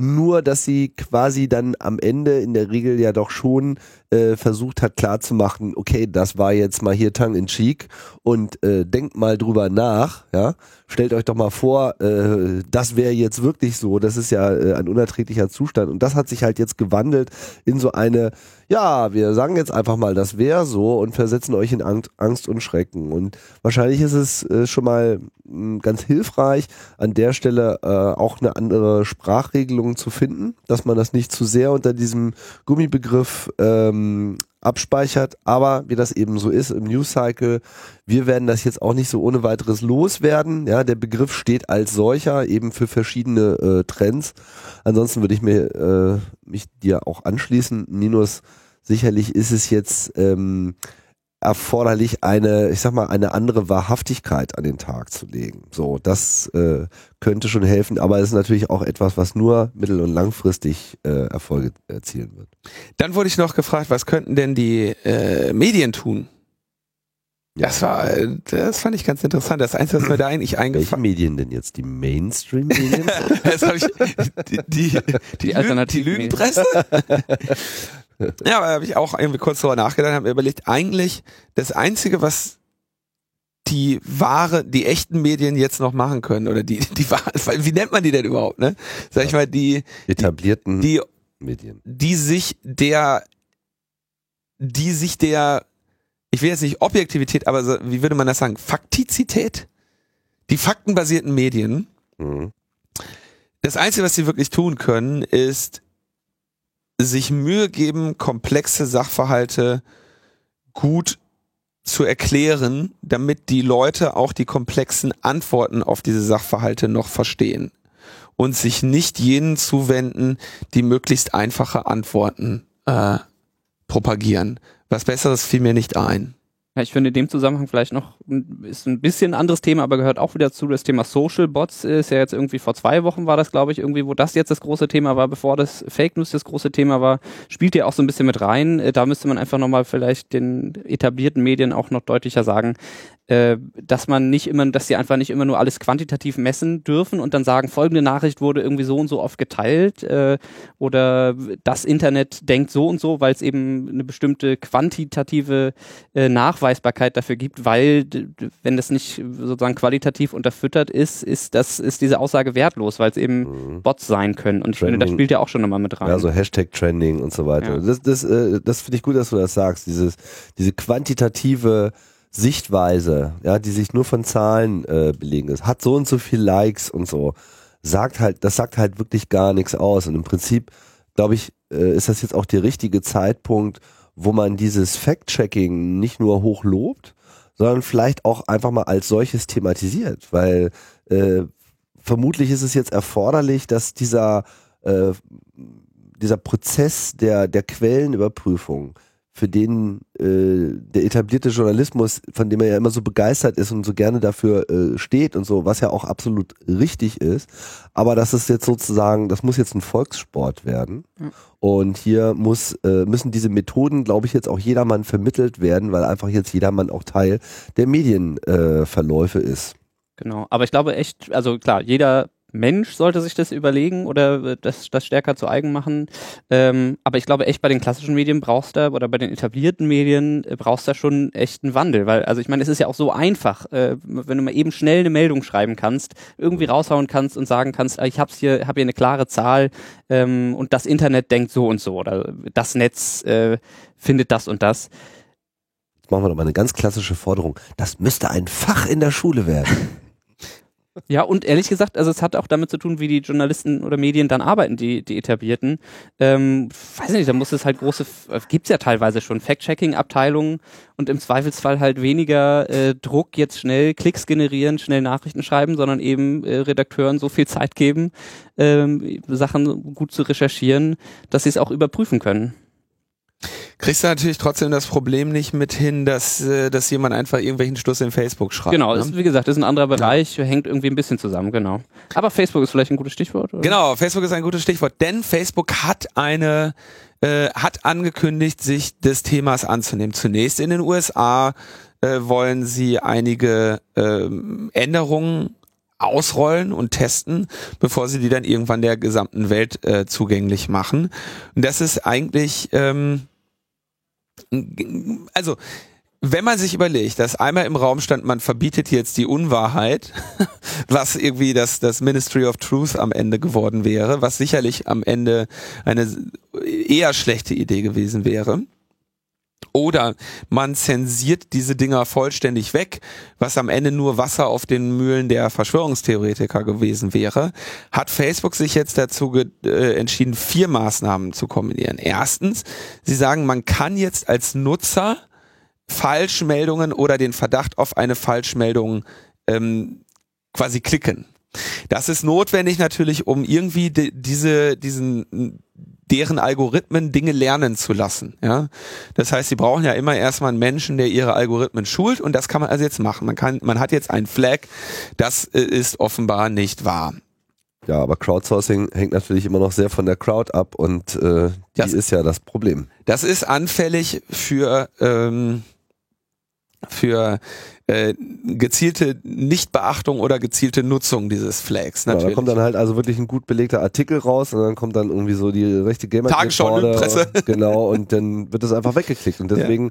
nur 0.00 0.42
dass 0.42 0.64
sie 0.64 0.88
quasi 0.88 1.48
dann 1.48 1.74
am 1.78 1.98
Ende 1.98 2.40
in 2.40 2.54
der 2.54 2.70
Regel 2.70 2.98
ja 2.98 3.12
doch 3.12 3.30
schon 3.30 3.78
äh, 4.10 4.36
versucht 4.36 4.82
hat 4.82 4.96
klarzumachen, 4.96 5.74
okay, 5.76 6.06
das 6.10 6.38
war 6.38 6.52
jetzt 6.52 6.82
mal 6.82 6.94
hier 6.94 7.12
tongue 7.12 7.38
in 7.38 7.46
cheek 7.46 7.88
und 8.22 8.62
äh, 8.64 8.84
denkt 8.84 9.16
mal 9.16 9.38
drüber 9.38 9.68
nach, 9.68 10.24
ja. 10.34 10.54
Stellt 10.86 11.12
euch 11.12 11.24
doch 11.24 11.36
mal 11.36 11.50
vor, 11.50 12.00
äh, 12.00 12.62
das 12.68 12.96
wäre 12.96 13.12
jetzt 13.12 13.42
wirklich 13.42 13.76
so, 13.76 13.98
das 13.98 14.16
ist 14.16 14.30
ja 14.30 14.52
äh, 14.52 14.74
ein 14.74 14.88
unerträglicher 14.88 15.48
Zustand 15.48 15.90
und 15.90 16.02
das 16.02 16.14
hat 16.14 16.28
sich 16.28 16.42
halt 16.42 16.58
jetzt 16.58 16.78
gewandelt 16.78 17.30
in 17.64 17.78
so 17.78 17.92
eine, 17.92 18.32
ja, 18.70 19.12
wir 19.12 19.34
sagen 19.34 19.56
jetzt 19.56 19.72
einfach 19.72 19.96
mal, 19.96 20.14
das 20.14 20.38
wäre 20.38 20.64
so 20.64 21.00
und 21.00 21.12
versetzen 21.12 21.54
euch 21.54 21.72
in 21.72 21.82
Angst 21.82 22.48
und 22.48 22.62
Schrecken. 22.62 23.10
Und 23.10 23.36
wahrscheinlich 23.62 24.00
ist 24.00 24.12
es 24.12 24.44
äh, 24.44 24.68
schon 24.68 24.84
mal 24.84 25.20
hm, 25.44 25.80
ganz 25.80 26.02
hilfreich, 26.04 26.66
an 26.96 27.12
der 27.12 27.32
Stelle 27.32 27.80
äh, 27.82 27.88
auch 27.88 28.40
eine 28.40 28.54
andere 28.54 29.04
Sprachregelung 29.04 29.96
zu 29.96 30.10
finden, 30.10 30.54
dass 30.68 30.84
man 30.84 30.96
das 30.96 31.12
nicht 31.12 31.32
zu 31.32 31.44
sehr 31.44 31.72
unter 31.72 31.92
diesem 31.92 32.32
Gummibegriff 32.64 33.50
ähm, 33.58 34.38
abspeichert, 34.60 35.36
aber 35.44 35.84
wie 35.86 35.96
das 35.96 36.12
eben 36.12 36.38
so 36.38 36.50
ist 36.50 36.70
im 36.70 36.84
News 36.84 37.12
Cycle, 37.12 37.60
wir 38.06 38.26
werden 38.26 38.46
das 38.46 38.64
jetzt 38.64 38.82
auch 38.82 38.94
nicht 38.94 39.08
so 39.08 39.22
ohne 39.22 39.42
weiteres 39.42 39.80
loswerden. 39.80 40.66
Ja, 40.66 40.84
der 40.84 40.96
Begriff 40.96 41.32
steht 41.32 41.68
als 41.68 41.94
solcher 41.94 42.46
eben 42.46 42.72
für 42.72 42.86
verschiedene 42.86 43.58
äh, 43.58 43.84
Trends. 43.84 44.34
Ansonsten 44.84 45.22
würde 45.22 45.34
ich 45.34 45.42
mir 45.42 45.74
äh, 45.74 46.18
mich 46.48 46.66
dir 46.82 47.06
auch 47.06 47.24
anschließen, 47.24 47.86
Minus. 47.88 48.42
Sicherlich 48.82 49.34
ist 49.34 49.50
es 49.50 49.70
jetzt 49.70 50.12
ähm, 50.16 50.74
erforderlich, 51.40 52.22
eine, 52.22 52.70
ich 52.70 52.80
sag 52.80 52.92
mal, 52.92 53.06
eine 53.06 53.32
andere 53.32 53.68
Wahrhaftigkeit 53.68 54.56
an 54.58 54.64
den 54.64 54.78
Tag 54.78 55.10
zu 55.10 55.26
legen. 55.26 55.62
So, 55.70 55.98
das 55.98 56.48
äh, 56.48 56.86
könnte 57.18 57.48
schon 57.48 57.62
helfen, 57.62 57.98
aber 57.98 58.18
es 58.18 58.24
ist 58.24 58.34
natürlich 58.34 58.68
auch 58.70 58.82
etwas, 58.82 59.16
was 59.16 59.34
nur 59.34 59.70
mittel- 59.74 60.00
und 60.00 60.12
langfristig 60.12 60.98
äh, 61.02 61.26
Erfolge 61.28 61.72
erzielen 61.88 62.36
wird. 62.36 62.48
Dann 62.98 63.14
wurde 63.14 63.28
ich 63.28 63.38
noch 63.38 63.54
gefragt, 63.54 63.90
was 63.90 64.06
könnten 64.06 64.36
denn 64.36 64.54
die 64.54 64.94
äh, 65.04 65.52
Medien 65.52 65.92
tun? 65.92 66.28
Das 67.56 67.82
war, 67.82 68.08
äh, 68.08 68.36
das 68.44 68.80
fand 68.80 68.94
ich 68.94 69.04
ganz 69.04 69.24
interessant. 69.24 69.60
Das 69.60 69.74
Einzige, 69.74 70.02
was 70.02 70.08
mir 70.08 70.16
da 70.16 70.28
eigentlich 70.28 70.52
Welche 70.52 70.62
eingefallen 70.62 71.02
Medien 71.02 71.36
denn 71.36 71.50
jetzt? 71.50 71.76
Die 71.76 71.82
Mainstream-Medien? 71.82 73.02
die, 74.48 74.60
die, 74.68 75.00
die, 75.40 75.52
Die 75.52 75.86
die 75.86 76.02
Lügenpresse. 76.02 76.64
ja, 78.46 78.58
aber 78.58 78.66
da 78.66 78.72
habe 78.74 78.84
ich 78.84 78.96
auch 78.96 79.18
irgendwie 79.18 79.38
kurz 79.38 79.60
drüber 79.60 79.76
nachgedacht, 79.76 80.12
habe 80.12 80.24
mir 80.24 80.30
überlegt, 80.30 80.68
eigentlich 80.68 81.22
das 81.54 81.72
Einzige, 81.72 82.22
was 82.22 82.58
die 83.66 84.00
wahre, 84.04 84.64
die 84.64 84.86
echten 84.86 85.22
Medien 85.22 85.56
jetzt 85.56 85.80
noch 85.80 85.92
machen 85.92 86.20
können, 86.22 86.48
oder 86.48 86.62
die, 86.62 86.78
die 86.78 87.10
wahre, 87.10 87.32
wie 87.64 87.72
nennt 87.72 87.92
man 87.92 88.02
die 88.02 88.10
denn 88.10 88.24
überhaupt, 88.24 88.58
ne? 88.58 88.74
Sag 89.10 89.24
ich 89.26 89.32
mal, 89.32 89.46
die, 89.46 89.84
Etablierten 90.06 90.80
die 90.80 91.00
Medien. 91.38 91.80
die 91.84 92.14
sich 92.14 92.56
der, 92.62 93.24
die 94.58 94.92
sich 94.92 95.18
der, 95.18 95.66
ich 96.30 96.42
will 96.42 96.50
jetzt 96.50 96.62
nicht 96.62 96.80
Objektivität, 96.82 97.46
aber 97.46 97.64
so, 97.64 97.78
wie 97.82 98.02
würde 98.02 98.14
man 98.14 98.26
das 98.26 98.38
sagen, 98.38 98.56
Faktizität, 98.56 99.68
die 100.50 100.56
faktenbasierten 100.58 101.34
Medien, 101.34 101.86
Mhm. 102.18 102.52
das 103.62 103.78
Einzige, 103.78 104.04
was 104.04 104.14
sie 104.14 104.26
wirklich 104.26 104.50
tun 104.50 104.76
können, 104.76 105.22
ist 105.22 105.80
sich 107.04 107.30
Mühe 107.30 107.68
geben, 107.68 108.18
komplexe 108.18 108.86
Sachverhalte 108.86 109.82
gut 110.72 111.18
zu 111.82 112.04
erklären, 112.04 112.94
damit 113.02 113.48
die 113.48 113.62
Leute 113.62 114.16
auch 114.16 114.32
die 114.32 114.44
komplexen 114.44 115.12
Antworten 115.22 115.82
auf 115.82 116.02
diese 116.02 116.22
Sachverhalte 116.22 116.88
noch 116.88 117.08
verstehen 117.08 117.72
und 118.36 118.56
sich 118.56 118.82
nicht 118.82 119.18
jenen 119.18 119.56
zuwenden, 119.56 120.38
die 120.74 120.82
möglichst 120.82 121.34
einfache 121.34 121.86
Antworten 121.86 122.66
äh, 122.86 123.18
propagieren. 123.86 124.60
Was 124.88 125.04
Besseres 125.04 125.44
fiel 125.44 125.60
mir 125.60 125.74
nicht 125.74 125.96
ein. 125.96 126.34
Ja, 126.76 126.82
ich 126.82 126.92
finde 126.92 127.08
in 127.08 127.14
dem 127.14 127.28
Zusammenhang 127.28 127.66
vielleicht 127.66 127.92
noch, 127.92 128.16
ist 128.62 128.86
ein 128.86 129.00
bisschen 129.00 129.34
anderes 129.34 129.60
Thema, 129.60 129.82
aber 129.82 129.96
gehört 129.96 130.20
auch 130.20 130.34
wieder 130.34 130.52
zu. 130.52 130.68
Das 130.68 130.84
Thema 130.84 131.02
Social 131.02 131.48
Bots 131.48 131.82
ist 131.82 132.10
ja 132.10 132.18
jetzt 132.18 132.32
irgendwie 132.32 132.60
vor 132.60 132.74
zwei 132.74 133.02
Wochen 133.02 133.26
war 133.26 133.36
das, 133.36 133.50
glaube 133.50 133.72
ich, 133.72 133.80
irgendwie, 133.80 134.06
wo 134.06 134.14
das 134.14 134.34
jetzt 134.34 134.52
das 134.52 134.60
große 134.60 134.86
Thema 134.86 135.16
war, 135.16 135.26
bevor 135.26 135.56
das 135.56 135.84
Fake 135.88 136.16
News 136.16 136.30
das 136.30 136.44
große 136.44 136.70
Thema 136.70 137.00
war, 137.00 137.18
spielt 137.48 137.74
ja 137.74 137.86
auch 137.86 137.92
so 137.92 138.04
ein 138.04 138.06
bisschen 138.06 138.26
mit 138.26 138.40
rein. 138.40 138.78
Äh, 138.78 138.92
Da 138.92 139.04
müsste 139.04 139.26
man 139.26 139.36
einfach 139.36 139.58
nochmal 139.58 139.84
vielleicht 139.84 140.32
den 140.32 140.72
etablierten 140.84 141.42
Medien 141.42 141.72
auch 141.72 141.90
noch 141.90 142.02
deutlicher 142.02 142.44
sagen, 142.44 142.74
dass 143.30 144.08
man 144.08 144.28
nicht 144.28 144.48
immer, 144.48 144.66
dass 144.70 144.88
sie 144.88 144.96
einfach 144.96 145.16
nicht 145.16 145.30
immer 145.30 145.44
nur 145.44 145.58
alles 145.58 145.78
quantitativ 145.78 146.36
messen 146.36 146.82
dürfen 146.82 147.20
und 147.20 147.32
dann 147.32 147.44
sagen, 147.44 147.68
folgende 147.68 148.02
Nachricht 148.02 148.40
wurde 148.40 148.60
irgendwie 148.60 148.82
so 148.82 148.96
und 148.96 149.06
so 149.08 149.20
oft 149.20 149.38
geteilt 149.38 150.02
äh, 150.02 150.36
oder 150.78 151.34
das 151.62 151.84
Internet 151.84 152.48
denkt 152.48 152.70
so 152.72 152.88
und 152.88 153.00
so, 153.00 153.20
weil 153.20 153.32
es 153.32 153.40
eben 153.42 153.88
eine 153.88 154.02
bestimmte 154.02 154.56
quantitative 154.56 155.74
äh, 156.14 156.28
Nachweisbarkeit 156.28 157.16
dafür 157.16 157.36
gibt, 157.36 157.64
weil 157.64 158.04
wenn 158.62 158.76
das 158.76 158.90
nicht 158.90 159.22
sozusagen 159.38 159.74
qualitativ 159.76 160.32
unterfüttert 160.32 160.90
ist, 160.90 161.22
ist 161.22 161.54
das 161.54 161.78
ist 161.78 162.00
diese 162.00 162.18
Aussage 162.18 162.54
wertlos, 162.56 162.98
weil 162.98 163.10
es 163.10 163.16
eben 163.16 163.40
Mhm. 163.40 163.82
Bots 163.82 164.06
sein 164.06 164.34
können 164.34 164.60
und 164.62 164.70
ich 164.74 164.78
finde, 164.80 164.94
das 164.98 165.06
Trending. 165.06 165.16
spielt 165.16 165.30
ja 165.30 165.38
auch 165.38 165.48
schon 165.48 165.60
nochmal 165.62 165.78
mit 165.78 166.00
rein. 166.00 166.08
Ja, 166.08 166.18
so 166.18 166.30
Hashtag 166.30 166.72
Trending 166.72 167.20
und 167.20 167.32
so 167.32 167.46
weiter. 167.46 167.76
Ja. 167.76 167.80
Das, 167.80 168.00
das, 168.02 168.24
äh, 168.24 168.60
das 168.62 168.82
finde 168.82 168.96
ich 168.96 169.02
gut, 169.02 169.14
dass 169.16 169.30
du 169.30 169.36
das 169.36 169.54
sagst. 169.54 169.86
Dieses, 169.86 170.16
diese 170.58 170.72
quantitative 170.72 171.92
Sichtweise, 172.30 173.34
ja, 173.42 173.58
die 173.58 173.70
sich 173.70 173.92
nur 173.92 174.04
von 174.04 174.24
Zahlen 174.24 174.84
äh, 174.84 175.12
belegen 175.18 175.48
ist, 175.48 175.66
hat 175.66 175.82
so 175.82 175.94
und 175.94 176.06
so 176.06 176.18
viel 176.18 176.40
Likes 176.40 176.88
und 176.88 177.08
so, 177.08 177.34
sagt 177.82 178.20
halt, 178.20 178.44
das 178.44 178.56
sagt 178.56 178.78
halt 178.78 178.98
wirklich 178.98 179.28
gar 179.28 179.52
nichts 179.52 179.74
aus. 179.74 180.06
Und 180.06 180.14
im 180.14 180.22
Prinzip, 180.22 180.70
glaube 181.14 181.34
ich, 181.34 181.52
äh, 181.72 181.92
ist 181.92 182.08
das 182.08 182.22
jetzt 182.22 182.34
auch 182.34 182.44
der 182.44 182.62
richtige 182.62 183.00
Zeitpunkt, 183.02 183.80
wo 184.14 184.32
man 184.32 184.56
dieses 184.56 184.96
Fact-Checking 184.96 185.98
nicht 185.98 186.20
nur 186.20 186.42
hoch 186.42 186.62
lobt, 186.62 187.14
sondern 187.54 187.82
vielleicht 187.82 188.24
auch 188.24 188.46
einfach 188.48 188.70
mal 188.70 188.84
als 188.84 189.08
solches 189.08 189.46
thematisiert, 189.46 190.28
weil 190.30 190.70
äh, 191.06 191.42
vermutlich 191.98 192.50
ist 192.50 192.62
es 192.62 192.74
jetzt 192.74 192.92
erforderlich, 192.92 193.66
dass 193.66 193.92
dieser 193.92 194.44
äh, 194.82 195.12
dieser 196.20 196.36
Prozess 196.36 197.12
der, 197.16 197.48
der 197.48 197.62
Quellenüberprüfung, 197.62 198.98
für 199.40 199.48
den 199.48 200.02
äh, 200.18 200.76
der 200.76 201.04
etablierte 201.04 201.48
Journalismus, 201.48 202.20
von 202.30 202.50
dem 202.50 202.60
er 202.60 202.68
ja 202.68 202.76
immer 202.76 202.90
so 202.90 203.00
begeistert 203.00 203.56
ist 203.56 203.72
und 203.72 203.86
so 203.86 203.94
gerne 203.94 204.20
dafür 204.20 204.68
äh, 204.68 204.98
steht 204.98 205.34
und 205.34 205.44
so, 205.44 205.64
was 205.64 205.80
ja 205.80 205.88
auch 205.88 206.04
absolut 206.04 206.52
richtig 206.68 207.22
ist, 207.22 207.48
aber 207.94 208.14
das 208.14 208.34
ist 208.34 208.50
jetzt 208.50 208.66
sozusagen, 208.66 209.30
das 209.30 209.42
muss 209.42 209.56
jetzt 209.56 209.74
ein 209.74 209.80
Volkssport 209.80 210.66
werden. 210.66 211.04
Und 211.58 211.96
hier 211.96 212.34
muss, 212.34 212.74
äh, 212.84 213.06
müssen 213.06 213.30
diese 213.30 213.48
Methoden, 213.48 214.04
glaube 214.04 214.26
ich, 214.26 214.34
jetzt 214.34 214.48
auch 214.48 214.58
jedermann 214.58 215.04
vermittelt 215.04 215.60
werden, 215.60 215.90
weil 215.90 216.04
einfach 216.04 216.28
jetzt 216.28 216.52
jedermann 216.52 216.90
auch 216.90 217.02
Teil 217.02 217.38
der 217.78 217.86
Medienverläufe 217.86 219.38
äh, 219.38 219.44
ist. 219.44 219.74
Genau, 220.16 220.46
aber 220.50 220.64
ich 220.64 220.70
glaube 220.70 220.96
echt, 220.96 221.32
also 221.32 221.58
klar, 221.58 221.80
jeder 221.80 222.28
Mensch 222.52 222.94
sollte 222.94 223.20
sich 223.20 223.34
das 223.34 223.52
überlegen 223.52 224.06
oder 224.06 224.44
äh, 224.44 224.56
das, 224.60 224.88
das 224.90 225.06
stärker 225.06 225.36
zu 225.36 225.48
eigen 225.48 225.72
machen. 225.72 226.06
Ähm, 226.50 226.98
aber 227.04 227.18
ich 227.18 227.26
glaube 227.26 227.46
echt, 227.46 227.62
bei 227.62 227.68
den 227.68 227.80
klassischen 227.80 228.14
Medien 228.14 228.40
brauchst 228.40 228.76
du 228.76 228.90
oder 228.90 229.08
bei 229.08 229.18
den 229.18 229.32
etablierten 229.32 229.86
Medien 229.86 230.44
äh, 230.44 230.56
brauchst 230.56 230.88
du 230.88 230.94
schon 230.94 231.32
echt 231.32 231.64
einen 231.64 231.74
Wandel. 231.74 232.06
Weil, 232.06 232.24
also 232.24 232.40
ich 232.40 232.48
meine, 232.48 232.62
es 232.62 232.68
ist 232.68 232.78
ja 232.78 232.86
auch 232.86 232.94
so 232.94 233.12
einfach, 233.12 233.66
äh, 233.72 233.96
wenn 234.02 234.38
du 234.38 234.44
mal 234.44 234.54
eben 234.54 234.72
schnell 234.72 235.00
eine 235.00 235.10
Meldung 235.10 235.42
schreiben 235.42 235.76
kannst, 235.76 236.14
irgendwie 236.38 236.64
raushauen 236.64 237.06
kannst 237.06 237.36
und 237.36 237.46
sagen 237.46 237.72
kannst, 237.72 238.00
ah, 238.00 238.06
ich 238.06 238.18
hab's 238.18 238.38
hier, 238.38 238.66
hab 238.66 238.76
hier 238.76 238.82
eine 238.82 238.92
klare 238.92 239.26
Zahl 239.26 239.70
ähm, 240.08 240.54
und 240.56 240.72
das 240.72 240.86
Internet 240.86 241.30
denkt 241.30 241.50
so 241.50 241.66
und 241.66 241.80
so 241.80 241.96
oder 241.96 242.32
das 242.54 242.74
Netz 242.74 243.22
äh, 243.24 243.58
findet 243.96 244.30
das 244.32 244.48
und 244.48 244.62
das. 244.62 244.90
Jetzt 245.96 246.10
machen 246.10 246.24
wir 246.24 246.28
doch 246.28 246.36
mal 246.36 246.42
eine 246.42 246.52
ganz 246.52 246.72
klassische 246.72 247.14
Forderung. 247.14 247.58
Das 247.76 248.00
müsste 248.00 248.30
ein 248.30 248.48
Fach 248.48 248.86
in 248.86 249.00
der 249.00 249.10
Schule 249.10 249.46
werden. 249.46 249.68
Ja, 251.06 251.22
und 251.22 251.44
ehrlich 251.44 251.68
gesagt, 251.68 251.96
also 251.96 252.10
es 252.10 252.20
hat 252.20 252.34
auch 252.34 252.48
damit 252.48 252.68
zu 252.68 252.76
tun, 252.76 252.98
wie 252.98 253.06
die 253.06 253.18
Journalisten 253.18 253.84
oder 253.84 253.96
Medien 253.96 254.26
dann 254.26 254.40
arbeiten, 254.40 254.76
die, 254.76 255.04
die 255.04 255.18
etablierten. 255.18 255.78
Ähm, 256.18 256.68
weiß 256.96 257.10
nicht, 257.10 257.28
da 257.28 257.32
muss 257.32 257.52
es 257.52 257.64
halt 257.64 257.78
große, 257.78 258.04
äh, 258.28 258.40
gibt's 258.48 258.70
ja 258.70 258.78
teilweise 258.78 259.20
schon, 259.20 259.38
Fact-Checking-Abteilungen 259.38 260.58
und 260.96 261.08
im 261.08 261.20
Zweifelsfall 261.20 261.78
halt 261.78 262.02
weniger 262.02 262.68
äh, 262.68 262.96
Druck, 262.96 263.38
jetzt 263.38 263.60
schnell 263.60 263.94
Klicks 263.94 264.26
generieren, 264.26 264.78
schnell 264.78 265.00
Nachrichten 265.00 265.44
schreiben, 265.44 265.76
sondern 265.76 266.00
eben 266.00 266.44
äh, 266.44 266.56
Redakteuren 266.56 267.20
so 267.20 267.28
viel 267.28 267.46
Zeit 267.46 267.76
geben, 267.76 268.10
ähm, 268.58 269.22
Sachen 269.28 269.94
gut 269.94 270.10
zu 270.10 270.22
recherchieren, 270.22 270.96
dass 271.30 271.44
sie 271.44 271.50
es 271.50 271.56
auch 271.56 271.70
überprüfen 271.70 272.18
können. 272.18 272.54
Kriegst 273.80 274.04
du 274.04 274.08
natürlich 274.08 274.38
trotzdem 274.38 274.70
das 274.70 274.86
Problem 274.86 275.30
nicht 275.30 275.54
mit 275.54 275.72
hin, 275.72 276.04
dass, 276.04 276.40
äh, 276.40 276.70
dass 276.70 276.90
jemand 276.90 277.14
einfach 277.14 277.38
irgendwelchen 277.38 277.76
Schluss 277.76 278.00
in 278.00 278.10
Facebook 278.10 278.52
schreibt. 278.52 278.72
Genau, 278.72 278.94
ne? 278.94 279.00
ist, 279.00 279.16
wie 279.16 279.22
gesagt, 279.22 279.48
ist 279.48 279.56
ein 279.56 279.64
anderer 279.64 279.86
Bereich, 279.86 280.36
hängt 280.38 280.66
irgendwie 280.66 280.88
ein 280.88 280.94
bisschen 280.94 281.18
zusammen, 281.18 281.50
genau. 281.50 281.80
Aber 282.14 282.30
Facebook 282.30 282.62
ist 282.62 282.70
vielleicht 282.70 282.90
ein 282.90 282.96
gutes 282.96 283.12
Stichwort. 283.12 283.54
Oder? 283.54 283.62
Genau, 283.62 283.96
Facebook 283.96 284.24
ist 284.24 284.32
ein 284.32 284.42
gutes 284.42 284.62
Stichwort, 284.62 284.94
denn 285.00 285.22
Facebook 285.22 285.72
hat 285.82 286.08
eine 286.14 286.74
äh, 287.22 287.48
hat 287.50 287.84
angekündigt, 287.84 288.62
sich 288.62 288.98
des 289.00 289.22
Themas 289.22 289.64
anzunehmen. 289.64 290.14
Zunächst 290.14 290.60
in 290.60 290.70
den 290.70 290.80
USA 290.80 291.54
äh, 292.00 292.18
wollen 292.20 292.64
sie 292.64 292.98
einige 292.98 293.80
ähm, 293.96 294.70
Änderungen 294.72 295.54
ausrollen 295.98 296.72
und 296.72 296.92
testen, 296.92 297.46
bevor 297.78 298.08
sie 298.08 298.20
die 298.20 298.30
dann 298.30 298.44
irgendwann 298.44 298.80
der 298.80 298.96
gesamten 298.96 299.50
Welt 299.50 299.84
äh, 299.84 300.06
zugänglich 300.06 300.68
machen. 300.68 301.10
Und 301.54 301.64
das 301.64 301.80
ist 301.82 302.06
eigentlich, 302.06 302.70
ähm, 302.72 303.26
also 305.34 305.56
wenn 306.22 306.44
man 306.44 306.58
sich 306.58 306.74
überlegt, 306.74 307.18
dass 307.18 307.34
einmal 307.36 307.64
im 307.64 307.76
Raum 307.76 308.00
stand, 308.00 308.24
man 308.24 308.40
verbietet 308.40 308.90
jetzt 308.90 309.16
die 309.16 309.24
Unwahrheit, 309.24 310.12
was 310.88 311.16
irgendwie 311.16 311.54
das, 311.54 311.80
das 311.80 312.02
Ministry 312.02 312.44
of 312.44 312.58
Truth 312.58 312.96
am 312.96 313.10
Ende 313.10 313.38
geworden 313.38 313.84
wäre, 313.84 314.20
was 314.20 314.36
sicherlich 314.36 314.86
am 314.86 315.02
Ende 315.02 315.46
eine 315.84 316.06
eher 316.62 317.14
schlechte 317.14 317.54
Idee 317.54 317.80
gewesen 317.80 318.26
wäre. 318.26 318.62
Oder 319.72 320.14
man 320.48 320.74
zensiert 320.74 321.52
diese 321.52 321.76
Dinger 321.76 322.04
vollständig 322.04 322.74
weg, 322.74 323.00
was 323.38 323.56
am 323.56 323.68
Ende 323.68 323.92
nur 323.92 324.16
Wasser 324.16 324.48
auf 324.48 324.66
den 324.66 324.96
Mühlen 324.96 325.28
der 325.28 325.48
Verschwörungstheoretiker 325.48 326.64
gewesen 326.64 327.14
wäre. 327.14 327.52
Hat 327.92 328.10
Facebook 328.10 328.56
sich 328.56 328.74
jetzt 328.74 328.98
dazu 328.98 329.34
äh, 329.64 329.94
entschieden, 329.94 330.34
vier 330.34 330.66
Maßnahmen 330.66 331.32
zu 331.32 331.46
kombinieren. 331.46 331.98
Erstens, 331.98 332.64
sie 333.04 333.14
sagen, 333.14 333.46
man 333.46 333.64
kann 333.64 333.96
jetzt 333.96 334.28
als 334.28 334.54
Nutzer 334.54 335.18
Falschmeldungen 335.88 336.92
oder 336.92 337.18
den 337.18 337.32
Verdacht 337.32 337.76
auf 337.78 337.96
eine 337.96 338.14
Falschmeldung 338.14 339.04
ähm, 339.46 340.04
quasi 340.52 340.80
klicken. 340.80 341.26
Das 341.88 342.08
ist 342.08 342.22
notwendig 342.22 342.78
natürlich, 342.78 343.26
um 343.26 343.44
irgendwie 343.44 343.90
die, 343.90 344.12
diese, 344.12 344.76
diesen, 344.76 345.62
deren 346.10 346.38
Algorithmen 346.38 347.12
Dinge 347.12 347.32
lernen 347.32 347.76
zu 347.76 347.92
lassen. 347.92 348.34
Ja, 348.42 348.68
das 349.14 349.32
heißt, 349.32 349.48
sie 349.48 349.56
brauchen 349.56 349.84
ja 349.84 349.92
immer 349.92 350.16
erstmal 350.16 350.50
einen 350.50 350.58
Menschen, 350.58 350.96
der 350.96 351.08
ihre 351.08 351.34
Algorithmen 351.34 351.86
schult, 351.86 352.20
und 352.20 352.32
das 352.32 352.48
kann 352.48 352.60
man 352.60 352.70
also 352.70 352.84
jetzt 352.84 352.98
machen. 352.98 353.26
Man 353.26 353.36
kann, 353.36 353.60
man 353.62 353.78
hat 353.78 353.92
jetzt 353.92 354.10
ein 354.10 354.26
Flag, 354.26 354.60
das 355.16 355.44
äh, 355.44 355.60
ist 355.60 356.00
offenbar 356.00 356.48
nicht 356.48 356.84
wahr. 356.84 357.14
Ja, 357.86 358.02
aber 358.02 358.16
Crowdsourcing 358.16 358.90
hängt 358.92 359.12
natürlich 359.12 359.46
immer 359.46 359.58
noch 359.58 359.72
sehr 359.72 359.88
von 359.88 360.04
der 360.04 360.16
Crowd 360.16 360.52
ab 360.52 360.74
und 360.74 361.16
äh, 361.16 361.48
die 361.48 361.54
das, 361.74 361.92
ist 361.92 362.10
ja 362.10 362.22
das 362.22 362.38
Problem. 362.38 362.88
Das 363.06 363.24
ist 363.24 363.42
anfällig 363.44 364.22
für 364.30 364.90
ähm, 365.00 365.62
für 366.88 367.38
äh, 367.86 368.14
gezielte 368.44 369.18
Nichtbeachtung 369.22 370.20
oder 370.20 370.38
gezielte 370.38 370.82
Nutzung 370.82 371.28
dieses 371.28 371.60
Flags. 371.60 372.06
Natürlich. 372.06 372.24
Ja, 372.24 372.28
da 372.30 372.34
kommt 372.34 372.48
dann 372.48 372.58
halt 372.58 372.76
also 372.76 372.96
wirklich 372.96 373.18
ein 373.18 373.26
gut 373.26 373.46
belegter 373.46 373.80
Artikel 373.82 374.18
raus 374.18 374.54
und 374.54 374.62
dann 374.62 374.74
kommt 374.74 374.96
dann 374.96 375.10
irgendwie 375.10 375.34
so 375.34 375.50
die 375.50 375.64
rechte 375.64 376.08
gamer 376.08 376.30
Tagesschau, 376.30 376.80
Presse. 376.92 377.30
Genau, 377.44 377.90
und 377.90 378.12
dann 378.12 378.52
wird 378.52 378.62
das 378.62 378.72
einfach 378.72 378.94
weggeklickt. 378.94 379.40
Und 379.40 379.50
deswegen 379.50 379.90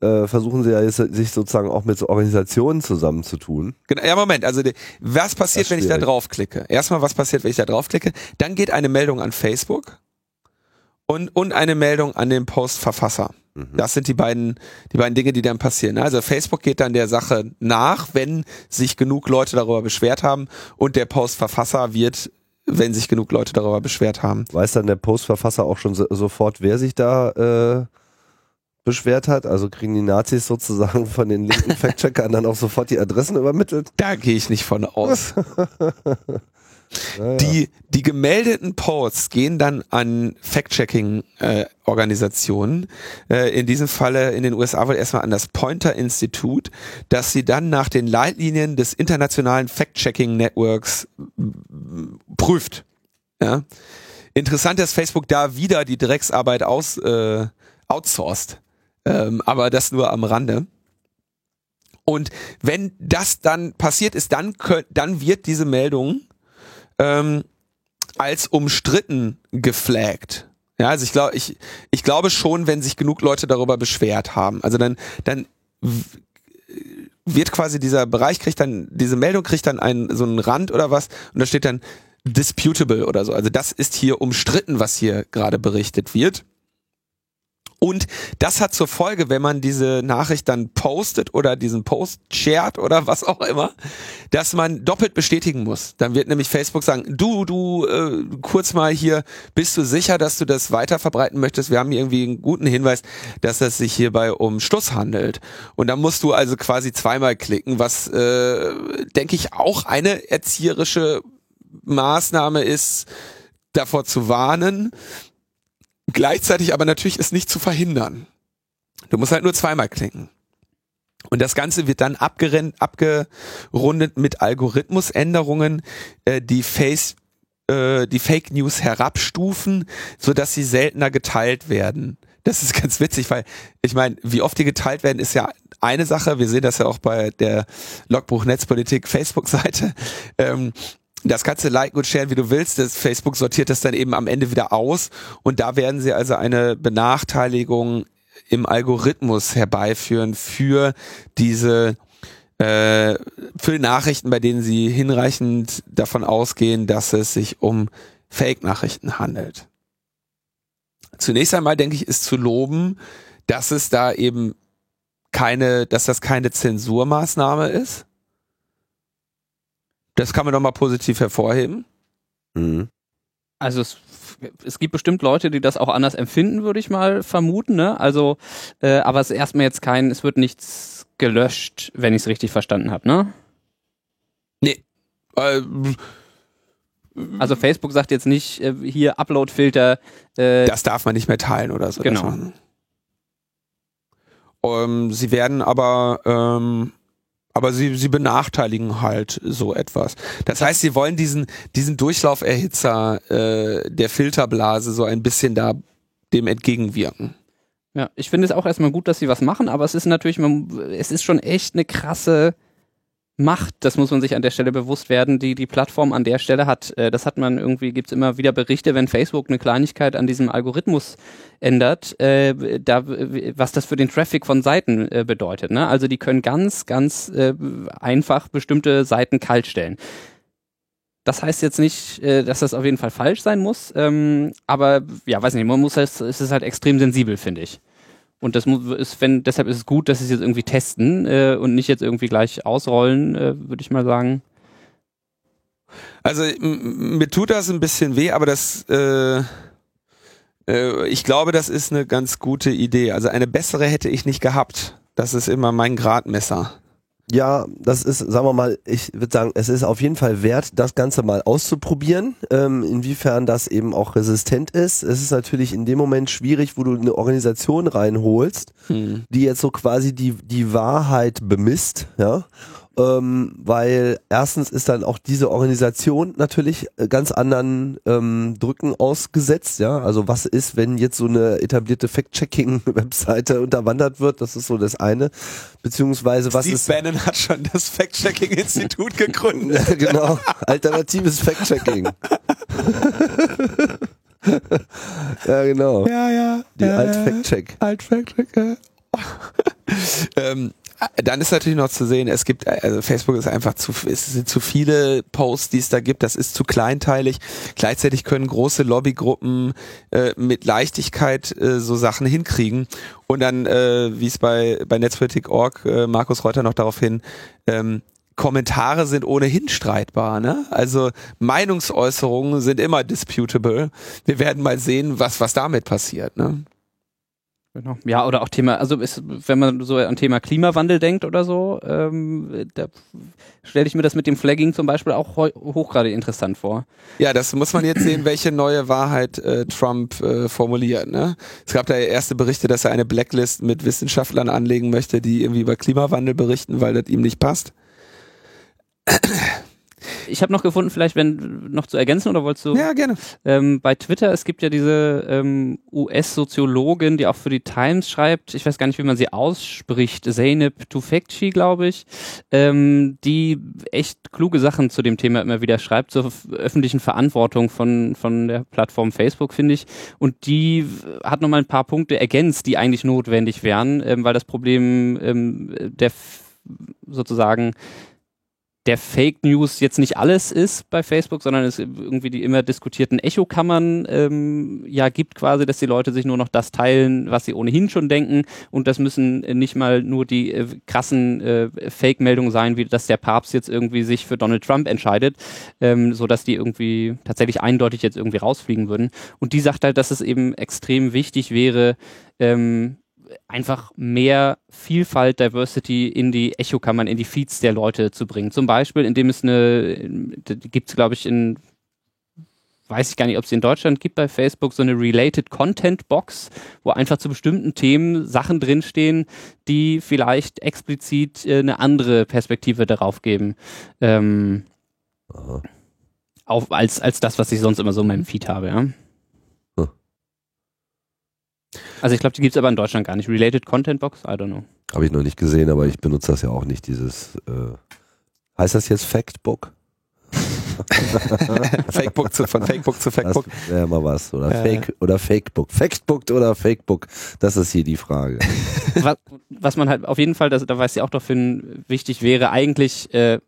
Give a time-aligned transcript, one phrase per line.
[0.00, 0.22] ja.
[0.22, 3.74] äh, versuchen sie ja jetzt, sich sozusagen auch mit so Organisationen zusammenzutun.
[3.88, 6.64] Genau, ja, Moment, also die, was passiert, wenn ich da draufklicke?
[6.68, 8.12] Erstmal, was passiert, wenn ich da draufklicke?
[8.38, 9.98] Dann geht eine Meldung an Facebook
[11.06, 13.30] und, und eine Meldung an den Postverfasser.
[13.54, 13.76] Mhm.
[13.76, 14.58] Das sind die beiden,
[14.92, 15.98] die beiden Dinge, die dann passieren.
[15.98, 20.96] Also Facebook geht dann der Sache nach, wenn sich genug Leute darüber beschwert haben und
[20.96, 22.30] der Postverfasser wird
[22.64, 24.44] wenn sich genug Leute darüber beschwert haben.
[24.52, 27.86] Weiß dann der Postverfasser auch schon so, sofort, wer sich da äh,
[28.84, 29.46] beschwert hat?
[29.46, 33.90] Also kriegen die Nazis sozusagen von den linken Fact-Checkern dann auch sofort die Adressen übermittelt?
[33.96, 35.34] Da gehe ich nicht von aus.
[37.40, 42.88] Die, die gemeldeten Posts gehen dann an Fact-Checking-Organisationen.
[43.28, 46.70] Äh, äh, in diesem Falle in den USA wohl erstmal an das Pointer Institute,
[47.08, 51.08] dass sie dann nach den Leitlinien des internationalen Fact-Checking-Networks
[52.36, 52.84] prüft.
[53.42, 53.62] Ja?
[54.34, 57.46] Interessant, dass Facebook da wieder die Drecksarbeit aus, äh,
[57.88, 58.60] outsourced.
[59.04, 60.66] Ähm, aber das nur am Rande.
[62.04, 66.22] Und wenn das dann passiert ist, dann, könnt, dann wird diese Meldung
[66.98, 67.44] ähm,
[68.18, 70.48] als umstritten geflaggt.
[70.78, 71.56] Ja, also ich glaube, ich,
[71.90, 74.62] ich glaube schon, wenn sich genug Leute darüber beschwert haben.
[74.62, 75.46] Also dann, dann
[77.24, 80.90] wird quasi dieser Bereich kriegt dann, diese Meldung kriegt dann einen, so einen Rand oder
[80.90, 81.80] was und da steht dann
[82.24, 83.32] disputable oder so.
[83.32, 86.44] Also das ist hier umstritten, was hier gerade berichtet wird.
[87.82, 88.06] Und
[88.38, 93.08] das hat zur Folge, wenn man diese Nachricht dann postet oder diesen Post shared oder
[93.08, 93.72] was auch immer,
[94.30, 95.96] dass man doppelt bestätigen muss.
[95.96, 99.24] Dann wird nämlich Facebook sagen, du, du, äh, kurz mal hier,
[99.56, 101.70] bist du sicher, dass du das weiter verbreiten möchtest?
[101.70, 103.02] Wir haben irgendwie einen guten Hinweis,
[103.40, 105.40] dass es sich hierbei um Schluss handelt.
[105.74, 108.74] Und dann musst du also quasi zweimal klicken, was, äh,
[109.16, 111.20] denke ich, auch eine erzieherische
[111.82, 113.08] Maßnahme ist,
[113.72, 114.92] davor zu warnen,
[116.12, 118.26] Gleichzeitig aber natürlich ist nicht zu verhindern.
[119.10, 120.28] Du musst halt nur zweimal klicken.
[121.30, 125.82] Und das Ganze wird dann abgerundet mit Algorithmusänderungen,
[126.24, 127.14] äh, die Face
[127.68, 132.18] äh, die Fake News herabstufen, so dass sie seltener geteilt werden.
[132.44, 133.44] Das ist ganz witzig, weil
[133.82, 136.38] ich meine, wie oft die geteilt werden, ist ja eine Sache.
[136.38, 137.66] Wir sehen das ja auch bei der
[138.08, 139.94] Logbuch Netzpolitik Facebook-Seite.
[140.38, 140.72] Ähm,
[141.24, 142.78] das kannst du liken und sharen, wie du willst.
[142.78, 145.10] Das Facebook sortiert das dann eben am Ende wieder aus.
[145.42, 148.06] Und da werden sie also eine Benachteiligung
[148.48, 150.94] im Algorithmus herbeiführen für
[151.38, 151.96] diese
[152.58, 153.14] äh,
[153.56, 157.88] für Nachrichten, bei denen sie hinreichend davon ausgehen, dass es sich um
[158.28, 159.68] Fake-Nachrichten handelt.
[161.18, 162.98] Zunächst einmal denke ich, ist zu loben,
[163.46, 164.54] dass es da eben
[165.32, 168.06] keine, dass das keine Zensurmaßnahme ist,
[170.14, 171.84] das kann man doch mal positiv hervorheben.
[172.54, 172.88] Mhm.
[173.58, 173.98] Also es,
[174.64, 177.76] es gibt bestimmt Leute, die das auch anders empfinden, würde ich mal vermuten.
[177.76, 177.98] Ne?
[177.98, 178.36] Also,
[178.80, 182.50] äh, aber es ist erstmal jetzt kein, es wird nichts gelöscht, wenn ich es richtig
[182.50, 183.32] verstanden habe, ne?
[184.60, 184.84] Nee.
[185.36, 185.62] Äh,
[187.38, 190.00] also Facebook sagt jetzt nicht, äh, hier Upload-Filter.
[190.36, 192.02] Äh, das darf man nicht mehr teilen oder so.
[192.02, 192.52] Genau.
[194.64, 196.92] Ähm, sie werden aber ähm,
[197.54, 200.14] aber sie, sie benachteiligen halt so etwas.
[200.44, 205.74] Das heißt, sie wollen diesen, diesen Durchlauferhitzer äh, der Filterblase so ein bisschen da
[206.32, 207.34] dem entgegenwirken.
[207.94, 210.38] Ja, ich finde es auch erstmal gut, dass sie was machen, aber es ist natürlich,
[210.38, 212.54] es ist schon echt eine krasse
[213.38, 216.38] Macht, das muss man sich an der Stelle bewusst werden, die die Plattform an der
[216.38, 216.96] Stelle hat.
[216.98, 220.26] Äh, das hat man irgendwie, gibt es immer wieder Berichte, wenn Facebook eine Kleinigkeit an
[220.26, 221.16] diesem Algorithmus
[221.58, 223.04] ändert, äh, da,
[223.56, 225.70] was das für den Traffic von Seiten äh, bedeutet.
[225.70, 225.86] Ne?
[225.88, 227.54] Also die können ganz, ganz äh,
[228.00, 229.96] einfach bestimmte Seiten kaltstellen.
[231.24, 235.02] Das heißt jetzt nicht, äh, dass das auf jeden Fall falsch sein muss, ähm, aber
[235.24, 237.80] ja, weiß nicht, man muss es, es ist halt extrem sensibel, finde ich.
[238.42, 241.26] Und das muss, ist, wenn, deshalb ist es gut, dass sie es jetzt irgendwie testen
[241.26, 244.42] äh, und nicht jetzt irgendwie gleich ausrollen, äh, würde ich mal sagen.
[246.24, 249.42] Also mir tut das ein bisschen weh, aber das, äh,
[250.68, 253.12] äh, ich glaube, das ist eine ganz gute Idee.
[253.12, 254.98] Also eine bessere hätte ich nicht gehabt.
[255.14, 256.81] Das ist immer mein Gradmesser.
[257.30, 260.70] Ja, das ist, sagen wir mal, ich würde sagen, es ist auf jeden Fall wert,
[260.74, 265.02] das Ganze mal auszuprobieren, ähm, inwiefern das eben auch resistent ist.
[265.02, 269.24] Es ist natürlich in dem Moment schwierig, wo du eine Organisation reinholst, hm.
[269.30, 272.44] die jetzt so quasi die, die Wahrheit bemisst, ja
[272.98, 279.78] ähm, weil erstens ist dann auch diese Organisation natürlich äh, ganz anderen ähm, Drücken ausgesetzt,
[279.78, 279.98] ja.
[279.98, 284.40] Also was ist, wenn jetzt so eine etablierte Fact-Checking-Webseite unterwandert wird?
[284.40, 285.30] Das ist so das eine.
[285.82, 286.88] Beziehungsweise was Steve ist.
[286.88, 289.88] Bannon hat schon das Fact-Checking-Institut gegründet.
[289.88, 290.38] ja, genau.
[290.66, 292.04] Alternatives Fact-Checking.
[295.46, 296.06] ja, genau.
[296.06, 296.62] Ja, ja.
[296.74, 297.76] Die Alt-Fact-Check.
[297.78, 298.76] Alt-Fact-Check, ja.
[300.36, 300.72] ähm,
[301.16, 304.48] dann ist natürlich noch zu sehen, es gibt, also Facebook ist einfach zu, es sind
[304.48, 307.38] zu viele Posts, die es da gibt, das ist zu kleinteilig.
[307.74, 309.72] Gleichzeitig können große Lobbygruppen
[310.10, 312.86] äh, mit Leichtigkeit äh, so Sachen hinkriegen.
[313.26, 317.22] Und dann, äh, wie es bei, bei Netzpolitik.org, äh, Markus Reuter noch darauf hin,
[317.66, 318.02] ähm,
[318.36, 320.64] Kommentare sind ohnehin streitbar, ne?
[320.70, 323.90] Also Meinungsäußerungen sind immer disputable.
[324.24, 326.64] Wir werden mal sehen, was, was damit passiert, ne?
[327.74, 327.96] Genau.
[328.04, 331.80] Ja, oder auch Thema, also ist, wenn man so an Thema Klimawandel denkt oder so,
[331.82, 332.88] ähm, da
[333.62, 336.84] stelle ich mir das mit dem Flagging zum Beispiel auch hochgradig interessant vor.
[337.18, 341.06] Ja, das muss man jetzt sehen, welche neue Wahrheit äh, Trump äh, formuliert.
[341.06, 341.34] Ne?
[341.66, 345.62] Es gab da erste Berichte, dass er eine Blacklist mit Wissenschaftlern anlegen möchte, die irgendwie
[345.62, 347.72] über Klimawandel berichten, weil das ihm nicht passt.
[350.26, 352.76] Ich habe noch gefunden, vielleicht wenn noch zu ergänzen oder wolltest du?
[352.76, 353.16] Ja, gerne.
[353.44, 358.54] Ähm, bei Twitter, es gibt ja diese ähm, US-Soziologin, die auch für die Times schreibt,
[358.54, 362.06] ich weiß gar nicht, wie man sie ausspricht, Zeynep Tufekci, glaube ich,
[362.50, 363.58] ähm, die
[363.90, 368.64] echt kluge Sachen zu dem Thema immer wieder schreibt, zur öffentlichen Verantwortung von, von der
[368.64, 369.86] Plattform Facebook, finde ich.
[370.18, 370.86] Und die
[371.24, 375.74] hat nochmal ein paar Punkte ergänzt, die eigentlich notwendig wären, ähm, weil das Problem ähm,
[375.78, 376.12] der
[377.06, 377.72] sozusagen
[378.86, 383.18] der Fake News jetzt nicht alles ist bei Facebook, sondern es irgendwie die immer diskutierten
[383.20, 387.54] Echokammern ähm, ja gibt quasi, dass die Leute sich nur noch das teilen, was sie
[387.54, 392.76] ohnehin schon denken und das müssen nicht mal nur die äh, krassen äh, Fake-Meldungen sein,
[392.76, 395.36] wie dass der Papst jetzt irgendwie sich für Donald Trump entscheidet,
[395.80, 399.10] ähm, so dass die irgendwie tatsächlich eindeutig jetzt irgendwie rausfliegen würden.
[399.38, 401.96] Und die sagt halt, dass es eben extrem wichtig wäre,
[402.38, 402.96] ähm,
[403.48, 408.50] einfach mehr Vielfalt, Diversity in die Echokammern, in die Feeds der Leute zu bringen.
[408.50, 409.96] Zum Beispiel, indem es eine,
[410.44, 411.58] gibt es glaube ich in,
[412.88, 416.08] weiß ich gar nicht, ob es in Deutschland gibt bei Facebook, so eine Related Content
[416.08, 416.50] Box,
[416.84, 419.26] wo einfach zu bestimmten Themen Sachen drinstehen,
[419.68, 423.56] die vielleicht explizit äh, eine andere Perspektive darauf geben.
[424.00, 424.64] Ähm,
[426.44, 428.86] auf, als, als das, was ich sonst immer so in meinem Feed habe, ja.
[432.00, 433.28] Also ich glaube, die gibt es aber in Deutschland gar nicht.
[433.28, 434.64] Related Content Box, I don't know.
[434.94, 437.72] Habe ich noch nicht gesehen, aber ich benutze das ja auch nicht, dieses äh,
[438.58, 439.72] heißt das jetzt Factbook?
[441.90, 443.44] Fakebook zu, von Fakebook zu Fakebook.
[443.44, 444.32] Das wäre mal was.
[444.32, 444.62] Oder äh.
[444.62, 445.70] Fake oder Fakebook.
[445.70, 447.06] Factbook oder Fakebook.
[447.40, 448.38] Das ist hier die Frage.
[448.94, 449.16] was,
[449.50, 452.50] was man halt auf jeden Fall, das, da weiß ich auch doch für wichtig wäre,
[452.50, 453.40] eigentlich äh,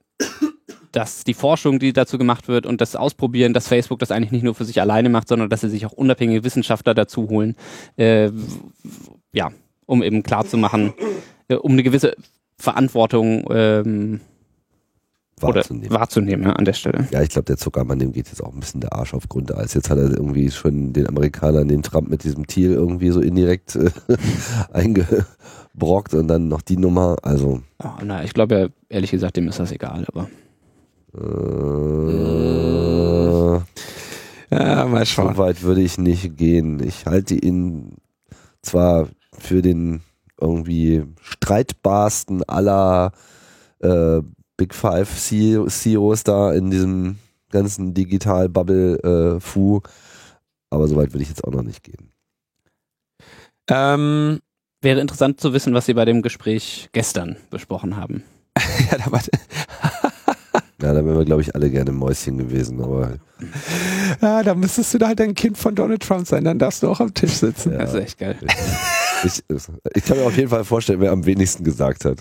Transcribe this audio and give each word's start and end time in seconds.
dass 0.94 1.24
die 1.24 1.34
Forschung, 1.34 1.80
die 1.80 1.92
dazu 1.92 2.18
gemacht 2.18 2.46
wird 2.46 2.66
und 2.66 2.80
das 2.80 2.94
Ausprobieren, 2.94 3.52
dass 3.52 3.66
Facebook 3.66 3.98
das 3.98 4.12
eigentlich 4.12 4.30
nicht 4.30 4.44
nur 4.44 4.54
für 4.54 4.64
sich 4.64 4.80
alleine 4.80 5.08
macht, 5.08 5.28
sondern 5.28 5.50
dass 5.50 5.62
sie 5.62 5.68
sich 5.68 5.86
auch 5.86 5.92
unabhängige 5.92 6.44
Wissenschaftler 6.44 6.94
dazu 6.94 7.28
holen, 7.28 7.56
äh, 7.96 8.30
ja, 9.32 9.50
um 9.86 10.02
eben 10.02 10.22
klarzumachen, 10.22 10.94
äh, 11.48 11.56
um 11.56 11.72
eine 11.72 11.82
gewisse 11.82 12.14
Verantwortung 12.56 13.44
ähm, 13.50 14.20
wahrzunehmen, 15.40 15.90
wahrzunehmen 15.90 16.44
ja, 16.44 16.52
an 16.52 16.64
der 16.64 16.74
Stelle. 16.74 17.08
Ja, 17.10 17.22
ich 17.22 17.30
glaube, 17.30 17.46
der 17.46 17.56
Zuckermann, 17.56 17.98
dem 17.98 18.12
geht 18.12 18.28
jetzt 18.28 18.42
auch 18.42 18.52
ein 18.52 18.60
bisschen 18.60 18.80
der 18.80 18.92
Arsch 18.92 19.14
auf 19.14 19.28
Grundeis. 19.28 19.74
Jetzt 19.74 19.90
hat 19.90 19.98
er 19.98 20.10
irgendwie 20.10 20.50
schon 20.52 20.92
den 20.92 21.08
Amerikanern 21.08 21.66
den 21.66 21.82
Trump 21.82 22.08
mit 22.08 22.22
diesem 22.22 22.46
Thiel 22.46 22.70
irgendwie 22.72 23.10
so 23.10 23.20
indirekt 23.20 23.74
äh, 23.74 23.90
eingebrockt 24.72 26.14
und 26.14 26.28
dann 26.28 26.46
noch 26.46 26.62
die 26.62 26.76
Nummer. 26.76 27.16
Also. 27.22 27.62
Oh, 27.82 27.88
na, 28.04 28.22
ich 28.22 28.32
glaube 28.32 28.54
ja, 28.54 28.68
ehrlich 28.88 29.10
gesagt, 29.10 29.36
dem 29.36 29.48
ist 29.48 29.58
das 29.58 29.72
egal, 29.72 30.04
aber. 30.06 30.28
Äh, 31.16 32.24
ja, 34.50 34.86
mal 34.86 35.06
schauen. 35.06 35.34
So 35.34 35.38
weit 35.38 35.62
würde 35.62 35.82
ich 35.82 35.98
nicht 35.98 36.36
gehen. 36.36 36.82
Ich 36.82 37.06
halte 37.06 37.34
ihn 37.34 37.96
zwar 38.62 39.08
für 39.38 39.62
den 39.62 40.02
irgendwie 40.40 41.04
streitbarsten 41.20 42.42
aller 42.44 43.12
äh, 43.80 44.20
Big 44.56 44.74
Five 44.74 45.10
CEOs 45.18 46.24
da 46.24 46.52
in 46.52 46.70
diesem 46.70 47.18
ganzen 47.50 47.94
Digital-Bubble-Fu, 47.94 49.78
äh, 49.78 49.80
aber 50.70 50.88
so 50.88 50.96
weit 50.96 51.12
würde 51.12 51.22
ich 51.22 51.28
jetzt 51.28 51.44
auch 51.44 51.52
noch 51.52 51.62
nicht 51.62 51.82
gehen. 51.82 52.10
Ähm, 53.70 54.40
wäre 54.82 55.00
interessant 55.00 55.40
zu 55.40 55.52
wissen, 55.52 55.72
was 55.74 55.86
Sie 55.86 55.94
bei 55.94 56.04
dem 56.04 56.22
Gespräch 56.22 56.88
gestern 56.92 57.36
besprochen 57.50 57.96
haben. 57.96 58.24
ja, 58.90 58.98
da 58.98 59.10
war, 59.10 59.20
ja, 60.84 60.92
da 60.92 61.04
wären 61.04 61.16
wir, 61.16 61.24
glaube 61.24 61.40
ich, 61.40 61.54
alle 61.54 61.70
gerne 61.70 61.92
Mäuschen 61.92 62.36
gewesen, 62.36 62.82
aber. 62.82 63.14
Ja, 64.20 64.42
da 64.42 64.54
müsstest 64.54 64.92
du 64.92 64.98
da 64.98 65.08
halt 65.08 65.20
ein 65.20 65.34
Kind 65.34 65.56
von 65.56 65.74
Donald 65.74 66.02
Trump 66.02 66.26
sein, 66.26 66.44
dann 66.44 66.58
darfst 66.58 66.82
du 66.82 66.88
auch 66.88 67.00
am 67.00 67.14
Tisch 67.14 67.32
sitzen. 67.32 67.72
Ja, 67.72 67.78
das 67.78 67.94
ist 67.94 68.00
echt 68.00 68.18
geil. 68.18 68.36
Ich, 69.24 69.42
ich 69.94 70.04
kann 70.04 70.18
mir 70.18 70.24
auf 70.24 70.36
jeden 70.36 70.50
Fall 70.50 70.64
vorstellen, 70.64 71.00
wer 71.00 71.10
am 71.10 71.24
wenigsten 71.24 71.64
gesagt 71.64 72.04
hat. 72.04 72.18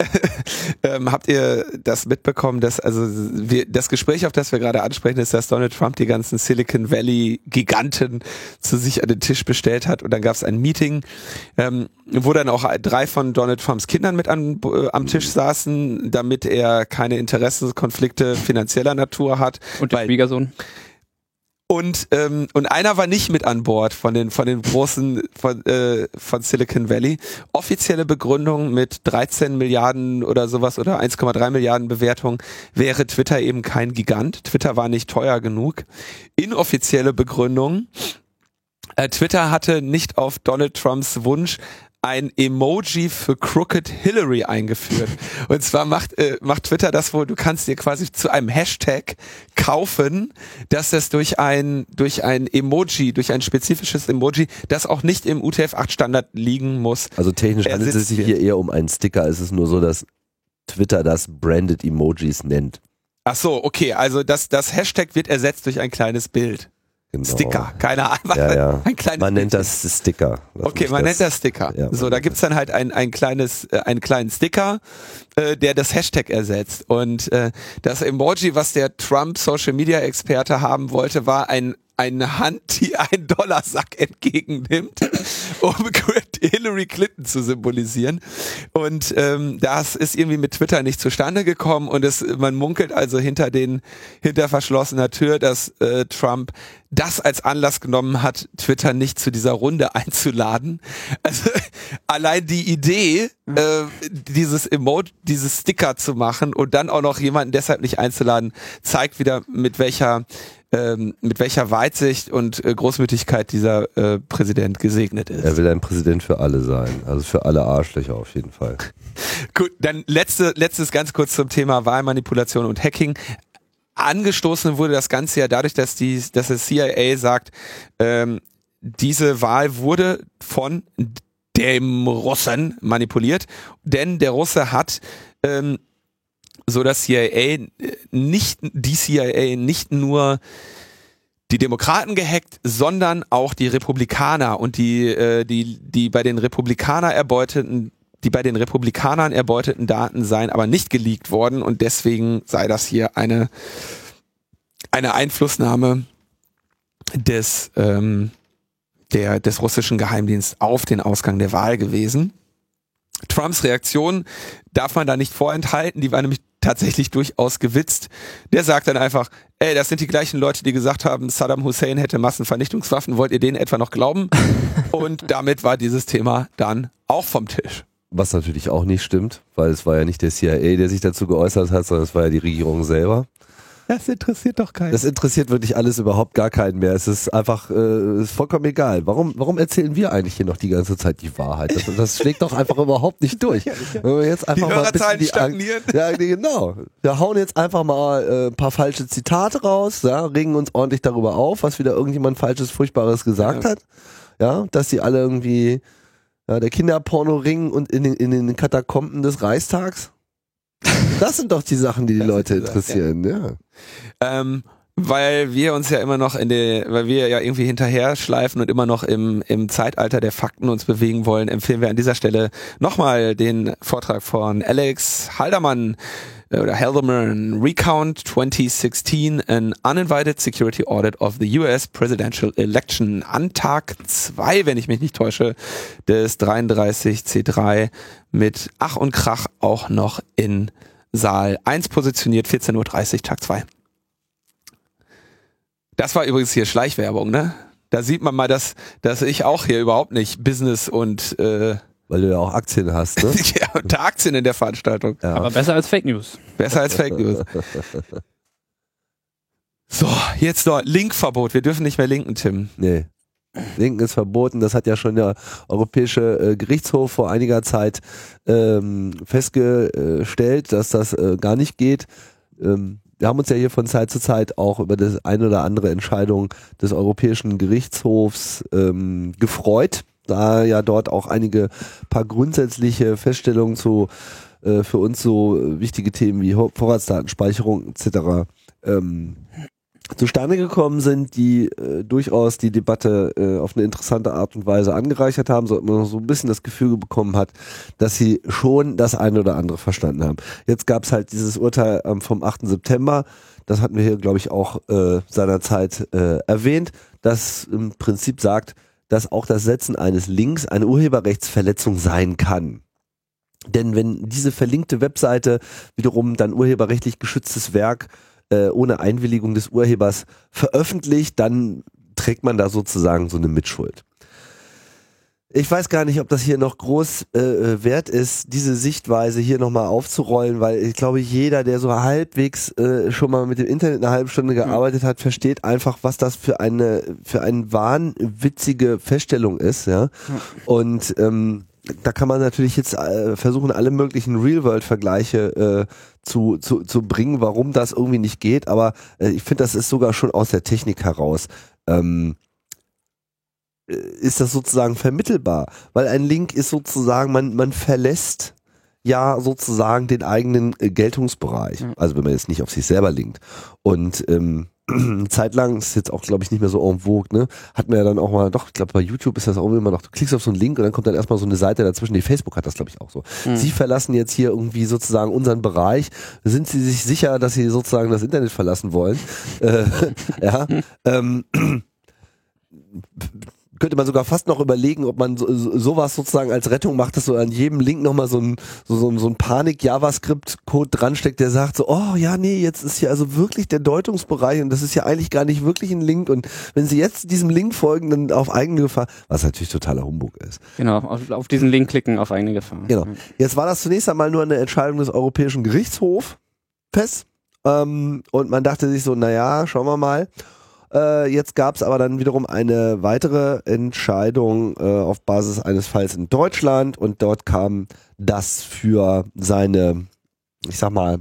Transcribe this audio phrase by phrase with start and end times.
[0.82, 5.20] ähm, habt ihr das mitbekommen, dass also wir, das Gespräch, auf das wir gerade ansprechen,
[5.20, 8.20] ist, dass Donald Trump die ganzen Silicon Valley Giganten
[8.58, 11.04] zu sich an den Tisch bestellt hat und dann gab es ein Meeting,
[11.56, 16.10] ähm, wo dann auch drei von Donald Trumps Kindern mit an, äh, am Tisch saßen,
[16.10, 19.60] damit er keine Interessenskonflikte finanzieller Natur hat.
[19.80, 20.52] Und der Schwiegersohn?
[21.66, 25.64] Und, ähm, und einer war nicht mit an Bord von den, von den großen von,
[25.64, 27.16] äh, von Silicon Valley.
[27.52, 32.42] Offizielle Begründung mit 13 Milliarden oder sowas oder 1,3 Milliarden Bewertung
[32.74, 34.44] wäre Twitter eben kein Gigant.
[34.44, 35.84] Twitter war nicht teuer genug.
[36.36, 37.86] Inoffizielle Begründung.
[38.96, 41.58] Äh, Twitter hatte nicht auf Donald Trumps Wunsch
[42.04, 45.08] ein Emoji für Crooked Hillary eingeführt.
[45.48, 49.16] Und zwar macht, äh, macht Twitter das wohl, du kannst dir quasi zu einem Hashtag
[49.56, 50.34] kaufen,
[50.68, 55.42] dass das durch ein, durch ein Emoji, durch ein spezifisches Emoji, das auch nicht im
[55.42, 57.08] UTF-8 Standard liegen muss.
[57.16, 59.26] Also technisch handelt es sich hier eher um einen Sticker.
[59.26, 60.06] Es ist nur so, dass
[60.66, 62.80] Twitter das Branded Emojis nennt.
[63.24, 66.70] Ach so, okay, also das, das Hashtag wird ersetzt durch ein kleines Bild.
[67.22, 67.36] Genau.
[67.36, 68.36] Sticker, keine Ahnung.
[68.36, 68.80] Ja, ja.
[68.84, 70.40] Ein kleines man nennt das Sticker.
[70.54, 71.72] Lass okay, man das, nennt das Sticker.
[71.76, 74.80] Ja, so, da gibt's dann halt ein, ein kleines, äh, einen kleinen Sticker,
[75.36, 76.84] äh, der das Hashtag ersetzt.
[76.88, 77.52] Und äh,
[77.82, 82.96] das Emoji, was der Trump Social Media Experte haben wollte, war ein eine Hand, die
[82.96, 85.00] einen Dollarsack entgegennimmt,
[85.60, 85.90] um
[86.48, 88.20] Hillary Clinton zu symbolisieren.
[88.72, 93.18] Und ähm, das ist irgendwie mit Twitter nicht zustande gekommen und es, man munkelt also
[93.18, 93.80] hinter den
[94.22, 96.52] hinter verschlossener Tür, dass äh, Trump
[96.94, 100.80] das als Anlass genommen hat, Twitter nicht zu dieser Runde einzuladen.
[101.22, 101.50] Also
[102.06, 107.52] allein die Idee, äh, dieses Emote, dieses Sticker zu machen und dann auch noch jemanden
[107.52, 110.24] deshalb nicht einzuladen, zeigt wieder mit welcher
[110.74, 115.44] ähm, mit welcher Weitsicht und äh, Großmütigkeit dieser äh, Präsident gesegnet ist.
[115.44, 118.76] Er will ein Präsident für alle sein, also für alle Arschlöcher auf jeden Fall.
[119.54, 123.16] Gut, dann letzte, letztes ganz kurz zum Thema Wahlmanipulation und Hacking.
[123.94, 127.52] Angestoßen wurde das Ganze ja dadurch, dass die, dass das CIA sagt,
[128.00, 128.40] ähm,
[128.80, 130.82] diese Wahl wurde von
[131.56, 133.44] dem Russen manipuliert,
[133.84, 135.00] denn der Russe hat
[135.44, 135.78] ähm,
[136.68, 137.58] so dass CIA
[138.10, 140.40] nicht, die CIA nicht nur
[141.50, 147.12] die Demokraten gehackt, sondern auch die Republikaner und die, äh, die, die bei den Republikaner
[147.12, 147.92] erbeuteten,
[148.24, 152.86] die bei den Republikanern erbeuteten Daten seien aber nicht geleakt worden und deswegen sei das
[152.86, 153.50] hier eine,
[154.90, 156.04] eine Einflussnahme
[157.14, 158.30] des, ähm,
[159.12, 162.32] der, des russischen Geheimdienstes auf den Ausgang der Wahl gewesen.
[163.28, 164.24] Trumps Reaktion
[164.72, 168.08] darf man da nicht vorenthalten, die war nämlich tatsächlich durchaus gewitzt.
[168.52, 171.98] Der sagt dann einfach, ey, das sind die gleichen Leute, die gesagt haben, Saddam Hussein
[171.98, 174.30] hätte Massenvernichtungswaffen, wollt ihr denen etwa noch glauben?
[174.90, 177.84] Und damit war dieses Thema dann auch vom Tisch.
[178.10, 181.26] Was natürlich auch nicht stimmt, weil es war ja nicht der CIA, der sich dazu
[181.26, 183.26] geäußert hat, sondern es war ja die Regierung selber.
[183.94, 184.90] Das interessiert doch keinen.
[184.90, 186.94] Das interessiert wirklich alles überhaupt gar keinen mehr.
[186.94, 189.06] Es ist einfach äh, ist vollkommen egal.
[189.06, 191.76] Warum, warum erzählen wir eigentlich hier noch die ganze Zeit die Wahrheit?
[191.76, 193.66] Das, das schlägt doch einfach überhaupt nicht durch.
[194.02, 195.82] Wenn wir jetzt einfach die mal ein die stagnieren.
[195.94, 196.74] Ja, genau.
[197.02, 201.02] Wir hauen jetzt einfach mal äh, ein paar falsche Zitate raus, ja, regen uns ordentlich
[201.02, 203.70] darüber auf, was wieder irgendjemand falsches, furchtbares gesagt ja.
[203.70, 203.78] hat.
[204.40, 205.80] Ja, dass sie alle irgendwie
[206.48, 210.10] ja, der Kinderporno-Ring und in den, in den Katakomben des Reichstags
[211.20, 213.38] das sind doch die Sachen, die die das Leute interessieren, ja.
[213.38, 214.40] ja.
[214.40, 214.64] Ähm,
[214.96, 218.70] weil wir uns ja immer noch in der, weil wir ja irgendwie hinterher schleifen und
[218.70, 222.50] immer noch im, im Zeitalter der Fakten uns bewegen wollen, empfehlen wir an dieser Stelle
[222.78, 225.96] nochmal den Vortrag von Alex Haldermann
[226.50, 233.52] äh, oder Halderman Recount 2016 an Uninvited Security Audit of the US Presidential Election an
[233.52, 235.54] Tag 2, wenn ich mich nicht täusche,
[236.08, 237.90] des 33C3
[238.32, 240.70] mit Ach und Krach auch noch in
[241.12, 243.64] Saal 1 positioniert, 14.30 Uhr, Tag 2.
[245.96, 247.54] Das war übrigens hier Schleichwerbung, ne?
[247.90, 251.76] Da sieht man mal, dass, dass ich auch hier überhaupt nicht Business und äh,
[252.08, 253.32] weil du ja auch Aktien hast, ne?
[253.60, 255.16] ja, und Aktien in der Veranstaltung.
[255.22, 255.34] Ja.
[255.34, 256.38] Aber besser als Fake News.
[256.56, 257.38] Besser als Fake News.
[259.88, 261.54] so, jetzt noch Linkverbot.
[261.54, 262.70] Wir dürfen nicht mehr linken, Tim.
[262.76, 263.06] Nee.
[263.76, 264.60] Linken ist verboten.
[264.60, 265.34] Das hat ja schon der
[265.68, 268.00] Europäische äh, Gerichtshof vor einiger Zeit
[268.46, 272.06] ähm, festgestellt, dass das äh, gar nicht geht.
[272.60, 275.62] Ähm, wir haben uns ja hier von Zeit zu Zeit auch über das eine oder
[275.62, 276.52] andere Entscheidung
[276.82, 281.68] des Europäischen Gerichtshofs ähm, gefreut, da ja dort auch einige
[282.10, 284.08] paar grundsätzliche Feststellungen zu
[284.62, 288.48] äh, für uns so wichtige Themen wie Vorratsdatenspeicherung etc.
[288.84, 289.36] Ähm,
[290.16, 294.94] zustande gekommen sind, die äh, durchaus die Debatte äh, auf eine interessante Art und Weise
[294.94, 297.50] angereichert haben, so man so ein bisschen das Gefühl bekommen hat,
[297.98, 300.36] dass sie schon das eine oder andere verstanden haben.
[300.66, 302.66] Jetzt gab es halt dieses Urteil ähm, vom 8.
[302.66, 303.24] September,
[303.66, 308.74] das hatten wir hier, glaube ich, auch äh, seinerzeit äh, erwähnt, das im Prinzip sagt,
[309.08, 312.82] dass auch das Setzen eines Links eine Urheberrechtsverletzung sein kann.
[313.66, 315.58] Denn wenn diese verlinkte Webseite
[315.96, 318.08] wiederum dann urheberrechtlich geschütztes Werk
[318.50, 321.82] äh, ohne Einwilligung des Urhebers veröffentlicht, dann
[322.16, 324.04] trägt man da sozusagen so eine Mitschuld.
[325.56, 329.40] Ich weiß gar nicht, ob das hier noch groß äh, äh wert ist, diese Sichtweise
[329.40, 333.66] hier nochmal aufzurollen, weil ich glaube, jeder, der so halbwegs äh, schon mal mit dem
[333.66, 338.98] Internet eine halbe Stunde gearbeitet hat, versteht einfach, was das für eine für eine wahnwitzige
[338.98, 340.08] Feststellung ist, ja.
[340.66, 341.66] Und ähm,
[342.02, 347.40] da kann man natürlich jetzt äh, versuchen, alle möglichen Real-World-Vergleiche äh, zu, zu, zu bringen,
[347.40, 350.64] warum das irgendwie nicht geht, aber äh, ich finde, das ist sogar schon aus der
[350.64, 351.46] Technik heraus.
[351.86, 352.53] Ähm, äh,
[353.86, 358.54] ist das sozusagen vermittelbar, weil ein Link ist sozusagen, man, man verlässt
[359.02, 361.84] ja sozusagen den eigenen äh, Geltungsbereich.
[361.96, 363.38] Also wenn man jetzt nicht auf sich selber linkt.
[363.82, 367.26] Und ähm, eine Zeit lang, ist jetzt auch, glaube ich, nicht mehr so en vogue,
[367.32, 367.46] ne?
[367.74, 369.90] Hat man ja dann auch mal, doch, ich glaube, bei YouTube ist das auch immer
[369.90, 371.84] noch, du klickst auf so einen Link und dann kommt dann erstmal so eine Seite
[371.84, 372.14] dazwischen.
[372.14, 373.22] Die Facebook hat das, glaube ich, auch so.
[373.44, 373.56] Mhm.
[373.56, 376.08] Sie verlassen jetzt hier irgendwie sozusagen unseren Bereich.
[376.42, 379.18] Sind Sie sich sicher, dass Sie sozusagen das Internet verlassen wollen?
[379.60, 379.84] äh,
[380.42, 380.66] ja.
[381.04, 381.44] Ähm,
[383.84, 387.26] könnte man sogar fast noch überlegen, ob man so, sowas sozusagen als Rettung macht, dass
[387.26, 388.56] so an jedem Link nochmal so ein,
[388.86, 393.10] so, so, so ein Panik-JavaScript-Code dransteckt, der sagt so, oh ja, nee, jetzt ist hier
[393.10, 396.48] also wirklich der Deutungsbereich und das ist ja eigentlich gar nicht wirklich ein Link und
[396.72, 400.60] wenn Sie jetzt diesem Link folgen, dann auf eigene Gefahr, was natürlich totaler Humbug ist.
[400.78, 402.78] Genau, auf, auf diesen Link klicken auf eigene Gefahr.
[402.88, 403.04] Genau.
[403.36, 406.38] Jetzt war das zunächst einmal nur eine Entscheidung des Europäischen Gerichtshofs,
[406.94, 407.26] fest,
[407.66, 410.28] ähm, und man dachte sich so, naja, schauen wir mal.
[410.94, 416.14] Äh, jetzt gab es aber dann wiederum eine weitere Entscheidung äh, auf Basis eines Falls
[416.14, 416.96] in Deutschland.
[416.96, 420.06] Und dort kam das für seine,
[420.68, 421.18] ich sag mal,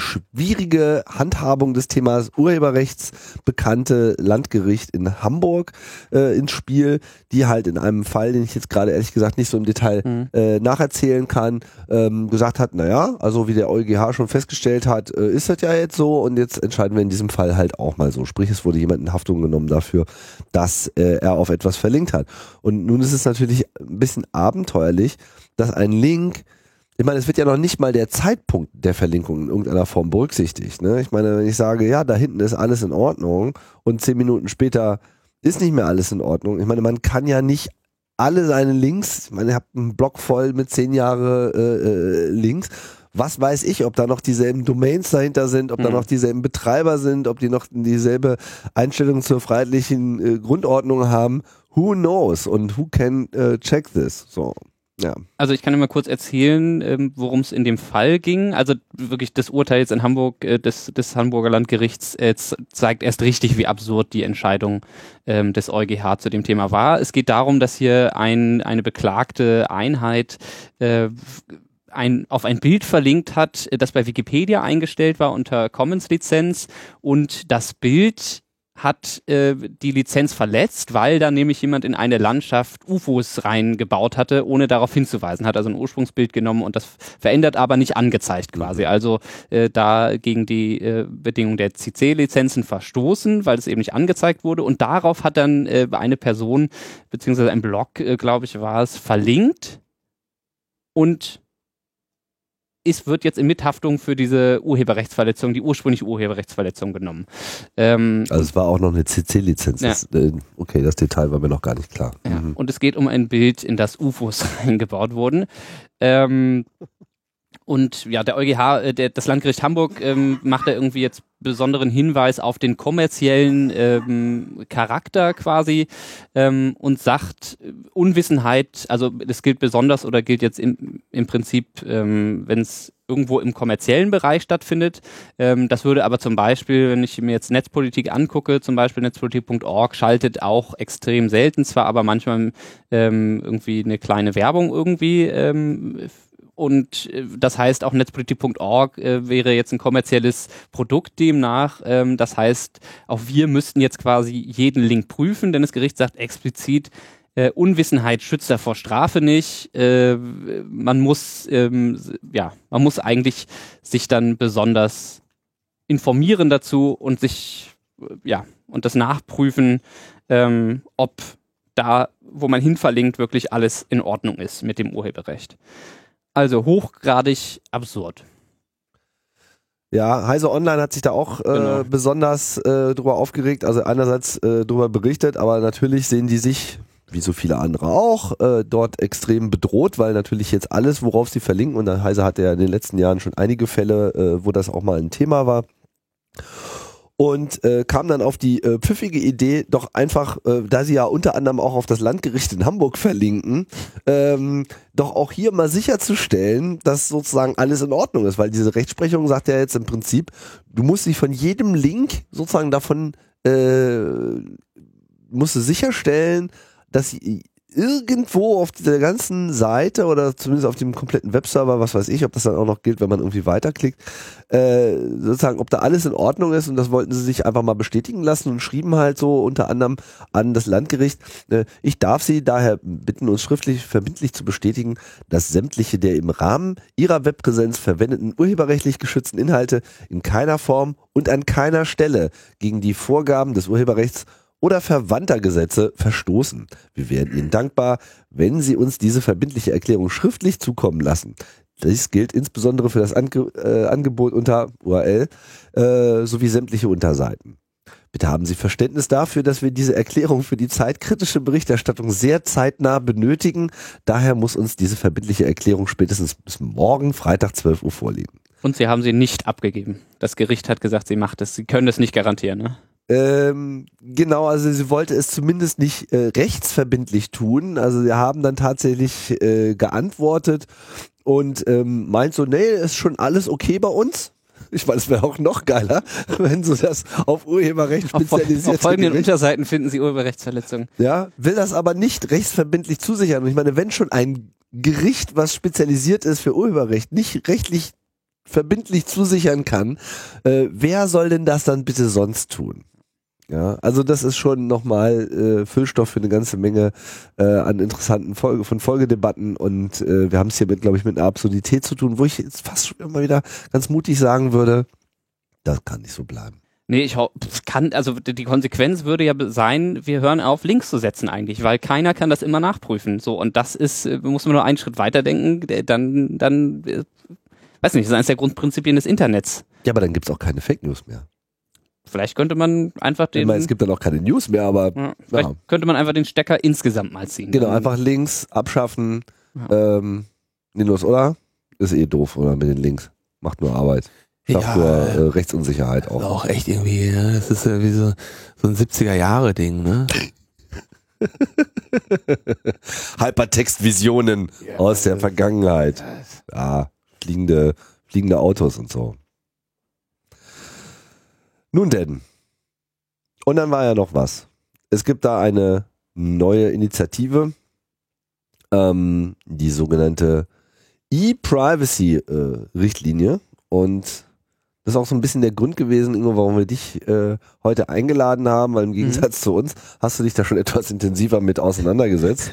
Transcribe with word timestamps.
schwierige 0.00 1.04
Handhabung 1.08 1.74
des 1.74 1.88
Themas 1.88 2.30
Urheberrechts 2.36 3.12
bekannte 3.44 4.16
Landgericht 4.18 4.90
in 4.90 5.22
Hamburg 5.22 5.72
äh, 6.12 6.36
ins 6.36 6.50
Spiel, 6.50 7.00
die 7.32 7.46
halt 7.46 7.66
in 7.66 7.78
einem 7.78 8.04
Fall, 8.04 8.32
den 8.32 8.42
ich 8.42 8.54
jetzt 8.54 8.70
gerade 8.70 8.92
ehrlich 8.92 9.12
gesagt 9.12 9.38
nicht 9.38 9.50
so 9.50 9.56
im 9.56 9.64
Detail 9.64 10.02
mhm. 10.04 10.28
äh, 10.32 10.58
nacherzählen 10.58 11.28
kann, 11.28 11.60
ähm, 11.88 12.28
gesagt 12.30 12.58
hat, 12.58 12.74
naja, 12.74 13.16
also 13.20 13.46
wie 13.48 13.54
der 13.54 13.70
EuGH 13.70 14.12
schon 14.12 14.28
festgestellt 14.28 14.86
hat, 14.86 15.14
äh, 15.16 15.28
ist 15.28 15.48
das 15.48 15.60
ja 15.60 15.72
jetzt 15.74 15.96
so 15.96 16.22
und 16.22 16.36
jetzt 16.38 16.62
entscheiden 16.62 16.96
wir 16.96 17.02
in 17.02 17.10
diesem 17.10 17.28
Fall 17.28 17.56
halt 17.56 17.78
auch 17.78 17.96
mal 17.96 18.10
so. 18.12 18.24
Sprich, 18.24 18.50
es 18.50 18.64
wurde 18.64 18.78
jemand 18.78 19.00
in 19.00 19.12
Haftung 19.12 19.42
genommen 19.42 19.66
dafür, 19.66 20.04
dass 20.52 20.88
äh, 20.96 21.18
er 21.20 21.32
auf 21.32 21.50
etwas 21.50 21.76
verlinkt 21.76 22.12
hat. 22.12 22.26
Und 22.62 22.86
nun 22.86 23.00
ist 23.00 23.12
es 23.12 23.24
natürlich 23.24 23.66
ein 23.78 23.98
bisschen 23.98 24.26
abenteuerlich, 24.32 25.16
dass 25.56 25.70
ein 25.70 25.92
Link 25.92 26.44
ich 27.00 27.06
meine, 27.06 27.18
es 27.18 27.26
wird 27.26 27.38
ja 27.38 27.46
noch 27.46 27.56
nicht 27.56 27.80
mal 27.80 27.92
der 27.92 28.10
Zeitpunkt 28.10 28.72
der 28.74 28.92
Verlinkung 28.92 29.44
in 29.44 29.48
irgendeiner 29.48 29.86
Form 29.86 30.10
berücksichtigt. 30.10 30.82
Ne? 30.82 31.00
Ich 31.00 31.12
meine, 31.12 31.38
wenn 31.38 31.46
ich 31.46 31.56
sage, 31.56 31.88
ja, 31.88 32.04
da 32.04 32.14
hinten 32.14 32.40
ist 32.40 32.52
alles 32.52 32.82
in 32.82 32.92
Ordnung 32.92 33.58
und 33.84 34.02
zehn 34.02 34.18
Minuten 34.18 34.48
später 34.48 35.00
ist 35.40 35.62
nicht 35.62 35.72
mehr 35.72 35.86
alles 35.86 36.12
in 36.12 36.20
Ordnung. 36.20 36.60
Ich 36.60 36.66
meine, 36.66 36.82
man 36.82 37.00
kann 37.00 37.26
ja 37.26 37.40
nicht 37.40 37.70
alle 38.18 38.44
seine 38.44 38.74
Links, 38.74 39.28
ich 39.28 39.30
meine, 39.30 39.52
ihr 39.52 39.54
habt 39.54 39.74
einen 39.74 39.96
Block 39.96 40.18
voll 40.18 40.52
mit 40.52 40.68
zehn 40.68 40.92
Jahre 40.92 41.52
äh, 41.54 41.88
äh, 41.88 42.28
Links. 42.28 42.68
Was 43.14 43.40
weiß 43.40 43.62
ich, 43.62 43.86
ob 43.86 43.96
da 43.96 44.06
noch 44.06 44.20
dieselben 44.20 44.66
Domains 44.66 45.08
dahinter 45.08 45.48
sind, 45.48 45.72
ob 45.72 45.78
mhm. 45.78 45.84
da 45.84 45.90
noch 45.92 46.04
dieselben 46.04 46.42
Betreiber 46.42 46.98
sind, 46.98 47.28
ob 47.28 47.38
die 47.38 47.48
noch 47.48 47.66
dieselbe 47.70 48.36
Einstellung 48.74 49.22
zur 49.22 49.40
freiheitlichen 49.40 50.20
äh, 50.34 50.38
Grundordnung 50.38 51.08
haben. 51.08 51.40
Who 51.70 51.92
knows 51.92 52.46
und 52.46 52.76
who 52.76 52.88
can 52.90 53.26
uh, 53.34 53.56
check 53.56 53.90
this? 53.94 54.26
So. 54.28 54.52
Ja. 55.00 55.14
Also 55.36 55.54
ich 55.54 55.62
kann 55.62 55.74
immer 55.74 55.88
kurz 55.88 56.06
erzählen, 56.06 56.82
ähm, 56.82 57.12
worum 57.16 57.40
es 57.40 57.52
in 57.52 57.64
dem 57.64 57.78
Fall 57.78 58.18
ging. 58.18 58.54
Also 58.54 58.74
wirklich 58.92 59.32
das 59.32 59.50
Urteil 59.50 59.80
jetzt 59.80 59.92
in 59.92 60.02
Hamburg 60.02 60.44
äh, 60.44 60.58
des, 60.58 60.86
des 60.86 61.16
Hamburger 61.16 61.50
Landgerichts 61.50 62.14
äh, 62.16 62.34
zeigt 62.36 63.02
erst 63.02 63.22
richtig, 63.22 63.56
wie 63.56 63.66
absurd 63.66 64.12
die 64.12 64.22
Entscheidung 64.22 64.84
ähm, 65.26 65.52
des 65.52 65.70
EuGH 65.72 66.18
zu 66.18 66.30
dem 66.30 66.44
Thema 66.44 66.70
war. 66.70 67.00
Es 67.00 67.12
geht 67.12 67.28
darum, 67.28 67.60
dass 67.60 67.76
hier 67.76 68.16
ein, 68.16 68.62
eine 68.62 68.82
beklagte 68.82 69.70
Einheit 69.70 70.38
äh, 70.78 71.08
ein, 71.90 72.26
auf 72.28 72.44
ein 72.44 72.60
Bild 72.60 72.84
verlinkt 72.84 73.36
hat, 73.36 73.68
das 73.72 73.92
bei 73.92 74.06
Wikipedia 74.06 74.62
eingestellt 74.62 75.18
war 75.18 75.32
unter 75.32 75.68
Commons-Lizenz 75.68 76.68
und 77.00 77.50
das 77.50 77.74
Bild 77.74 78.42
hat 78.82 79.22
äh, 79.26 79.54
die 79.54 79.92
Lizenz 79.92 80.32
verletzt, 80.32 80.94
weil 80.94 81.18
da 81.18 81.30
nämlich 81.30 81.60
jemand 81.60 81.84
in 81.84 81.94
eine 81.94 82.18
Landschaft 82.18 82.88
UFOs 82.88 83.44
reingebaut 83.44 84.16
hatte, 84.16 84.46
ohne 84.46 84.68
darauf 84.68 84.94
hinzuweisen. 84.94 85.46
Hat 85.46 85.56
also 85.56 85.68
ein 85.68 85.74
Ursprungsbild 85.74 86.32
genommen 86.32 86.62
und 86.62 86.76
das 86.76 86.96
verändert, 87.18 87.56
aber 87.56 87.76
nicht 87.76 87.96
angezeigt 87.96 88.52
quasi. 88.52 88.86
Also 88.86 89.20
äh, 89.50 89.68
da 89.70 90.16
gegen 90.16 90.46
die 90.46 90.80
äh, 90.80 91.06
Bedingung 91.08 91.56
der 91.56 91.74
CC-Lizenzen 91.74 92.64
verstoßen, 92.64 93.44
weil 93.44 93.58
es 93.58 93.66
eben 93.66 93.80
nicht 93.80 93.94
angezeigt 93.94 94.44
wurde. 94.44 94.62
Und 94.62 94.80
darauf 94.80 95.24
hat 95.24 95.36
dann 95.36 95.66
äh, 95.66 95.86
eine 95.90 96.16
Person, 96.16 96.68
beziehungsweise 97.10 97.50
ein 97.50 97.62
Blog, 97.62 98.00
äh, 98.00 98.16
glaube 98.16 98.46
ich, 98.46 98.60
war 98.60 98.82
es, 98.82 98.96
verlinkt 98.96 99.80
und 100.94 101.40
ist, 102.84 103.06
wird 103.06 103.24
jetzt 103.24 103.38
in 103.38 103.46
Mithaftung 103.46 103.98
für 103.98 104.16
diese 104.16 104.60
Urheberrechtsverletzung, 104.62 105.52
die 105.52 105.60
ursprüngliche 105.60 106.04
Urheberrechtsverletzung 106.04 106.92
genommen. 106.92 107.26
Ähm, 107.76 108.24
also 108.30 108.42
es 108.42 108.54
war 108.54 108.64
auch 108.64 108.78
noch 108.78 108.92
eine 108.94 109.04
CC-Lizenz. 109.04 109.82
Ja. 109.82 110.18
Äh, 110.18 110.32
okay, 110.56 110.82
das 110.82 110.96
Detail 110.96 111.30
war 111.30 111.38
mir 111.40 111.48
noch 111.48 111.62
gar 111.62 111.74
nicht 111.74 111.90
klar. 111.90 112.12
Ja. 112.24 112.40
Mhm. 112.40 112.52
Und 112.54 112.70
es 112.70 112.80
geht 112.80 112.96
um 112.96 113.08
ein 113.08 113.28
Bild, 113.28 113.64
in 113.64 113.76
das 113.76 113.98
UFOs 113.98 114.44
eingebaut 114.66 115.14
wurden. 115.14 115.44
Ähm, 116.00 116.64
und 117.66 118.06
ja, 118.06 118.24
der 118.24 118.36
EuGH, 118.36 118.82
äh, 118.82 118.94
der, 118.94 119.10
das 119.10 119.26
Landgericht 119.26 119.62
Hamburg 119.62 120.00
ähm, 120.00 120.40
macht 120.42 120.66
da 120.66 120.72
irgendwie 120.72 121.02
jetzt 121.02 121.22
besonderen 121.40 121.90
Hinweis 121.90 122.38
auf 122.38 122.58
den 122.58 122.76
kommerziellen 122.76 123.72
ähm, 123.74 124.64
Charakter 124.68 125.34
quasi 125.34 125.86
ähm, 126.34 126.76
und 126.78 126.98
sagt 127.00 127.58
Unwissenheit, 127.94 128.86
also 128.88 129.10
das 129.10 129.42
gilt 129.42 129.58
besonders 129.58 130.04
oder 130.04 130.22
gilt 130.22 130.42
jetzt 130.42 130.60
im, 130.60 131.02
im 131.10 131.26
Prinzip, 131.26 131.82
ähm, 131.86 132.44
wenn 132.46 132.60
es 132.60 132.92
irgendwo 133.10 133.40
im 133.40 133.52
kommerziellen 133.52 134.10
Bereich 134.10 134.42
stattfindet. 134.42 135.00
Ähm, 135.38 135.68
das 135.68 135.84
würde 135.84 136.04
aber 136.04 136.18
zum 136.18 136.36
Beispiel, 136.36 136.90
wenn 136.90 137.02
ich 137.02 137.20
mir 137.20 137.32
jetzt 137.32 137.50
Netzpolitik 137.50 138.12
angucke, 138.12 138.60
zum 138.60 138.76
Beispiel 138.76 139.02
netzpolitik.org 139.02 139.96
schaltet 139.96 140.42
auch 140.42 140.74
extrem 140.78 141.28
selten 141.28 141.64
zwar, 141.64 141.86
aber 141.86 142.04
manchmal 142.04 142.52
ähm, 142.90 143.40
irgendwie 143.44 143.82
eine 143.84 143.98
kleine 143.98 144.34
Werbung 144.34 144.70
irgendwie 144.70 145.24
ähm, 145.24 146.08
und 146.60 147.08
äh, 147.14 147.24
das 147.38 147.56
heißt, 147.56 147.84
auch 147.84 147.94
netzpolitik.org 147.94 148.98
äh, 148.98 149.26
wäre 149.26 149.54
jetzt 149.54 149.72
ein 149.72 149.78
kommerzielles 149.78 150.48
Produkt 150.72 151.18
demnach. 151.18 151.80
Ähm, 151.86 152.18
das 152.18 152.36
heißt, 152.36 152.80
auch 153.06 153.20
wir 153.26 153.46
müssten 153.46 153.80
jetzt 153.80 153.98
quasi 153.98 154.34
jeden 154.34 154.82
Link 154.82 155.08
prüfen, 155.08 155.54
denn 155.54 155.62
das 155.62 155.72
Gericht 155.72 155.96
sagt 155.96 156.16
explizit, 156.16 156.90
äh, 157.34 157.50
Unwissenheit 157.50 158.20
schützt 158.20 158.52
vor 158.52 158.74
Strafe 158.74 159.22
nicht. 159.22 159.74
Äh, 159.74 160.16
man 160.16 161.00
muss, 161.00 161.48
ähm, 161.50 161.98
ja, 162.30 162.52
man 162.68 162.82
muss 162.82 162.98
eigentlich 162.98 163.46
sich 163.80 164.06
dann 164.06 164.36
besonders 164.36 165.22
informieren 165.86 166.50
dazu 166.50 166.92
und 166.92 167.20
sich, 167.20 167.70
äh, 168.02 168.16
ja, 168.24 168.44
und 168.66 168.84
das 168.84 168.94
nachprüfen, 168.94 169.80
ähm, 170.28 170.82
ob 170.98 171.22
da, 171.74 172.10
wo 172.20 172.48
man 172.48 172.60
hinverlinkt, 172.60 173.16
wirklich 173.16 173.50
alles 173.50 173.86
in 173.88 174.02
Ordnung 174.02 174.36
ist 174.36 174.62
mit 174.62 174.78
dem 174.78 174.94
Urheberrecht. 174.94 175.56
Also 176.40 176.64
hochgradig 176.64 177.60
absurd. 177.70 178.24
Ja, 179.92 180.26
Heise 180.26 180.50
Online 180.50 180.80
hat 180.80 180.94
sich 180.94 181.02
da 181.02 181.10
auch 181.10 181.40
äh, 181.40 181.42
Genau. 181.42 181.84
besonders 181.84 182.56
äh, 182.56 182.94
drüber 182.94 183.16
aufgeregt, 183.16 183.62
also 183.64 183.82
einerseits 183.82 184.38
äh, 184.38 184.64
drüber 184.64 184.88
berichtet, 184.88 185.36
aber 185.36 185.60
natürlich 185.60 186.08
sehen 186.08 186.28
die 186.28 186.38
sich, 186.38 186.78
wie 187.10 187.20
so 187.20 187.34
viele 187.34 187.58
andere 187.58 187.88
auch, 187.88 188.40
äh, 188.40 188.64
dort 188.66 189.02
extrem 189.02 189.50
bedroht, 189.50 189.98
weil 189.98 190.14
natürlich 190.14 190.50
jetzt 190.50 190.72
alles, 190.72 191.02
worauf 191.02 191.28
sie 191.28 191.40
verlinken, 191.40 191.76
und 191.76 192.02
Heise 192.02 192.24
hatte 192.24 192.42
ja 192.42 192.54
in 192.54 192.58
den 192.58 192.68
letzten 192.68 192.96
Jahren 192.96 193.20
schon 193.20 193.34
einige 193.34 193.66
Fälle, 193.66 194.14
äh, 194.14 194.42
wo 194.46 194.50
das 194.50 194.70
auch 194.70 194.82
mal 194.82 194.98
ein 194.98 195.10
Thema 195.10 195.46
war, 195.46 195.64
und 197.20 197.62
äh, 197.64 197.84
kam 197.86 198.08
dann 198.08 198.22
auf 198.22 198.38
die 198.38 198.62
äh, 198.62 198.78
pfiffige 198.78 199.18
Idee, 199.18 199.66
doch 199.68 199.90
einfach, 199.92 200.38
äh, 200.46 200.62
da 200.62 200.84
sie 200.84 200.94
ja 200.94 201.04
unter 201.04 201.34
anderem 201.34 201.60
auch 201.60 201.74
auf 201.74 201.84
das 201.84 202.00
Landgericht 202.00 202.50
in 202.54 202.64
Hamburg 202.64 202.96
verlinken, 202.96 203.66
ähm, 204.06 204.64
doch 204.94 205.14
auch 205.14 205.30
hier 205.30 205.52
mal 205.52 205.68
sicherzustellen, 205.68 206.78
dass 206.82 207.08
sozusagen 207.08 207.58
alles 207.58 207.82
in 207.82 207.92
Ordnung 207.92 208.24
ist, 208.24 208.38
weil 208.38 208.48
diese 208.48 208.74
Rechtsprechung 208.74 209.28
sagt 209.28 209.48
ja 209.48 209.58
jetzt 209.58 209.76
im 209.76 209.84
Prinzip, 209.84 210.30
du 210.72 210.82
musst 210.82 211.04
dich 211.04 211.18
von 211.18 211.30
jedem 211.30 211.74
Link 211.74 212.22
sozusagen 212.32 212.70
davon 212.70 213.12
äh, 213.44 214.00
musst 215.28 215.56
du 215.56 215.60
sicherstellen, 215.60 216.50
dass 216.90 217.14
irgendwo 217.74 218.60
auf 218.60 218.72
dieser 218.72 218.98
ganzen 218.98 219.52
Seite 219.52 220.06
oder 220.06 220.36
zumindest 220.36 220.66
auf 220.66 220.76
dem 220.76 220.94
kompletten 220.94 221.32
Webserver, 221.32 221.80
was 221.80 221.94
weiß 221.94 222.08
ich, 222.08 222.24
ob 222.24 222.32
das 222.32 222.44
dann 222.44 222.56
auch 222.56 222.64
noch 222.64 222.82
gilt, 222.82 223.00
wenn 223.00 223.08
man 223.08 223.20
irgendwie 223.20 223.46
weiterklickt, 223.46 224.00
äh, 224.48 224.96
sozusagen, 225.18 225.58
ob 225.60 225.70
da 225.70 225.78
alles 225.78 226.06
in 226.06 226.14
Ordnung 226.14 226.52
ist. 226.52 226.68
Und 226.68 226.76
das 226.76 226.90
wollten 226.90 227.12
sie 227.12 227.22
sich 227.22 227.46
einfach 227.46 227.62
mal 227.62 227.74
bestätigen 227.74 228.22
lassen 228.22 228.50
und 228.50 228.60
schrieben 228.60 228.94
halt 228.94 229.18
so 229.18 229.42
unter 229.42 229.70
anderem 229.70 229.96
an 230.32 230.54
das 230.54 230.66
Landgericht, 230.66 231.20
äh, 231.50 231.64
ich 231.82 231.98
darf 231.98 232.22
Sie 232.22 232.44
daher 232.44 232.78
bitten, 232.82 233.28
uns 233.28 233.42
schriftlich 233.42 233.86
verbindlich 233.86 234.32
zu 234.32 234.44
bestätigen, 234.44 234.94
dass 235.28 235.48
sämtliche 235.48 235.98
der 235.98 236.16
im 236.16 236.30
Rahmen 236.30 236.76
Ihrer 236.96 237.24
Webpräsenz 237.24 237.78
verwendeten 237.78 238.34
urheberrechtlich 238.36 238.98
geschützten 238.98 239.38
Inhalte 239.38 239.82
in 240.08 240.22
keiner 240.22 240.58
Form 240.58 240.96
und 241.12 241.28
an 241.28 241.46
keiner 241.46 241.84
Stelle 241.84 242.30
gegen 242.58 242.80
die 242.80 242.94
Vorgaben 242.94 243.54
des 243.54 243.68
Urheberrechts 243.68 244.24
oder 244.60 244.80
verwandter 244.80 245.40
Gesetze 245.40 245.92
verstoßen. 245.96 246.66
Wir 246.94 247.10
wären 247.10 247.36
Ihnen 247.36 247.50
dankbar, 247.50 247.98
wenn 248.30 248.60
Sie 248.60 248.76
uns 248.76 248.98
diese 248.98 249.22
verbindliche 249.22 249.72
Erklärung 249.72 250.10
schriftlich 250.10 250.60
zukommen 250.60 251.00
lassen. 251.00 251.34
Dies 251.82 252.10
gilt 252.10 252.32
insbesondere 252.32 252.90
für 252.90 253.00
das 253.00 253.14
Ange 253.14 253.50
äh, 253.56 253.86
Angebot 253.86 254.32
unter 254.32 254.70
URL 254.82 255.28
äh, 255.72 256.26
sowie 256.26 256.48
sämtliche 256.48 256.88
Unterseiten. 256.88 257.56
Bitte 258.12 258.28
haben 258.28 258.44
Sie 258.44 258.56
Verständnis 258.56 259.08
dafür, 259.08 259.42
dass 259.42 259.62
wir 259.62 259.70
diese 259.70 259.94
Erklärung 259.94 260.42
für 260.42 260.56
die 260.56 260.68
zeitkritische 260.68 261.40
Berichterstattung 261.40 262.10
sehr 262.10 262.42
zeitnah 262.42 262.98
benötigen. 262.98 263.70
Daher 264.04 264.34
muss 264.34 264.56
uns 264.56 264.76
diese 264.76 264.96
verbindliche 264.96 265.46
Erklärung 265.46 265.86
spätestens 265.86 266.34
bis 266.34 266.58
morgen, 266.60 267.12
Freitag 267.12 267.54
12 267.54 267.84
Uhr 267.84 267.92
vorliegen. 267.92 268.40
Und 268.62 268.76
sie 268.76 268.88
haben 268.88 269.02
sie 269.02 269.12
nicht 269.12 269.46
abgegeben. 269.46 270.00
Das 270.18 270.36
Gericht 270.36 270.68
hat 270.68 270.80
gesagt, 270.80 271.08
sie 271.08 271.16
macht 271.16 271.40
es. 271.40 271.54
Sie 271.54 271.64
können 271.64 271.88
es 271.88 271.98
nicht 271.98 272.12
garantieren. 272.12 272.58
Ne? 272.58 272.76
Ähm, 273.10 273.86
genau, 274.00 274.46
also 274.46 274.70
sie 274.70 274.88
wollte 274.88 275.14
es 275.16 275.26
zumindest 275.28 275.80
nicht 275.80 276.12
äh, 276.12 276.30
rechtsverbindlich 276.36 277.32
tun. 277.32 277.76
Also 277.76 278.02
sie 278.02 278.12
haben 278.14 278.42
dann 278.42 278.54
tatsächlich 278.54 279.40
äh, 279.42 279.74
geantwortet 279.74 280.66
und 281.24 281.64
ähm, 281.66 282.08
meint 282.08 282.34
so, 282.34 282.44
nee, 282.44 282.62
ist 282.70 282.94
schon 282.94 283.18
alles 283.18 283.48
okay 283.48 283.80
bei 283.80 283.88
uns. 283.88 284.30
Ich 284.70 284.86
meine, 284.86 284.98
es 284.98 285.08
wäre 285.08 285.24
auch 285.24 285.38
noch 285.40 285.64
geiler, 285.64 286.04
wenn 286.38 286.62
so 286.62 286.76
das 286.76 287.02
auf 287.26 287.46
Urheberrecht 287.48 288.14
Auf, 288.14 288.22
spezialisierte 288.22 288.70
auf 288.70 288.80
folgenden 288.80 289.12
Gericht- 289.12 289.28
Unterseiten 289.28 289.64
finden 289.64 289.90
Sie 289.90 289.98
Urheberrechtsverletzungen. 289.98 290.86
ja, 290.98 291.28
will 291.36 291.56
das 291.56 291.72
aber 291.72 291.94
nicht 291.94 292.30
rechtsverbindlich 292.30 293.00
zusichern. 293.00 293.42
Und 293.42 293.48
ich 293.48 293.56
meine, 293.56 293.74
wenn 293.74 293.90
schon 293.90 294.12
ein 294.12 294.52
Gericht, 294.72 295.34
was 295.34 295.52
spezialisiert 295.52 296.24
ist 296.24 296.38
für 296.38 296.54
Urheberrecht, 296.54 297.10
nicht 297.10 297.48
rechtlich 297.48 297.90
verbindlich 298.44 299.06
zusichern 299.06 299.64
kann, 299.64 299.98
äh, 300.44 300.68
wer 300.70 301.08
soll 301.08 301.28
denn 301.28 301.44
das 301.44 301.64
dann 301.64 301.84
bitte 301.84 302.08
sonst 302.08 302.52
tun? 302.52 302.84
Ja, 303.50 303.78
also 303.82 304.04
das 304.04 304.22
ist 304.22 304.36
schon 304.36 304.68
nochmal 304.68 305.62
äh, 305.62 305.66
Füllstoff 305.66 306.10
für 306.10 306.20
eine 306.20 306.28
ganze 306.28 306.56
Menge 306.56 306.92
äh, 307.36 307.42
an 307.42 307.80
interessanten 307.80 308.36
Folge, 308.36 308.62
von 308.62 308.78
Folgedebatten 308.78 309.56
und 309.56 310.00
äh, 310.02 310.30
wir 310.30 310.38
haben 310.38 310.50
es 310.50 310.58
hier 310.58 310.68
mit, 310.68 310.82
glaube 310.82 310.98
ich, 310.98 311.04
mit 311.04 311.18
einer 311.18 311.26
Absurdität 311.26 311.84
zu 311.84 311.96
tun, 311.96 312.18
wo 312.18 312.24
ich 312.24 312.38
jetzt 312.38 312.64
fast 312.64 312.86
schon 312.86 312.98
immer 313.00 313.20
wieder 313.22 313.42
ganz 313.72 313.88
mutig 313.88 314.20
sagen 314.20 314.52
würde, 314.52 314.86
das 315.64 315.84
kann 315.84 316.02
nicht 316.02 316.12
so 316.12 316.22
bleiben. 316.22 316.62
Nee, 316.86 317.02
ich 317.02 317.16
kann, 317.66 317.92
also 317.92 318.14
die 318.14 318.44
Konsequenz 318.44 319.04
würde 319.04 319.24
ja 319.24 319.34
sein, 319.48 320.00
wir 320.04 320.20
hören 320.20 320.40
auf, 320.40 320.62
Links 320.62 320.88
zu 320.88 320.98
setzen 320.98 321.28
eigentlich, 321.28 321.64
weil 321.64 321.80
keiner 321.80 322.14
kann 322.14 322.30
das 322.30 322.42
immer 322.42 322.60
nachprüfen. 322.60 323.18
So, 323.18 323.38
und 323.38 323.56
das 323.56 323.74
ist, 323.74 324.06
äh, 324.06 324.18
muss 324.22 324.44
man 324.44 324.54
nur 324.54 324.64
einen 324.64 324.78
Schritt 324.78 324.96
weiter 324.96 325.24
denken, 325.24 325.66
dann, 325.86 326.38
dann, 326.38 326.84
äh, 326.84 327.02
weiß 327.80 327.94
nicht, 327.94 328.04
das 328.04 328.10
ist 328.10 328.14
eines 328.14 328.26
der 328.28 328.36
Grundprinzipien 328.36 328.94
des 328.94 329.06
Internets. 329.06 329.64
Ja, 329.84 329.92
aber 329.92 330.02
dann 330.02 330.12
gibt's 330.12 330.30
auch 330.30 330.38
keine 330.38 330.60
Fake 330.60 330.84
News 330.84 331.04
mehr. 331.08 331.26
Vielleicht 332.10 332.34
könnte 332.34 332.54
man 332.54 332.92
einfach 333.00 333.26
Ich 333.26 333.30
den, 333.32 333.46
meine, 333.48 333.60
es 333.60 333.68
gibt 333.68 333.80
dann 333.82 333.90
auch 333.90 334.00
keine 334.00 334.20
News 334.20 334.48
mehr, 334.48 334.64
aber 334.64 334.92
ja, 334.94 335.14
vielleicht 335.28 335.48
ja. 335.48 335.54
könnte 335.66 335.86
man 335.86 335.96
einfach 335.96 336.12
den 336.12 336.24
Stecker 336.24 336.62
insgesamt 336.62 337.12
mal 337.12 337.28
ziehen. 337.28 337.50
Genau, 337.50 337.68
einfach 337.68 337.96
Links 337.96 338.46
abschaffen. 338.50 339.24
Ähm, 339.70 340.26
nee, 340.74 340.84
los, 340.84 341.04
oder? 341.04 341.36
Ist 341.78 341.92
eh 341.92 342.06
doof, 342.06 342.36
oder 342.36 342.56
mit 342.56 342.68
den 342.68 342.76
Links. 342.76 343.10
Macht 343.40 343.60
nur 343.60 343.74
Arbeit. 343.74 344.10
Schafft 344.48 344.66
Ja, 344.66 344.76
nur 344.76 344.86
äh, 344.86 345.28
Rechtsunsicherheit 345.28 346.06
Ist 346.06 346.12
auch. 346.12 346.22
auch 346.22 346.44
echt 346.44 346.68
irgendwie, 346.68 347.10
ne? 347.10 347.32
das 347.34 347.50
ist 347.50 347.66
ja 347.66 347.80
wie 347.80 347.90
so, 347.90 348.12
so 348.56 348.68
ein 348.68 348.76
70er-Jahre-Ding, 348.76 349.82
ne? 349.82 350.06
Hypertextvisionen 353.18 354.50
aus 354.78 355.02
der 355.02 355.18
Vergangenheit. 355.18 356.02
Ja, 356.52 356.90
fliegende, 357.22 357.74
fliegende 358.06 358.38
Autos 358.38 358.78
und 358.78 358.90
so. 358.90 359.14
Nun 361.72 361.90
denn. 361.90 362.20
Und 363.44 363.56
dann 363.56 363.70
war 363.70 363.84
ja 363.84 363.94
noch 363.94 364.14
was. 364.14 364.48
Es 364.90 365.04
gibt 365.04 365.24
da 365.24 365.40
eine 365.40 365.84
neue 366.14 366.70
Initiative, 366.70 367.52
ähm, 368.72 369.36
die 369.46 369.70
sogenannte 369.70 370.48
E-Privacy-Richtlinie. 371.10 373.40
und 373.68 374.24
das 374.84 374.94
ist 374.94 374.96
auch 374.96 375.06
so 375.06 375.14
ein 375.14 375.20
bisschen 375.20 375.42
der 375.42 375.52
Grund 375.52 375.76
gewesen, 375.76 376.14
Ingo, 376.14 376.38
warum 376.38 376.56
wir 376.56 376.64
dich 376.64 377.06
äh, 377.06 377.36
heute 377.62 377.90
eingeladen 377.90 378.48
haben, 378.48 378.74
weil 378.74 378.84
im 378.84 378.92
Gegensatz 378.92 379.42
zu 379.42 379.54
uns 379.54 379.74
hast 380.00 380.18
du 380.18 380.24
dich 380.24 380.32
da 380.32 380.42
schon 380.42 380.56
etwas 380.58 380.90
intensiver 380.90 381.40
mit 381.40 381.60
auseinandergesetzt. 381.60 382.52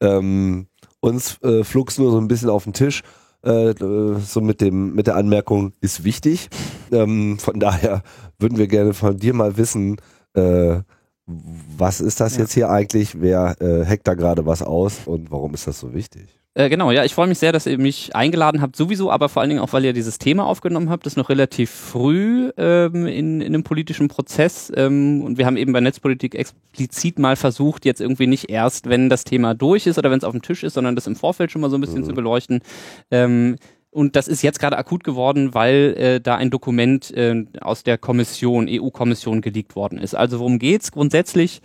Ähm, 0.00 0.66
uns 0.98 1.40
äh, 1.42 1.62
flog's 1.62 1.98
nur 1.98 2.10
so 2.10 2.18
ein 2.18 2.26
bisschen 2.26 2.50
auf 2.50 2.64
den 2.64 2.72
Tisch, 2.72 3.04
äh, 3.44 3.70
äh, 3.70 4.20
so 4.20 4.40
mit 4.40 4.60
dem 4.60 4.94
mit 4.94 5.06
der 5.06 5.16
Anmerkung 5.16 5.72
ist 5.80 6.04
wichtig. 6.04 6.48
Ähm, 6.90 7.38
von 7.38 7.60
daher 7.60 8.02
würden 8.42 8.58
wir 8.58 8.66
gerne 8.66 8.92
von 8.94 9.16
dir 9.16 9.32
mal 9.34 9.56
wissen, 9.56 9.96
äh, 10.34 10.80
was 11.26 12.00
ist 12.00 12.20
das 12.20 12.34
Ja. 12.34 12.42
jetzt 12.42 12.52
hier 12.52 12.68
eigentlich? 12.70 13.20
Wer 13.20 13.54
äh, 13.60 13.86
hackt 13.86 14.06
da 14.08 14.14
gerade 14.14 14.44
was 14.44 14.62
aus 14.62 15.00
und 15.06 15.30
warum 15.30 15.54
ist 15.54 15.66
das 15.66 15.78
so 15.80 15.94
wichtig? 15.94 16.26
Äh, 16.54 16.68
genau, 16.68 16.90
ja, 16.90 17.02
ich 17.04 17.14
freue 17.14 17.28
mich 17.28 17.38
sehr, 17.38 17.50
dass 17.52 17.64
ihr 17.64 17.78
mich 17.78 18.14
eingeladen 18.14 18.60
habt, 18.60 18.76
sowieso, 18.76 19.10
aber 19.10 19.30
vor 19.30 19.40
allen 19.40 19.48
Dingen 19.48 19.62
auch, 19.62 19.72
weil 19.72 19.86
ihr 19.86 19.94
dieses 19.94 20.18
Thema 20.18 20.44
aufgenommen 20.44 20.90
habt, 20.90 21.06
das 21.06 21.14
ist 21.14 21.16
noch 21.16 21.30
relativ 21.30 21.70
früh 21.70 22.50
ähm, 22.58 23.06
in, 23.06 23.40
in 23.40 23.54
einem 23.54 23.62
politischen 23.62 24.08
Prozess 24.08 24.70
ähm, 24.76 25.22
und 25.22 25.38
wir 25.38 25.46
haben 25.46 25.56
eben 25.56 25.72
bei 25.72 25.80
Netzpolitik 25.80 26.34
explizit 26.34 27.18
mal 27.18 27.36
versucht, 27.36 27.86
jetzt 27.86 28.02
irgendwie 28.02 28.26
nicht 28.26 28.50
erst, 28.50 28.90
wenn 28.90 29.08
das 29.08 29.24
Thema 29.24 29.54
durch 29.54 29.86
ist 29.86 29.96
oder 29.96 30.10
wenn 30.10 30.18
es 30.18 30.24
auf 30.24 30.32
dem 30.32 30.42
Tisch 30.42 30.62
ist, 30.62 30.74
sondern 30.74 30.94
das 30.94 31.06
im 31.06 31.16
Vorfeld 31.16 31.50
schon 31.50 31.62
mal 31.62 31.70
so 31.70 31.78
ein 31.78 31.80
bisschen 31.80 32.00
Mhm. 32.02 32.06
zu 32.06 32.12
beleuchten. 32.12 32.60
Ähm, 33.10 33.56
und 33.92 34.16
das 34.16 34.26
ist 34.26 34.42
jetzt 34.42 34.58
gerade 34.58 34.78
akut 34.78 35.04
geworden, 35.04 35.52
weil 35.52 35.94
äh, 35.98 36.20
da 36.20 36.36
ein 36.36 36.50
Dokument 36.50 37.10
äh, 37.10 37.44
aus 37.60 37.82
der 37.82 37.98
Kommission, 37.98 38.66
EU-Kommission 38.68 39.42
geleakt 39.42 39.76
worden 39.76 39.98
ist. 39.98 40.14
Also 40.14 40.38
worum 40.38 40.58
geht's? 40.58 40.92
Grundsätzlich 40.92 41.60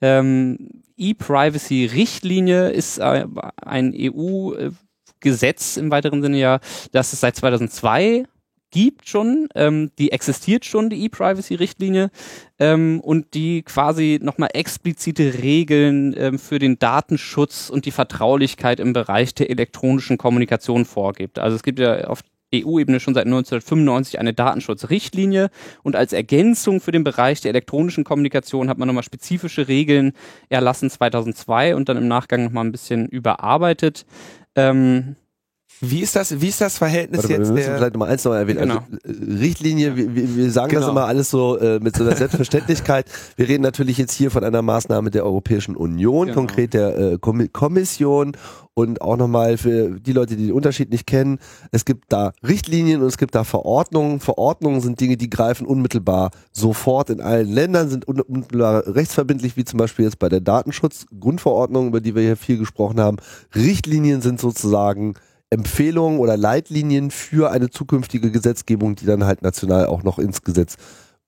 ähm, 0.00 0.70
E-Privacy-Richtlinie 0.96 2.70
ist 2.70 2.98
äh, 2.98 3.26
ein 3.56 3.92
EU-Gesetz 3.96 5.76
im 5.76 5.90
weiteren 5.90 6.22
Sinne 6.22 6.38
ja, 6.38 6.60
das 6.92 7.12
es 7.12 7.20
seit 7.20 7.34
2002 7.34 8.26
gibt 8.72 9.08
schon, 9.08 9.48
ähm, 9.54 9.92
die 9.98 10.10
existiert 10.10 10.64
schon, 10.64 10.90
die 10.90 11.04
E-Privacy-Richtlinie, 11.04 12.10
ähm, 12.58 13.00
und 13.00 13.34
die 13.34 13.62
quasi 13.62 14.18
nochmal 14.20 14.48
explizite 14.54 15.34
Regeln 15.42 16.14
ähm, 16.16 16.38
für 16.40 16.58
den 16.58 16.78
Datenschutz 16.80 17.70
und 17.70 17.86
die 17.86 17.90
Vertraulichkeit 17.92 18.80
im 18.80 18.92
Bereich 18.92 19.34
der 19.34 19.50
elektronischen 19.50 20.18
Kommunikation 20.18 20.84
vorgibt. 20.84 21.38
Also 21.38 21.54
es 21.54 21.62
gibt 21.62 21.78
ja 21.78 22.08
auf 22.08 22.22
EU-Ebene 22.54 23.00
schon 23.00 23.14
seit 23.14 23.26
1995 23.26 24.18
eine 24.18 24.34
Datenschutzrichtlinie 24.34 25.50
und 25.82 25.96
als 25.96 26.12
Ergänzung 26.12 26.80
für 26.80 26.92
den 26.92 27.04
Bereich 27.04 27.40
der 27.40 27.50
elektronischen 27.50 28.04
Kommunikation 28.04 28.68
hat 28.68 28.78
man 28.78 28.88
nochmal 28.88 29.02
spezifische 29.02 29.68
Regeln 29.68 30.12
erlassen 30.48 30.90
2002 30.90 31.74
und 31.74 31.88
dann 31.88 31.96
im 31.96 32.08
Nachgang 32.08 32.44
nochmal 32.44 32.64
ein 32.64 32.72
bisschen 32.72 33.08
überarbeitet. 33.08 34.04
Ähm, 34.54 35.16
Wie 35.84 35.98
ist 36.00 36.14
das, 36.14 36.40
wie 36.40 36.46
ist 36.48 36.60
das 36.60 36.78
Verhältnis 36.78 37.24
Warte 37.24 37.32
jetzt 37.32 37.48
wir 37.48 37.52
müssen 37.54 37.66
der, 37.66 37.76
vielleicht 37.76 37.94
nochmal 37.94 38.10
eins 38.10 38.24
noch 38.24 38.34
erwähnen. 38.34 38.60
Genau. 38.60 38.76
Also, 39.04 39.20
äh, 39.20 39.34
Richtlinie, 39.40 39.96
wir, 39.96 40.14
wir 40.14 40.36
wir 40.36 40.50
sagen 40.52 40.72
das 40.72 40.82
Genau. 40.82 40.92
immer 40.92 41.06
alles 41.06 41.28
so 41.28 41.58
äh, 41.58 41.80
mit 41.80 41.96
so 41.96 42.04
einer 42.04 42.14
Selbstverständlichkeit. 42.16 43.06
Wir 43.36 43.48
reden 43.48 43.64
natürlich 43.64 43.98
jetzt 43.98 44.12
hier 44.12 44.30
von 44.30 44.44
einer 44.44 44.62
Maßnahme 44.62 45.10
der 45.10 45.24
Europäischen 45.24 45.74
Union, 45.76 46.28
Genau. 46.28 46.38
konkret 46.38 46.72
der 46.74 46.96
äh, 46.98 47.14
Kommi- 47.16 47.48
Kommission 47.48 48.36
und 48.74 49.02
auch 49.02 49.16
nochmal 49.16 49.58
für 49.58 50.00
die 50.00 50.12
Leute, 50.12 50.36
die 50.36 50.46
den 50.46 50.52
Unterschied 50.54 50.90
nicht 50.90 51.06
kennen. 51.06 51.38
Es 51.72 51.84
gibt 51.84 52.04
da 52.10 52.32
Richtlinien 52.46 53.02
und 53.02 53.08
es 53.08 53.18
gibt 53.18 53.34
da 53.34 53.42
Verordnungen. 53.44 54.20
Verordnungen 54.20 54.80
sind 54.80 54.98
Dinge, 55.00 55.16
die 55.16 55.28
greifen 55.28 55.66
unmittelbar 55.66 56.30
sofort 56.52 57.10
in 57.10 57.20
allen 57.20 57.48
Ländern, 57.52 57.90
sind 57.90 58.06
un- 58.08 58.20
unmittelbar 58.20 58.84
rechtsverbindlich, 58.86 59.56
wie 59.56 59.64
zum 59.64 59.78
Beispiel 59.78 60.04
jetzt 60.04 60.18
bei 60.20 60.28
der 60.28 60.40
Datenschutzgrundverordnung, 60.40 61.88
über 61.88 62.00
die 62.00 62.14
wir 62.14 62.22
hier 62.22 62.36
viel 62.36 62.58
gesprochen 62.58 63.00
haben. 63.00 63.16
Richtlinien 63.54 64.22
sind 64.22 64.40
sozusagen 64.40 65.14
Empfehlungen 65.52 66.18
oder 66.18 66.36
Leitlinien 66.36 67.10
für 67.10 67.50
eine 67.50 67.70
zukünftige 67.70 68.30
Gesetzgebung, 68.30 68.96
die 68.96 69.06
dann 69.06 69.24
halt 69.24 69.42
national 69.42 69.86
auch 69.86 70.02
noch 70.02 70.18
ins 70.18 70.42
Gesetz 70.42 70.76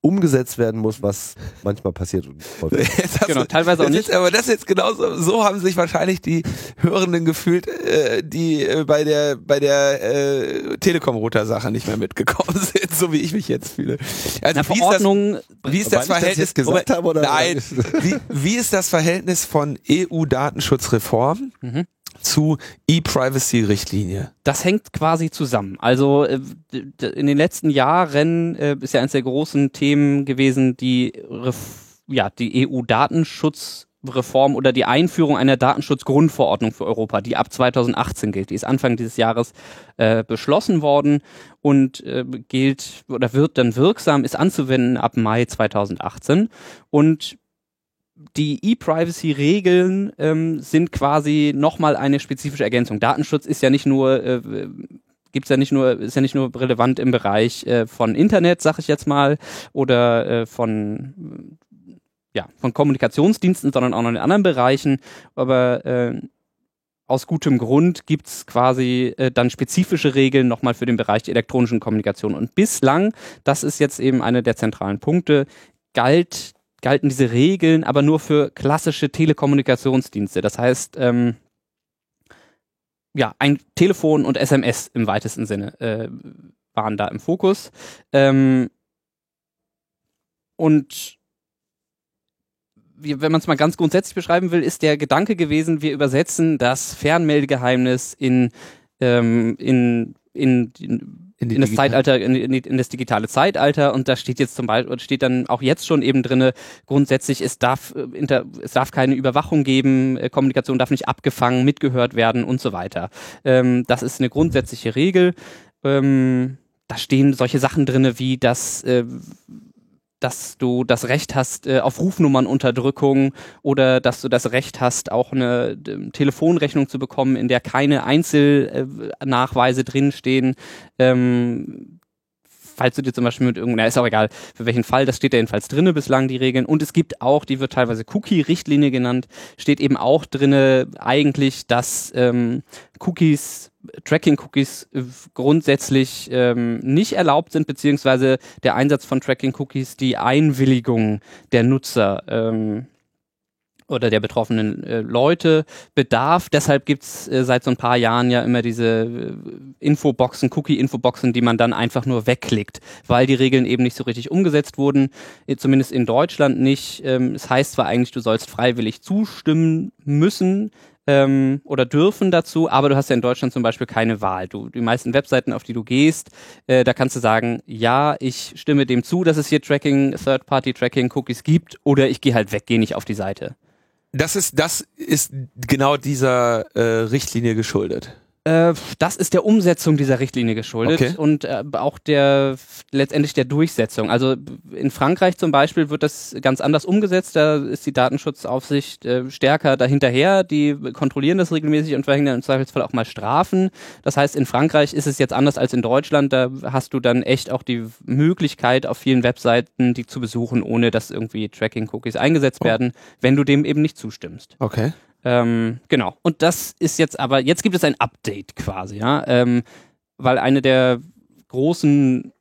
umgesetzt 0.05 0.59
werden 0.59 0.81
muss, 0.81 1.03
was 1.03 1.35
manchmal 1.63 1.95
passiert. 1.95 2.29
Jetzt 2.73 3.21
hast 3.21 3.27
Genau, 3.27 3.45
teilweise 3.45 3.83
auch 3.83 3.87
das 3.87 3.95
nicht. 3.95 4.09
Ist, 4.11 4.15
aber 4.15 4.31
das 4.31 4.49
jetzt 4.49 4.67
genauso, 4.67 5.17
so 5.17 5.45
haben 5.45 5.61
sich 5.61 5.79
wahrscheinlich 5.79 6.21
die 6.21 6.43
Hörenden 6.77 7.25
gefühlt, 7.25 7.67
äh, 7.67 8.23
die 8.23 8.67
äh, 8.67 8.85
bei 8.85 9.05
der 9.05 9.37
bei 9.37 9.61
der 9.61 10.03
äh, 10.03 10.77
Telekom-Router-Sache 10.77 11.71
nicht 11.71 11.87
mehr 11.87 11.97
mitgekommen 11.97 12.61
sind, 12.75 12.95
so 12.95 13.13
wie 13.13 13.19
ich 13.19 13.33
mich 13.33 13.49
jetzt 13.49 13.73
fühle. 13.73 13.97
Also 14.43 14.61
Na, 14.61 14.69
wie 14.69 14.73
ist 14.75 14.81
das, 14.81 15.03
Verordnung, 15.03 15.39
wie 15.67 15.79
ist 15.79 15.87
das 15.93 16.01
das 16.01 16.07
Verhältnis? 16.07 16.37
jetzt 16.39 16.55
gesagt 16.55 16.91
habe, 16.91 17.09
oder? 17.09 17.23
Nein. 17.23 17.63
Wie, 18.03 18.17
wie 18.29 18.57
ist 18.57 18.75
das 18.75 18.91
Verhältnis 18.91 19.47
von 19.47 19.79
EU-Datenschutzreform 19.91 21.53
Mhm. 21.63 21.87
Zu 22.25 22.59
E-Privacy-Richtlinie? 22.89 24.33
das 24.45 24.65
hängt 24.65 24.93
quasi 24.93 25.31
zusammen. 25.31 25.77
Also 25.81 26.25
äh, 26.25 26.39
in 26.73 27.27
den 27.27 27.37
letzten 27.37 27.71
Jahren 27.71 28.57
äh, 28.57 28.77
ist 28.81 28.95
ja 28.95 29.01
eines 29.01 29.13
der 29.13 29.23
großen 29.23 29.73
Themen 29.73 30.25
gewesen, 30.25 30.77
die, 30.77 31.13
ja, 32.07 32.31
die 32.31 32.69
EU-Datenschutzreform 32.69 34.55
oder 34.55 34.73
die 34.73 34.85
Einführung 34.85 35.39
einer 35.39 35.57
Datenschutzgrundverordnung 35.57 36.73
für 36.73 36.85
Europa, 36.85 37.23
die 37.23 37.37
ab 37.37 37.53
2018 37.53 38.33
gilt. 38.33 38.51
Die 38.51 38.55
ist 38.55 38.67
Anfang 38.67 38.97
dieses 38.97 39.17
Jahres 39.17 39.53
äh, 39.97 40.23
beschlossen 40.23 40.83
worden 40.83 41.21
und 41.63 42.05
gilt 42.49 43.05
oder 43.09 43.33
wird 43.33 43.57
dann 43.57 43.75
wirksam, 43.75 44.25
ist 44.25 44.37
anzuwenden 44.37 44.99
ab 44.99 45.17
Mai 45.17 45.47
2018. 45.47 46.51
Und 46.91 47.39
die 48.37 48.61
E-Privacy-Regeln 48.63 50.13
ähm, 50.19 50.61
sind 50.61 50.93
quasi 50.93 51.53
nochmal 51.55 51.97
eine 51.97 52.21
spezifische 52.21 52.65
Ergänzung. 52.65 53.01
Datenschutz 53.01 53.47
ist 53.47 53.63
ja 53.63 53.71
nicht 53.71 53.87
nur, 53.87 54.23
äh, 54.23 54.69
gibt's 55.33 55.49
ja 55.49 55.57
nicht 55.57 55.73
nur, 55.73 55.99
ist 56.01 56.15
ja 56.15 56.23
nicht 56.23 56.35
nur 56.35 56.55
relevant 56.55 56.99
im 57.01 57.11
Bereich 57.11 57.67
äh, 57.67 57.87
von 57.87 58.15
Internet, 58.15 58.63
sag 58.63 58.79
ich 58.79 58.89
jetzt 58.89 59.07
mal, 59.07 59.37
oder 59.73 60.27
äh, 60.27 60.47
von 60.47 61.59
ja, 62.35 62.49
von 62.57 62.75
Kommunikationsdiensten, 62.75 63.73
sondern 63.73 63.95
auch 63.95 64.03
noch 64.03 64.11
in 64.11 64.17
anderen 64.17 64.43
Bereichen. 64.43 64.99
Aber 65.37 65.85
äh, 65.87 66.21
aus 67.07 67.27
gutem 67.27 67.59
Grund 67.59 68.07
gibt's 68.07 68.45
quasi 68.47 69.15
äh, 69.17 69.31
dann 69.31 69.51
spezifische 69.51 70.15
Regeln 70.15 70.49
nochmal 70.49 70.75
für 70.75 70.87
den 70.87 70.97
Bereich 70.97 71.23
der 71.23 71.35
elektronischen 71.35 71.81
Kommunikation. 71.81 72.35
Und 72.35 72.55
bislang, 72.55 73.15
das 73.45 73.63
ist 73.63 73.79
jetzt 73.79 74.01
eben 74.01 74.21
einer 74.21 74.43
der 74.43 74.57
zentralen 74.57 74.99
Punkte, 74.99 75.47
galt 75.95 76.55
galten 76.85 77.09
diese 77.09 77.33
Regeln 77.33 77.83
aber 77.83 78.03
nur 78.03 78.21
für 78.21 78.51
klassische 78.51 79.09
Telekommunikationsdienste. 79.09 80.43
Das 80.43 80.59
heißt, 80.59 80.97
ähm, 81.01 81.37
ja, 83.15 83.35
ein 83.39 83.59
Telefon 83.75 84.27
und 84.27 84.37
SMS 84.37 84.91
im 84.93 85.07
weitesten 85.07 85.47
Sinne 85.47 85.81
äh, 85.81 86.11
waren 86.75 86.99
da 86.99 87.09
im 87.09 87.21
Fokus. 87.21 87.73
Ähm, 88.13 88.71
und 90.57 91.19
wenn 92.97 93.33
man 93.33 93.41
es 93.41 93.47
mal 93.47 93.57
ganz 93.57 93.79
grundsätzlich 93.79 94.15
beschreiben 94.15 94.51
will, 94.51 94.63
ist 94.63 94.83
der 94.83 94.99
Gedanke 94.99 95.37
gewesen, 95.37 95.81
wir 95.81 95.93
übersetzen 95.93 96.59
das 96.59 96.93
Fernmeldegeheimnis 96.93 98.13
in, 98.13 98.51
ähm, 99.01 99.57
in, 99.59 100.17
in, 100.35 100.73
in 100.79 101.24
In 101.45 101.57
in 101.57 101.61
das 101.61 101.71
digitale- 101.71 101.91
Zeitalter, 101.91 102.21
in, 102.21 102.35
in, 102.35 102.77
das 102.79 102.89
digitale 102.89 103.29
Zeitalter 103.29 103.95
und 103.95 104.09
da 104.09 104.17
steht 104.17 104.39
jetzt 104.39 104.55
zum 104.57 104.67
Beispiel, 104.67 104.99
steht 104.99 105.23
dann 105.23 105.47
auch 105.49 105.63
jetzt 105.63 105.87
schon 105.87 106.03
eben 106.03 106.23
drinne, 106.23 106.53
grundsätzlich, 106.87 107.41
es 107.41 107.59
darf, 107.59 107.95
äh, 107.95 108.17
inter, 108.17 108.45
es 108.63 108.73
darf 108.73 108.91
keine 108.91 109.15
Überwachung 109.15 109.65
geben, 109.65 110.17
äh, 110.17 110.31
Kommunikation 110.31 110.79
darf 110.79 110.91
nicht 110.91 111.09
abgefangen, 111.09 111.65
mitgehört 111.65 112.15
werden 112.15 112.45
und 112.45 112.61
so 112.61 112.73
weiter. 112.73 113.11
Ähm, 113.45 113.85
das 113.87 114.03
ist 114.03 114.21
eine 114.21 114.31
grundsätzliche 114.31 114.97
Regel. 114.97 115.35
Ähm, 115.83 116.59
da 116.89 116.97
stehen 116.97 117.33
solche 117.33 117.59
Sachen 117.59 117.87
drinne 117.87 118.19
wie, 118.19 118.37
dass 118.37 118.83
äh, 118.85 119.05
dass 120.25 120.57
du 120.57 120.85
das 120.85 121.09
Recht 121.09 121.35
hast 121.35 121.67
äh, 121.67 121.81
auf 121.81 122.01
Rufnummernunterdrückung 122.01 123.35
oder 123.61 124.01
dass 124.01 124.23
du 124.23 124.31
das 124.31 124.53
Recht 124.53 124.81
hast, 124.81 125.13
auch 125.13 125.33
eine 125.33 125.77
ähm, 125.87 126.13
Telefonrechnung 126.13 126.89
zu 126.89 126.99
bekommen, 126.99 127.37
in 127.37 127.47
der 127.47 127.61
keine 127.61 128.05
Einzelnachweise 128.05 129.85
drinstehen. 129.85 130.55
Ähm, 130.99 131.94
falls 132.75 132.97
du 132.97 133.03
dir 133.03 133.13
zum 133.13 133.25
Beispiel 133.25 133.47
mit 133.47 133.57
irgendeiner, 133.57 133.89
ist 133.89 133.99
auch 133.99 134.07
egal, 134.07 134.29
für 134.55 134.67
welchen 134.67 134.85
Fall, 134.85 135.07
das 135.07 135.17
steht 135.17 135.33
ja 135.33 135.39
jedenfalls 135.39 135.69
drinne 135.69 135.93
bislang, 135.93 136.29
die 136.29 136.37
Regeln. 136.37 136.67
Und 136.67 136.83
es 136.83 136.93
gibt 136.93 137.21
auch, 137.21 137.45
die 137.45 137.61
wird 137.61 137.73
teilweise 137.73 138.05
Cookie-Richtlinie 138.13 138.91
genannt, 138.91 139.27
steht 139.57 139.81
eben 139.81 139.97
auch 139.97 140.25
drinne 140.25 140.89
eigentlich, 140.99 141.67
dass 141.67 142.13
ähm, 142.15 142.63
Cookies, 143.01 143.71
Tracking-Cookies 144.05 144.89
äh, 144.93 145.03
grundsätzlich 145.35 146.29
ähm, 146.33 146.79
nicht 146.79 147.15
erlaubt 147.15 147.53
sind, 147.53 147.67
beziehungsweise 147.67 148.39
der 148.63 148.75
Einsatz 148.75 149.05
von 149.05 149.21
Tracking-Cookies 149.21 149.97
die 149.97 150.17
Einwilligung 150.17 151.21
der 151.53 151.63
Nutzer 151.63 152.23
ähm, 152.29 152.87
oder 153.89 154.11
der 154.11 154.21
betroffenen 154.21 154.83
äh, 154.85 155.01
Leute 155.01 155.65
bedarf. 155.95 156.49
Deshalb 156.49 156.87
gibt's 156.87 157.29
äh, 157.29 157.45
seit 157.45 157.65
so 157.65 157.71
ein 157.71 157.77
paar 157.77 157.97
Jahren 157.97 158.31
ja 158.31 158.43
immer 158.43 158.63
diese 158.63 158.85
äh, 158.85 159.33
Infoboxen, 159.81 160.51
Cookie-Infoboxen, 160.53 161.33
die 161.33 161.43
man 161.43 161.59
dann 161.59 161.73
einfach 161.73 162.07
nur 162.07 162.27
wegklickt, 162.27 162.81
weil 163.07 163.27
die 163.27 163.35
Regeln 163.35 163.67
eben 163.67 163.83
nicht 163.83 163.97
so 163.97 164.05
richtig 164.05 164.31
umgesetzt 164.31 164.79
wurden, 164.79 165.11
äh, 165.47 165.57
zumindest 165.57 165.93
in 165.93 166.07
Deutschland 166.07 166.61
nicht. 166.61 167.03
Ähm, 167.05 167.35
es 167.35 167.51
heißt 167.51 167.73
zwar 167.73 167.87
eigentlich, 167.87 168.13
du 168.13 168.21
sollst 168.21 168.49
freiwillig 168.49 169.03
zustimmen 169.03 169.93
müssen, 170.05 170.71
ähm, 171.07 171.61
oder 171.65 171.85
dürfen 171.85 172.31
dazu, 172.31 172.71
aber 172.71 172.89
du 172.89 172.97
hast 172.97 173.11
ja 173.11 173.15
in 173.15 173.21
Deutschland 173.21 173.53
zum 173.53 173.63
Beispiel 173.63 173.87
keine 173.87 174.21
Wahl. 174.21 174.49
Du, 174.49 174.69
die 174.69 174.81
meisten 174.81 175.13
Webseiten, 175.13 175.53
auf 175.53 175.63
die 175.63 175.73
du 175.73 175.85
gehst, 175.85 176.31
äh, 176.67 176.85
da 176.85 176.95
kannst 176.95 177.17
du 177.17 177.21
sagen, 177.21 177.61
ja, 177.67 178.17
ich 178.21 178.55
stimme 178.57 178.87
dem 178.87 179.03
zu, 179.03 179.25
dass 179.25 179.37
es 179.37 179.49
hier 179.49 179.61
Tracking, 179.61 180.13
Third-Party-Tracking-Cookies 180.13 181.43
gibt, 181.43 181.79
oder 181.85 182.09
ich 182.09 182.21
gehe 182.21 182.35
halt 182.35 182.53
weg, 182.53 182.67
gehe 182.67 182.79
nicht 182.79 182.95
auf 182.95 183.05
die 183.05 183.15
Seite. 183.15 183.57
Das 184.17 184.37
ist, 184.37 184.57
das 184.59 184.87
ist 184.97 185.33
genau 185.57 185.97
dieser 185.97 186.61
äh, 186.77 187.03
Richtlinie 187.03 187.57
geschuldet. 187.57 188.17
Äh, 188.47 188.75
das 188.99 189.17
ist 189.17 189.33
der 189.33 189.47
Umsetzung 189.47 189.97
dieser 189.97 190.21
Richtlinie 190.21 190.55
geschuldet 190.55 191.01
Okay. 191.01 191.15
und 191.17 191.45
äh, 191.45 191.63
auch 191.73 191.99
der 191.99 192.57
letztendlich 192.93 193.33
der 193.33 193.47
Durchsetzung. 193.47 194.11
Also 194.11 194.37
in 194.71 194.91
Frankreich 194.91 195.39
zum 195.39 195.51
Beispiel 195.51 195.89
wird 195.89 196.03
das 196.03 196.37
ganz 196.43 196.61
anders 196.61 196.85
umgesetzt. 196.85 197.37
Da 197.37 197.57
ist 197.57 197.87
die 197.87 197.93
Datenschutzaufsicht 197.95 199.07
äh, 199.07 199.31
stärker 199.31 199.79
dahinterher. 199.79 200.45
Die 200.45 200.75
kontrollieren 200.93 201.39
das 201.39 201.53
regelmäßig 201.53 201.95
und 201.95 202.05
verhängen 202.05 202.27
dann 202.27 202.35
im 202.37 202.43
Zweifelsfall 202.43 202.83
auch 202.83 202.93
mal 202.93 203.07
Strafen. 203.07 203.71
Das 204.03 204.17
heißt, 204.19 204.37
in 204.37 204.45
Frankreich 204.45 204.93
ist 204.93 205.07
es 205.07 205.17
jetzt 205.19 205.33
anders 205.33 205.57
als 205.57 205.73
in 205.73 205.81
Deutschland. 205.81 206.33
Da 206.33 206.51
hast 206.65 206.93
du 206.93 207.01
dann 207.01 207.23
echt 207.23 207.51
auch 207.51 207.63
die 207.63 207.85
Möglichkeit, 208.05 208.87
auf 208.87 208.99
vielen 208.99 209.23
Webseiten 209.23 209.95
die 209.95 210.05
zu 210.05 210.21
besuchen, 210.21 210.63
ohne 210.63 210.91
dass 210.91 211.11
irgendwie 211.11 211.49
Tracking-Cookies 211.49 212.17
eingesetzt 212.17 212.59
Oh. 212.61 212.67
werden, 212.67 212.93
wenn 213.23 213.37
du 213.37 213.45
dem 213.45 213.65
eben 213.65 213.81
nicht 213.81 213.97
zustimmst. 213.97 214.57
Okay. 214.59 214.93
Ähm, 215.25 215.81
genau. 215.89 216.17
Und 216.23 216.43
das 216.43 216.75
ist 216.79 216.99
jetzt 216.99 217.19
aber, 217.19 217.41
jetzt 217.41 217.63
gibt 217.63 217.75
es 217.75 217.85
ein 217.85 217.99
Update 217.99 218.57
quasi, 218.57 218.99
ja, 218.99 219.25
ähm, 219.27 219.63
weil 220.19 220.39
eine 220.39 220.63
der 220.63 221.01
großen 221.49 222.33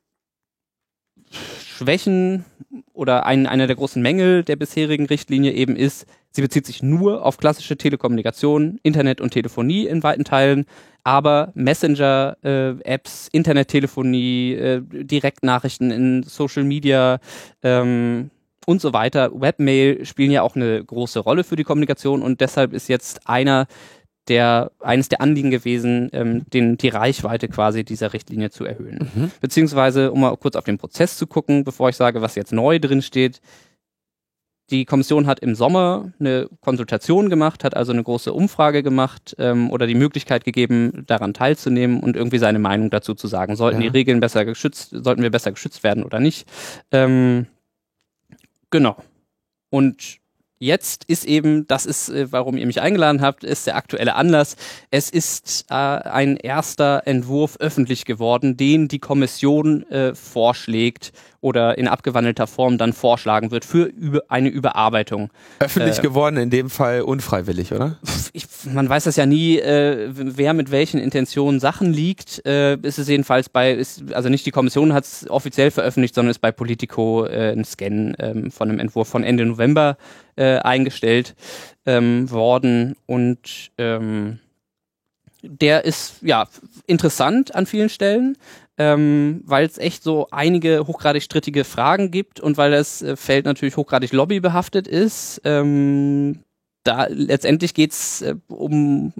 Schwächen 1.30 2.44
oder 2.92 3.26
ein, 3.26 3.46
einer 3.46 3.66
der 3.66 3.76
großen 3.76 4.00
Mängel 4.00 4.44
der 4.44 4.56
bisherigen 4.56 5.06
Richtlinie 5.06 5.52
eben 5.52 5.76
ist, 5.76 6.06
sie 6.30 6.42
bezieht 6.42 6.66
sich 6.66 6.82
nur 6.82 7.24
auf 7.24 7.38
klassische 7.38 7.76
Telekommunikation, 7.76 8.78
Internet 8.82 9.20
und 9.20 9.30
Telefonie 9.30 9.86
in 9.86 10.02
weiten 10.02 10.24
Teilen, 10.24 10.66
aber 11.02 11.52
Messenger-Apps, 11.54 13.28
Internettelefonie, 13.32 14.54
äh, 14.54 14.82
Direktnachrichten 14.82 15.90
in 15.90 16.22
Social 16.22 16.64
Media, 16.64 17.18
ähm, 17.62 18.30
und 18.66 18.80
so 18.80 18.92
weiter. 18.92 19.30
Webmail 19.32 20.04
spielen 20.04 20.30
ja 20.30 20.42
auch 20.42 20.56
eine 20.56 20.82
große 20.84 21.20
Rolle 21.20 21.44
für 21.44 21.56
die 21.56 21.64
Kommunikation 21.64 22.22
und 22.22 22.40
deshalb 22.40 22.72
ist 22.72 22.88
jetzt 22.88 23.28
einer 23.28 23.66
der 24.28 24.70
eines 24.80 25.08
der 25.08 25.20
Anliegen 25.20 25.50
gewesen, 25.50 26.08
ähm, 26.12 26.44
den, 26.50 26.78
die 26.78 26.88
Reichweite 26.88 27.48
quasi 27.48 27.84
dieser 27.84 28.12
Richtlinie 28.12 28.50
zu 28.50 28.64
erhöhen. 28.64 29.10
Mhm. 29.14 29.30
Beziehungsweise, 29.40 30.12
um 30.12 30.20
mal 30.20 30.36
kurz 30.36 30.56
auf 30.56 30.64
den 30.64 30.78
Prozess 30.78 31.18
zu 31.18 31.26
gucken, 31.26 31.64
bevor 31.64 31.90
ich 31.90 31.96
sage, 31.96 32.22
was 32.22 32.34
jetzt 32.34 32.52
neu 32.52 32.78
drin 32.78 33.02
steht, 33.02 33.40
die 34.70 34.86
Kommission 34.86 35.26
hat 35.26 35.40
im 35.40 35.54
Sommer 35.54 36.12
eine 36.18 36.48
Konsultation 36.60 37.28
gemacht, 37.28 37.64
hat 37.64 37.76
also 37.76 37.92
eine 37.92 38.02
große 38.02 38.32
Umfrage 38.32 38.82
gemacht 38.82 39.36
ähm, 39.38 39.70
oder 39.70 39.86
die 39.86 39.94
Möglichkeit 39.94 40.44
gegeben, 40.44 41.04
daran 41.06 41.34
teilzunehmen 41.34 42.00
und 42.00 42.16
irgendwie 42.16 42.38
seine 42.38 42.58
Meinung 42.58 42.88
dazu 42.88 43.14
zu 43.14 43.26
sagen. 43.26 43.56
Sollten 43.56 43.82
ja. 43.82 43.90
die 43.90 43.96
Regeln 43.98 44.20
besser 44.20 44.46
geschützt, 44.46 44.90
sollten 44.92 45.22
wir 45.22 45.30
besser 45.30 45.52
geschützt 45.52 45.84
werden 45.84 46.02
oder 46.02 46.18
nicht? 46.18 46.48
Ähm, 46.92 47.46
genau. 48.74 48.96
Und 49.70 50.18
jetzt 50.58 51.04
ist 51.04 51.24
eben, 51.26 51.64
das 51.68 51.86
ist, 51.86 52.08
äh, 52.08 52.32
warum 52.32 52.56
ihr 52.56 52.66
mich 52.66 52.80
eingeladen 52.80 53.20
habt, 53.20 53.44
ist 53.44 53.68
der 53.68 53.76
aktuelle 53.76 54.16
Anlass. 54.16 54.56
Es 54.90 55.10
ist 55.10 55.66
äh, 55.70 55.74
ein 55.74 56.36
erster 56.36 57.06
Entwurf 57.06 57.56
öffentlich 57.60 58.04
geworden, 58.04 58.56
den 58.56 58.88
die 58.88 58.98
Kommission 58.98 59.88
äh, 59.90 60.12
vorschlägt 60.16 61.12
oder 61.44 61.76
in 61.76 61.88
abgewandelter 61.88 62.46
Form 62.46 62.78
dann 62.78 62.94
vorschlagen 62.94 63.50
wird 63.50 63.66
für 63.66 63.92
eine 64.28 64.48
Überarbeitung. 64.48 65.28
Öffentlich 65.60 65.98
äh, 65.98 66.02
geworden, 66.02 66.38
in 66.38 66.48
dem 66.48 66.70
Fall 66.70 67.02
unfreiwillig, 67.02 67.72
oder? 67.72 67.98
Ich, 68.32 68.46
man 68.72 68.88
weiß 68.88 69.04
das 69.04 69.16
ja 69.16 69.26
nie, 69.26 69.58
äh, 69.58 70.08
wer 70.14 70.54
mit 70.54 70.70
welchen 70.70 70.98
Intentionen 70.98 71.60
Sachen 71.60 71.92
liegt. 71.92 72.44
Äh, 72.46 72.78
ist 72.78 72.98
es 72.98 73.08
jedenfalls 73.08 73.50
bei, 73.50 73.72
ist, 73.72 74.14
also 74.14 74.30
nicht 74.30 74.46
die 74.46 74.52
Kommission 74.52 74.94
hat 74.94 75.04
es 75.04 75.28
offiziell 75.28 75.70
veröffentlicht, 75.70 76.14
sondern 76.14 76.30
ist 76.30 76.40
bei 76.40 76.50
Politico 76.50 77.26
äh, 77.26 77.52
ein 77.52 77.64
Scan 77.64 78.14
ähm, 78.18 78.50
von 78.50 78.70
einem 78.70 78.80
Entwurf 78.80 79.08
von 79.08 79.22
Ende 79.22 79.44
November 79.44 79.98
äh, 80.36 80.56
eingestellt 80.56 81.34
ähm, 81.84 82.30
worden 82.30 82.96
und 83.06 83.70
ähm, 83.76 84.38
der 85.42 85.84
ist 85.84 86.16
ja 86.22 86.48
interessant 86.86 87.54
an 87.54 87.66
vielen 87.66 87.90
Stellen 87.90 88.38
ähm, 88.78 89.42
weil 89.44 89.66
es 89.66 89.78
echt 89.78 90.02
so 90.02 90.28
einige 90.30 90.86
hochgradig 90.86 91.22
strittige 91.22 91.64
Fragen 91.64 92.10
gibt 92.10 92.40
und 92.40 92.56
weil 92.56 92.70
das 92.70 93.02
äh, 93.02 93.16
Feld 93.16 93.44
natürlich 93.44 93.76
hochgradig 93.76 94.12
lobbybehaftet 94.12 94.88
ist. 94.88 95.40
Ähm, 95.44 96.40
da 96.82 97.06
letztendlich 97.08 97.74
geht's 97.74 98.22
äh, 98.22 98.34
um 98.48 99.12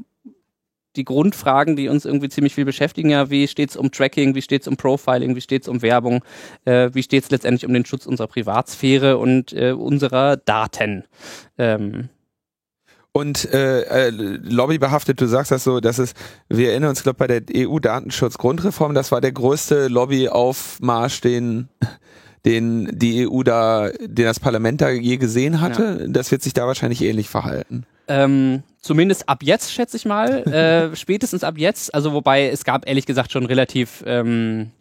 die 0.97 1.05
Grundfragen, 1.05 1.77
die 1.77 1.89
uns 1.89 2.05
irgendwie 2.05 2.29
ziemlich 2.29 2.55
viel 2.55 2.65
beschäftigen. 2.65 3.11
Ja, 3.11 3.31
wie 3.31 3.49
steht's 3.49 3.77
um 3.77 3.91
Tracking, 3.91 4.35
wie 4.35 4.43
steht's 4.43 4.69
um 4.69 4.77
Profiling, 4.77 5.35
wie 5.35 5.41
steht's 5.41 5.69
um 5.69 5.83
Werbung, 5.83 6.25
äh, 6.65 6.91
wie 6.93 7.03
steht's 7.03 7.31
letztendlich 7.31 7.67
um 7.67 7.73
den 7.73 7.85
Schutz 7.85 8.07
unserer 8.07 8.29
Privatsphäre 8.29 9.19
und 9.19 9.53
äh, 9.53 9.73
unserer 9.73 10.37
Daten. 10.37 11.05
Ähm, 11.59 12.11
und 13.17 13.53
äh, 13.55 13.83
äh, 13.83 14.11
lobbybehaftet, 14.11 15.21
du 15.21 15.27
sagst 15.27 15.53
das 15.53 15.63
so, 15.63 15.79
dass 15.79 15.99
es, 15.99 16.15
wir 16.49 16.71
erinnern 16.71 16.91
uns, 16.91 17.05
glaube 17.05 17.19
bei 17.19 17.29
der 17.29 17.43
EU-Datenschutzgrundreform, 17.57 18.93
das 18.93 19.13
war 19.13 19.21
der 19.21 19.31
größte 19.31 19.87
Lobbyaufmarsch, 19.87 21.21
den 21.21 21.69
den 22.45 22.91
die 22.93 23.27
EU 23.27 23.45
da, 23.45 23.89
den 24.01 24.27
das 24.27 24.41
Parlament 24.41 24.81
da 24.81 24.91
je 24.91 25.17
gesehen 25.17 25.61
hatte. 25.61 25.99
Ja. 26.01 26.07
Das 26.09 26.33
wird 26.33 26.43
sich 26.43 26.55
da 26.55 26.67
wahrscheinlich 26.67 27.03
ähnlich 27.03 27.29
verhalten. 27.29 27.87
Ähm, 28.09 28.65
zumindest 28.81 29.29
ab 29.29 29.45
jetzt, 29.45 29.73
schätze 29.73 29.97
ich 29.97 30.05
mal. 30.05 30.43
äh, 30.93 30.97
spätestens 30.97 31.45
ab 31.45 31.55
jetzt. 31.57 31.95
Also 31.95 32.13
wobei 32.13 32.49
es 32.49 32.65
gab 32.65 32.87
ehrlich 32.87 33.07
gesagt 33.07 33.31
schon 33.31 33.47
relativ 33.47 34.03
ähm, 34.07 34.73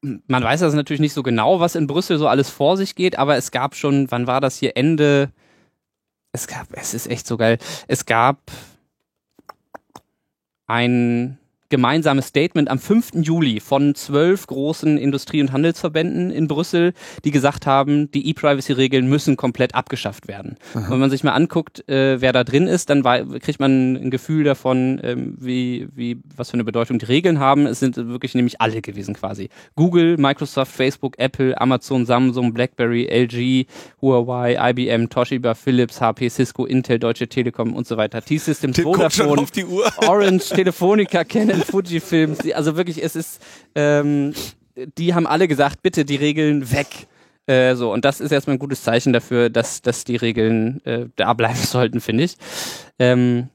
man 0.00 0.42
weiß 0.42 0.60
das 0.60 0.74
natürlich 0.74 1.00
nicht 1.00 1.14
so 1.14 1.22
genau, 1.22 1.60
was 1.60 1.74
in 1.74 1.86
Brüssel 1.86 2.16
so 2.16 2.26
alles 2.26 2.48
vor 2.48 2.76
sich 2.76 2.94
geht, 2.94 3.18
aber 3.18 3.36
es 3.36 3.50
gab 3.50 3.74
schon, 3.74 4.10
wann 4.10 4.26
war 4.26 4.40
das 4.40 4.56
hier, 4.56 4.76
Ende 4.76 5.30
es 6.36 6.46
gab, 6.46 6.68
es 6.72 6.94
ist 6.94 7.08
echt 7.08 7.26
so 7.26 7.36
geil. 7.36 7.58
Es 7.88 8.06
gab 8.06 8.38
ein 10.66 11.38
gemeinsames 11.68 12.26
Statement 12.26 12.70
am 12.70 12.78
5. 12.78 13.12
Juli 13.22 13.60
von 13.60 13.94
zwölf 13.94 14.46
großen 14.46 14.98
Industrie- 14.98 15.40
und 15.40 15.52
Handelsverbänden 15.52 16.30
in 16.30 16.48
Brüssel, 16.48 16.92
die 17.24 17.30
gesagt 17.30 17.66
haben, 17.66 18.10
die 18.10 18.28
E-Privacy-Regeln 18.28 19.08
müssen 19.08 19.36
komplett 19.36 19.74
abgeschafft 19.74 20.28
werden. 20.28 20.56
Aha. 20.74 20.90
Wenn 20.90 20.98
man 20.98 21.10
sich 21.10 21.24
mal 21.24 21.32
anguckt, 21.32 21.88
äh, 21.88 22.20
wer 22.20 22.32
da 22.32 22.44
drin 22.44 22.66
ist, 22.66 22.90
dann 22.90 23.02
kriegt 23.40 23.60
man 23.60 23.94
ein 23.94 24.10
Gefühl 24.10 24.44
davon, 24.44 25.00
ähm, 25.02 25.36
wie, 25.38 25.88
wie, 25.94 26.18
was 26.36 26.50
für 26.50 26.54
eine 26.54 26.64
Bedeutung 26.64 26.98
die 26.98 27.06
Regeln 27.06 27.38
haben. 27.38 27.66
Es 27.66 27.80
sind 27.80 27.96
wirklich 27.96 28.34
nämlich 28.34 28.60
alle 28.60 28.82
gewesen 28.82 29.14
quasi. 29.14 29.48
Google, 29.74 30.16
Microsoft, 30.16 30.72
Facebook, 30.72 31.18
Apple, 31.18 31.60
Amazon, 31.60 32.06
Samsung, 32.06 32.52
BlackBerry, 32.52 33.06
LG, 33.06 33.66
Huawei, 34.00 34.56
IBM, 34.70 35.08
Toshiba, 35.08 35.54
Philips, 35.54 36.00
HP, 36.00 36.28
Cisco, 36.28 36.66
Intel, 36.66 36.98
Deutsche 36.98 37.28
Telekom 37.28 37.74
und 37.74 37.86
so 37.86 37.96
weiter. 37.96 38.22
T-Systems, 38.22 38.80
Vodafone, 38.80 39.46
Orange, 40.06 40.48
Telefonica, 40.50 41.24
Canon, 41.24 41.62
in 41.66 41.72
Fujifilm, 41.72 42.36
also 42.54 42.76
wirklich, 42.76 43.02
es 43.02 43.16
ist, 43.16 43.42
ähm, 43.74 44.32
die 44.98 45.14
haben 45.14 45.26
alle 45.26 45.48
gesagt, 45.48 45.82
bitte 45.82 46.04
die 46.04 46.16
Regeln 46.16 46.70
weg. 46.72 47.06
Äh, 47.46 47.76
so, 47.76 47.92
und 47.92 48.04
das 48.04 48.20
ist 48.20 48.32
erstmal 48.32 48.56
ein 48.56 48.58
gutes 48.58 48.82
Zeichen 48.82 49.12
dafür, 49.12 49.50
dass, 49.50 49.80
dass 49.80 50.04
die 50.04 50.16
Regeln 50.16 50.84
äh, 50.84 51.06
da 51.16 51.32
bleiben 51.32 51.54
sollten, 51.62 52.00
finde 52.00 52.24
ich. 52.24 52.36
Ähm, 52.98 53.48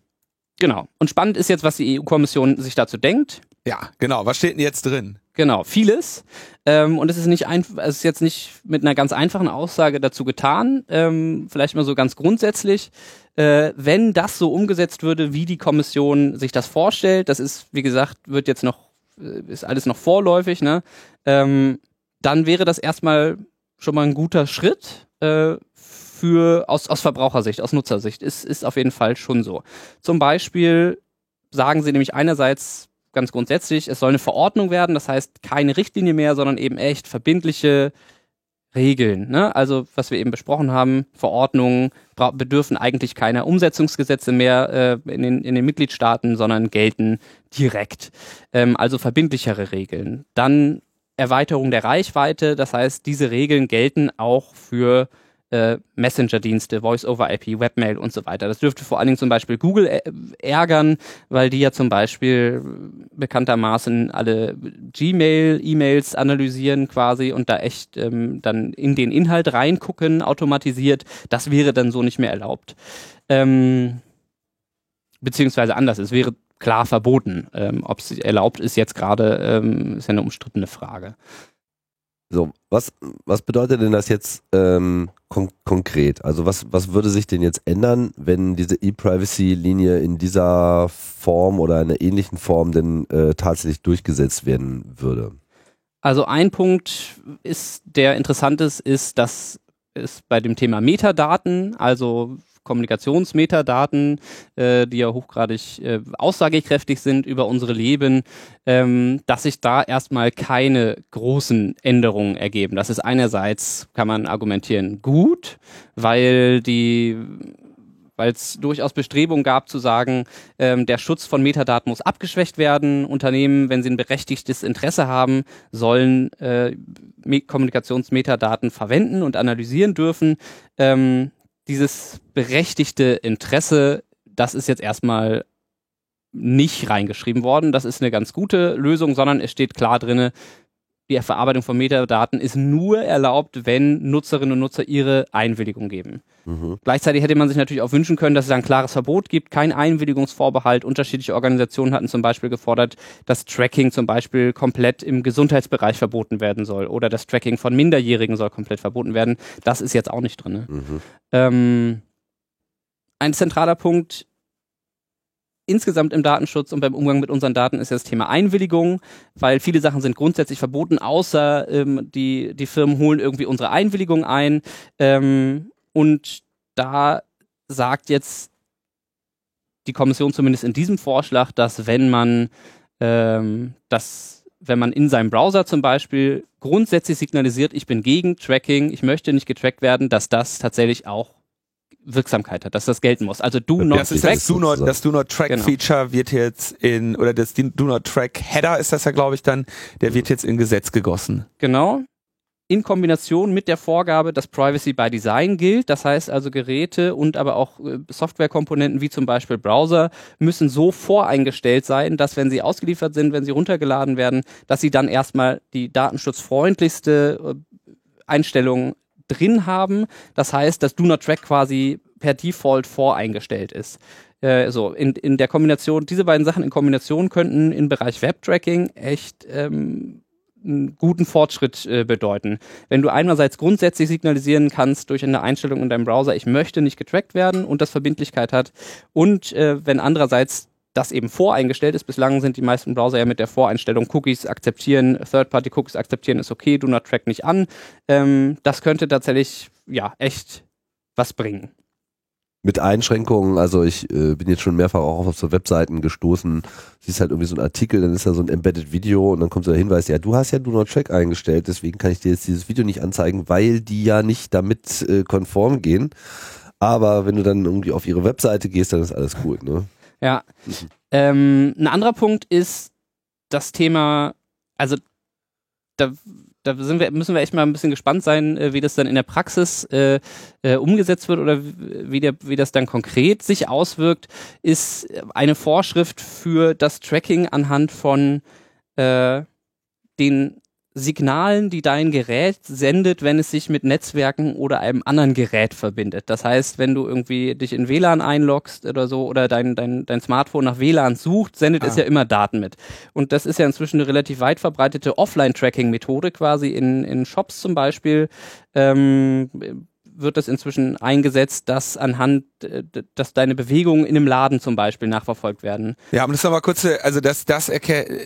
genau. 0.61 0.87
Und 0.99 1.09
spannend 1.09 1.35
ist 1.35 1.49
jetzt, 1.49 1.65
was 1.65 1.75
die 1.75 1.99
EU-Kommission 1.99 2.55
sich 2.61 2.75
dazu 2.75 2.95
denkt. 2.95 3.41
Ja, 3.67 3.89
genau. 3.99 4.25
Was 4.25 4.37
steht 4.37 4.53
denn 4.53 4.61
jetzt 4.61 4.85
drin? 4.85 5.19
Genau, 5.33 5.63
vieles. 5.63 6.23
Ähm, 6.65 6.97
und 6.97 7.11
es 7.11 7.17
ist 7.17 7.25
nicht 7.25 7.47
einfach, 7.47 7.83
es 7.83 7.97
ist 7.97 8.03
jetzt 8.03 8.21
nicht 8.21 8.51
mit 8.63 8.83
einer 8.83 8.95
ganz 8.95 9.11
einfachen 9.11 9.47
Aussage 9.47 9.99
dazu 9.99 10.23
getan. 10.23 10.85
Ähm, 10.87 11.47
vielleicht 11.49 11.75
mal 11.75 11.83
so 11.83 11.95
ganz 11.95 12.15
grundsätzlich. 12.15 12.91
Äh, 13.35 13.73
wenn 13.75 14.13
das 14.13 14.37
so 14.37 14.53
umgesetzt 14.53 15.03
würde, 15.03 15.33
wie 15.33 15.45
die 15.45 15.57
Kommission 15.57 16.37
sich 16.37 16.51
das 16.51 16.67
vorstellt, 16.67 17.29
das 17.29 17.39
ist, 17.39 17.67
wie 17.71 17.81
gesagt, 17.81 18.17
wird 18.27 18.47
jetzt 18.47 18.63
noch, 18.63 18.89
äh, 19.19 19.41
ist 19.47 19.63
alles 19.63 19.85
noch 19.85 19.97
vorläufig, 19.97 20.61
ne? 20.61 20.83
Ähm, 21.25 21.79
dann 22.21 22.45
wäre 22.45 22.65
das 22.65 22.77
erstmal 22.77 23.37
schon 23.77 23.95
mal 23.95 24.05
ein 24.05 24.13
guter 24.13 24.47
Schritt 24.47 25.07
äh, 25.21 25.55
für 26.21 26.69
aus, 26.69 26.87
aus 26.87 27.01
Verbrauchersicht, 27.01 27.61
aus 27.61 27.73
Nutzersicht. 27.73 28.21
Ist, 28.21 28.45
ist 28.45 28.63
auf 28.63 28.75
jeden 28.75 28.91
Fall 28.91 29.17
schon 29.17 29.43
so. 29.43 29.63
Zum 30.01 30.19
Beispiel 30.19 31.01
sagen 31.49 31.81
sie 31.81 31.91
nämlich 31.91 32.13
einerseits 32.13 32.89
ganz 33.11 33.31
grundsätzlich, 33.31 33.87
es 33.87 33.99
soll 33.99 34.09
eine 34.09 34.19
Verordnung 34.19 34.69
werden, 34.69 34.93
das 34.93 35.09
heißt 35.09 35.41
keine 35.41 35.75
Richtlinie 35.77 36.13
mehr, 36.13 36.35
sondern 36.35 36.59
eben 36.59 36.77
echt 36.77 37.07
verbindliche 37.07 37.91
Regeln. 38.75 39.31
Ne? 39.31 39.55
Also 39.55 39.87
was 39.95 40.11
wir 40.11 40.19
eben 40.19 40.29
besprochen 40.29 40.69
haben, 40.69 41.07
Verordnungen 41.11 41.89
bedürfen 42.15 42.77
eigentlich 42.77 43.15
keiner 43.15 43.47
Umsetzungsgesetze 43.47 44.31
mehr 44.31 45.01
äh, 45.07 45.11
in, 45.11 45.23
den, 45.23 45.41
in 45.43 45.55
den 45.55 45.65
Mitgliedstaaten, 45.65 46.37
sondern 46.37 46.69
gelten 46.69 47.17
direkt. 47.57 48.11
Ähm, 48.53 48.77
also 48.77 48.99
verbindlichere 48.99 49.71
Regeln. 49.71 50.25
Dann 50.35 50.83
Erweiterung 51.17 51.71
der 51.71 51.83
Reichweite, 51.83 52.55
das 52.55 52.73
heißt, 52.73 53.07
diese 53.07 53.31
Regeln 53.31 53.67
gelten 53.67 54.11
auch 54.17 54.53
für 54.53 55.09
äh, 55.51 55.77
Messenger-Dienste, 55.95 56.81
Voice-over-IP, 56.81 57.59
Webmail 57.59 57.97
und 57.97 58.11
so 58.11 58.25
weiter. 58.25 58.47
Das 58.47 58.59
dürfte 58.59 58.83
vor 58.83 58.99
allen 58.99 59.07
Dingen 59.07 59.17
zum 59.17 59.29
Beispiel 59.29 59.57
Google 59.57 59.87
äh, 59.87 60.01
ärgern, 60.39 60.97
weil 61.29 61.49
die 61.49 61.59
ja 61.59 61.71
zum 61.71 61.89
Beispiel 61.89 62.61
bekanntermaßen 63.15 64.11
alle 64.11 64.55
Gmail-E-Mails 64.93 66.15
analysieren 66.15 66.87
quasi 66.87 67.31
und 67.31 67.49
da 67.49 67.57
echt 67.57 67.97
ähm, 67.97 68.41
dann 68.41 68.73
in 68.73 68.95
den 68.95 69.11
Inhalt 69.11 69.53
reingucken, 69.53 70.21
automatisiert. 70.21 71.03
Das 71.29 71.51
wäre 71.51 71.73
dann 71.73 71.91
so 71.91 72.01
nicht 72.01 72.19
mehr 72.19 72.31
erlaubt. 72.31 72.75
Ähm, 73.29 74.01
beziehungsweise 75.19 75.75
anders, 75.75 75.99
es 75.99 76.11
wäre 76.11 76.33
klar 76.59 76.85
verboten. 76.85 77.47
Ähm, 77.53 77.81
Ob 77.83 77.99
es 77.99 78.11
erlaubt 78.11 78.61
ist 78.61 78.77
jetzt 78.77 78.95
gerade, 78.95 79.39
ähm, 79.43 79.97
ist 79.97 80.07
ja 80.07 80.11
eine 80.11 80.21
umstrittene 80.21 80.67
Frage. 80.67 81.15
So, 82.33 82.51
was, 82.69 82.93
was 83.25 83.41
bedeutet 83.41 83.81
denn 83.81 83.91
das 83.91 84.07
jetzt 84.07 84.41
ähm, 84.53 85.09
kon 85.27 85.49
konkret? 85.65 86.23
Also 86.23 86.45
was, 86.45 86.65
was 86.71 86.93
würde 86.93 87.09
sich 87.09 87.27
denn 87.27 87.41
jetzt 87.41 87.61
ändern, 87.65 88.13
wenn 88.15 88.55
diese 88.55 88.75
E-Privacy-Linie 88.75 89.99
in 89.99 90.17
dieser 90.17 90.87
Form 90.87 91.59
oder 91.59 91.79
einer 91.79 91.99
ähnlichen 91.99 92.37
Form 92.37 92.71
denn 92.71 93.09
äh, 93.09 93.35
tatsächlich 93.35 93.81
durchgesetzt 93.81 94.45
werden 94.45 94.93
würde? 94.95 95.33
Also 95.99 96.23
ein 96.23 96.51
Punkt 96.51 97.21
ist, 97.43 97.83
der 97.85 98.15
interessant 98.15 98.61
ist, 98.61 98.79
ist, 98.79 99.17
dass 99.17 99.59
es 99.93 100.21
bei 100.29 100.39
dem 100.39 100.55
Thema 100.55 100.79
Metadaten, 100.79 101.75
also 101.75 102.37
Kommunikationsmetadaten, 102.63 104.19
äh, 104.55 104.87
die 104.87 104.97
ja 104.97 105.11
hochgradig 105.13 105.79
äh, 105.81 105.99
aussagekräftig 106.17 106.99
sind 106.99 107.25
über 107.25 107.47
unsere 107.47 107.73
Leben, 107.73 108.23
ähm, 108.65 109.21
dass 109.25 109.43
sich 109.43 109.61
da 109.61 109.81
erstmal 109.81 110.31
keine 110.31 110.97
großen 111.11 111.75
Änderungen 111.81 112.37
ergeben. 112.37 112.75
Das 112.75 112.89
ist 112.89 112.99
einerseits, 112.99 113.87
kann 113.93 114.07
man 114.07 114.27
argumentieren, 114.27 115.01
gut, 115.01 115.57
weil 115.95 116.61
die 116.61 117.17
weil 118.21 118.33
es 118.33 118.59
durchaus 118.61 118.93
Bestrebungen 118.93 119.43
gab 119.43 119.67
zu 119.67 119.79
sagen, 119.79 120.25
ähm, 120.59 120.85
der 120.85 120.99
Schutz 120.99 121.25
von 121.25 121.41
Metadaten 121.41 121.89
muss 121.89 122.01
abgeschwächt 122.01 122.59
werden. 122.59 123.03
Unternehmen, 123.03 123.69
wenn 123.69 123.81
sie 123.81 123.89
ein 123.89 123.97
berechtigtes 123.97 124.61
Interesse 124.61 125.07
haben, 125.07 125.41
sollen 125.71 126.31
äh, 126.33 126.75
Kommunikationsmetadaten 127.47 128.69
verwenden 128.69 129.23
und 129.23 129.35
analysieren 129.35 129.95
dürfen. 129.95 130.37
Ähm, 130.77 131.31
dieses 131.71 132.19
berechtigte 132.33 133.03
Interesse, 133.03 134.03
das 134.25 134.55
ist 134.55 134.67
jetzt 134.67 134.81
erstmal 134.81 135.45
nicht 136.33 136.89
reingeschrieben 136.89 137.43
worden. 137.43 137.71
Das 137.71 137.85
ist 137.85 138.01
eine 138.01 138.11
ganz 138.11 138.33
gute 138.33 138.73
Lösung, 138.73 139.15
sondern 139.15 139.39
es 139.39 139.51
steht 139.51 139.73
klar 139.73 139.97
drinne, 139.97 140.33
die 141.11 141.21
Verarbeitung 141.21 141.61
von 141.61 141.77
Metadaten 141.77 142.39
ist 142.39 142.55
nur 142.55 142.99
erlaubt, 142.99 143.65
wenn 143.65 144.09
Nutzerinnen 144.09 144.53
und 144.53 144.59
Nutzer 144.59 144.87
ihre 144.87 145.25
Einwilligung 145.31 145.89
geben. 145.89 146.21
Mhm. 146.45 146.79
Gleichzeitig 146.83 147.21
hätte 147.21 147.35
man 147.35 147.47
sich 147.47 147.57
natürlich 147.57 147.81
auch 147.81 147.91
wünschen 147.91 148.15
können, 148.15 148.33
dass 148.33 148.45
es 148.45 148.51
ein 148.51 148.63
klares 148.63 148.93
Verbot 148.93 149.29
gibt, 149.29 149.51
kein 149.51 149.71
Einwilligungsvorbehalt. 149.71 150.85
Unterschiedliche 150.85 151.35
Organisationen 151.35 151.93
hatten 151.93 152.07
zum 152.07 152.21
Beispiel 152.21 152.49
gefordert, 152.49 152.95
dass 153.25 153.45
Tracking 153.45 153.91
zum 153.91 154.07
Beispiel 154.07 154.53
komplett 154.53 155.03
im 155.03 155.21
Gesundheitsbereich 155.21 155.97
verboten 155.97 156.39
werden 156.39 156.65
soll 156.65 156.87
oder 156.87 157.09
das 157.09 157.27
Tracking 157.27 157.57
von 157.57 157.75
Minderjährigen 157.75 158.37
soll 158.37 158.49
komplett 158.49 158.79
verboten 158.79 159.13
werden. 159.13 159.37
Das 159.63 159.81
ist 159.81 159.93
jetzt 159.93 160.09
auch 160.09 160.21
nicht 160.21 160.43
drin. 160.43 160.65
Mhm. 160.67 161.01
Ähm, 161.31 162.01
ein 163.19 163.33
zentraler 163.33 163.75
Punkt 163.75 164.25
insgesamt 165.71 166.13
im 166.13 166.23
Datenschutz 166.23 166.71
und 166.71 166.79
beim 166.81 166.93
Umgang 166.93 167.19
mit 167.19 167.29
unseren 167.31 167.53
Daten 167.53 167.79
ist 167.79 167.89
ja 167.89 167.95
das 167.95 168.03
Thema 168.03 168.29
Einwilligung, 168.29 169.01
weil 169.35 169.59
viele 169.59 169.81
Sachen 169.81 170.01
sind 170.01 170.15
grundsätzlich 170.15 170.59
verboten, 170.59 170.99
außer 170.99 171.67
ähm, 171.69 172.09
die, 172.13 172.53
die 172.53 172.65
Firmen 172.65 172.97
holen 172.97 173.19
irgendwie 173.19 173.45
unsere 173.45 173.71
Einwilligung 173.71 174.23
ein. 174.23 174.61
Ähm, 174.99 175.71
und 175.93 176.41
da 176.75 177.21
sagt 177.67 178.09
jetzt 178.09 178.51
die 179.87 179.93
Kommission 179.93 180.33
zumindest 180.33 180.63
in 180.63 180.73
diesem 180.73 180.97
Vorschlag, 180.97 181.51
dass 181.51 181.87
wenn 181.87 182.09
man 182.09 182.49
ähm, 182.99 183.73
das, 183.89 184.43
wenn 184.59 184.79
man 184.79 184.93
in 184.93 185.09
seinem 185.09 185.29
Browser 185.29 185.65
zum 185.65 185.81
Beispiel 185.81 186.45
grundsätzlich 186.59 187.17
signalisiert, 187.17 187.73
ich 187.73 187.87
bin 187.87 188.03
gegen 188.03 188.35
Tracking, 188.37 188.91
ich 188.91 189.01
möchte 189.01 189.33
nicht 189.33 189.47
getrackt 189.47 189.81
werden, 189.81 190.09
dass 190.09 190.29
das 190.29 190.59
tatsächlich 190.59 191.07
auch 191.07 191.40
Wirksamkeit 192.05 192.65
hat, 192.65 192.75
dass 192.75 192.85
das 192.85 193.01
gelten 193.01 193.25
muss. 193.25 193.41
Also 193.41 193.59
do 193.59 193.83
not 193.83 193.99
das 193.99 194.11
ist 194.11 194.21
track. 194.21 194.33
Das 194.35 194.47
do 194.47 194.59
not, 194.59 194.79
das 194.87 195.01
do 195.01 195.11
not 195.11 195.29
track 195.29 195.49
genau. 195.49 195.63
Feature 195.63 196.11
wird 196.11 196.31
jetzt 196.31 196.73
in, 196.73 197.15
oder 197.15 197.33
das 197.33 197.53
do 197.53 197.83
not 197.83 198.03
track 198.05 198.39
Header 198.41 198.79
ist 198.79 198.91
das 198.91 199.03
ja, 199.03 199.11
glaube 199.11 199.35
ich, 199.35 199.43
dann, 199.43 199.65
der 200.01 200.13
wird 200.13 200.29
jetzt 200.29 200.43
in 200.43 200.57
Gesetz 200.57 200.91
gegossen. 200.91 201.45
Genau. 201.59 202.01
In 202.67 202.83
Kombination 202.83 203.53
mit 203.53 203.67
der 203.67 203.75
Vorgabe, 203.75 204.31
dass 204.31 204.47
Privacy 204.47 204.93
by 204.93 205.09
Design 205.09 205.57
gilt. 205.57 205.89
Das 205.89 206.05
heißt 206.05 206.29
also 206.29 206.49
Geräte 206.49 207.15
und 207.15 207.35
aber 207.35 207.57
auch 207.57 207.79
äh, 207.81 207.99
Softwarekomponenten 208.09 209.01
wie 209.01 209.09
zum 209.09 209.25
Beispiel 209.25 209.57
Browser 209.57 210.09
müssen 210.39 210.69
so 210.69 210.91
voreingestellt 210.91 211.85
sein, 211.85 212.15
dass 212.15 212.37
wenn 212.37 212.49
sie 212.49 212.61
ausgeliefert 212.61 213.13
sind, 213.13 213.33
wenn 213.33 213.43
sie 213.43 213.51
runtergeladen 213.51 214.15
werden, 214.15 214.43
dass 214.67 214.79
sie 214.79 214.89
dann 214.89 215.09
erstmal 215.09 215.61
die 215.73 215.91
datenschutzfreundlichste 215.91 217.55
äh, 217.55 217.91
Einstellung 218.25 218.95
drin 219.31 219.65
haben. 219.65 220.05
Das 220.35 220.53
heißt, 220.53 220.81
dass 220.83 220.95
Do 220.95 221.03
Not 221.03 221.23
Track 221.23 221.41
quasi 221.41 221.99
per 222.19 222.33
Default 222.33 222.87
voreingestellt 222.87 223.71
ist. 223.71 223.99
Äh, 224.41 224.71
so, 224.71 224.93
in, 224.93 225.13
in 225.13 225.37
der 225.37 225.47
Kombination, 225.47 226.05
diese 226.05 226.25
beiden 226.25 226.45
Sachen 226.45 226.63
in 226.63 226.69
Kombination 226.69 227.29
könnten 227.29 227.71
im 227.71 227.89
Bereich 227.89 228.21
Web-Tracking 228.21 228.89
echt 228.95 229.45
ähm, 229.49 230.21
einen 230.63 230.95
guten 230.95 231.25
Fortschritt 231.25 231.85
äh, 231.85 232.03
bedeuten. 232.03 232.59
Wenn 232.89 233.01
du 233.01 233.09
einerseits 233.09 233.57
grundsätzlich 233.57 234.07
signalisieren 234.07 234.69
kannst 234.69 235.09
durch 235.09 235.23
eine 235.23 235.41
Einstellung 235.41 235.81
in 235.81 235.89
deinem 235.89 236.05
Browser, 236.05 236.35
ich 236.35 236.45
möchte 236.45 236.81
nicht 236.81 236.97
getrackt 236.97 237.33
werden 237.33 237.65
und 237.65 237.81
das 237.81 237.89
Verbindlichkeit 237.89 238.53
hat 238.53 238.71
und 239.13 239.53
äh, 239.53 239.85
wenn 239.85 239.99
andererseits 239.99 240.70
das 240.93 241.11
eben 241.11 241.29
voreingestellt 241.29 241.95
ist. 241.95 242.03
Bislang 242.03 242.41
sind 242.41 242.57
die 242.57 242.61
meisten 242.61 242.95
Browser 242.95 243.17
ja 243.17 243.25
mit 243.25 243.39
der 243.39 243.47
Voreinstellung 243.47 244.07
Cookies 244.13 244.45
akzeptieren, 244.45 245.17
Third-Party-Cookies 245.29 245.95
akzeptieren 245.95 246.39
ist 246.39 246.51
okay, 246.51 246.77
do 246.77 246.87
not 246.87 247.05
track 247.05 247.27
nicht 247.27 247.45
an. 247.45 247.67
Ähm, 248.07 248.57
das 248.63 248.81
könnte 248.81 249.07
tatsächlich, 249.07 249.69
ja, 249.87 250.13
echt 250.17 250.63
was 251.15 251.33
bringen. 251.33 251.71
Mit 252.63 252.77
Einschränkungen, 252.77 253.57
also 253.57 253.83
ich 253.83 254.03
äh, 254.11 254.35
bin 254.35 254.47
jetzt 254.47 254.61
schon 254.61 254.75
mehrfach 254.75 254.99
auch 254.99 255.25
auf 255.25 255.35
so 255.35 255.51
Webseiten 255.51 256.01
gestoßen, 256.01 256.61
siehst 256.99 257.19
halt 257.19 257.31
irgendwie 257.31 257.47
so 257.47 257.55
ein 257.55 257.61
Artikel, 257.61 258.01
dann 258.01 258.13
ist 258.13 258.27
da 258.27 258.35
so 258.35 258.43
ein 258.43 258.49
Embedded 258.49 258.91
Video 258.91 259.33
und 259.33 259.39
dann 259.39 259.49
kommt 259.49 259.65
so 259.65 259.71
der 259.71 259.79
Hinweis, 259.79 260.07
ja, 260.09 260.19
du 260.19 260.35
hast 260.35 260.51
ja 260.51 260.59
Do 260.59 260.69
Not 260.69 260.89
Track 260.91 261.09
eingestellt, 261.09 261.67
deswegen 261.67 261.97
kann 261.97 262.11
ich 262.11 262.19
dir 262.19 262.29
jetzt 262.29 262.45
dieses 262.47 262.69
Video 262.69 262.85
nicht 262.85 263.01
anzeigen, 263.01 263.49
weil 263.49 263.81
die 263.81 264.03
ja 264.03 264.21
nicht 264.21 264.53
damit 264.53 265.01
äh, 265.09 265.23
konform 265.23 265.81
gehen. 265.81 266.11
Aber 266.79 267.25
wenn 267.25 267.35
du 267.35 267.41
dann 267.41 267.65
irgendwie 267.65 267.91
auf 267.91 268.05
ihre 268.05 268.23
Webseite 268.23 268.69
gehst, 268.69 268.93
dann 268.93 269.01
ist 269.01 269.11
alles 269.11 269.37
cool, 269.43 269.57
ne? 269.63 269.85
Ja. 270.21 270.43
Mhm. 270.65 270.73
Ähm, 271.11 271.75
ein 271.77 271.87
anderer 271.87 272.13
Punkt 272.13 272.45
ist 272.45 272.91
das 273.49 273.71
Thema, 273.71 274.33
also 274.77 274.95
da, 275.97 276.13
da 276.63 276.75
sind 276.75 276.99
wir, 276.99 277.11
müssen 277.11 277.35
wir 277.35 277.41
echt 277.41 277.53
mal 277.53 277.63
ein 277.63 277.73
bisschen 277.73 277.89
gespannt 277.89 278.23
sein, 278.23 278.57
äh, 278.57 278.73
wie 278.73 278.81
das 278.81 278.95
dann 278.95 279.07
in 279.07 279.15
der 279.15 279.23
Praxis 279.23 279.83
äh, 279.85 280.19
äh, 280.61 280.75
umgesetzt 280.75 281.27
wird 281.27 281.39
oder 281.39 281.59
wie, 281.61 282.19
der, 282.19 282.35
wie 282.41 282.55
das 282.55 282.71
dann 282.71 282.85
konkret 282.85 283.43
sich 283.43 283.67
auswirkt, 283.67 284.27
ist 284.61 285.07
eine 285.33 285.55
Vorschrift 285.55 286.21
für 286.21 286.73
das 286.75 286.99
Tracking 286.99 287.47
anhand 287.47 287.91
von 287.91 288.41
äh, 288.95 289.43
den 290.19 290.61
Signalen, 290.93 291.69
die 291.69 291.81
dein 291.81 292.11
Gerät 292.11 292.57
sendet, 292.63 293.23
wenn 293.23 293.39
es 293.39 293.49
sich 293.49 293.69
mit 293.69 293.83
Netzwerken 293.85 294.55
oder 294.55 294.81
einem 294.81 295.01
anderen 295.05 295.33
Gerät 295.33 295.73
verbindet. 295.73 296.29
Das 296.29 296.43
heißt, 296.43 296.79
wenn 296.79 296.93
du 296.93 297.07
irgendwie 297.07 297.55
dich 297.55 297.71
in 297.71 297.87
WLAN 297.87 298.19
einloggst 298.19 298.85
oder 298.85 299.07
so 299.07 299.25
oder 299.25 299.47
dein, 299.47 299.75
dein, 299.75 300.05
dein 300.05 300.19
Smartphone 300.19 300.65
nach 300.65 300.79
WLAN 300.79 301.15
sucht, 301.15 301.55
sendet 301.55 301.83
ah. 301.83 301.87
es 301.87 301.95
ja 301.95 302.03
immer 302.03 302.25
Daten 302.25 302.59
mit. 302.59 302.75
Und 303.13 303.31
das 303.31 303.45
ist 303.45 303.57
ja 303.57 303.65
inzwischen 303.65 304.01
eine 304.01 304.07
relativ 304.07 304.41
weit 304.41 304.59
verbreitete 304.59 305.17
Offline-Tracking-Methode 305.17 306.31
quasi 306.31 306.69
in, 306.69 307.05
in 307.05 307.25
Shops 307.25 307.61
zum 307.61 307.73
Beispiel. 307.73 308.27
Ähm, 308.75 309.49
wird 310.15 310.37
das 310.37 310.47
inzwischen 310.47 310.95
eingesetzt, 310.97 311.69
dass 311.69 311.97
anhand, 311.97 312.43
äh, 312.63 312.83
dass 313.15 313.33
deine 313.33 313.55
Bewegungen 313.55 314.05
in 314.05 314.15
einem 314.15 314.27
Laden 314.27 314.59
zum 314.59 314.75
Beispiel 314.75 315.07
nachverfolgt 315.07 315.63
werden. 315.63 315.95
Ja, 316.11 316.23
aber 316.23 316.33
das 316.33 316.45
aber 316.45 316.61
kurz, 316.61 316.85
also 316.85 317.19
das, 317.19 317.45
das, 317.45 317.71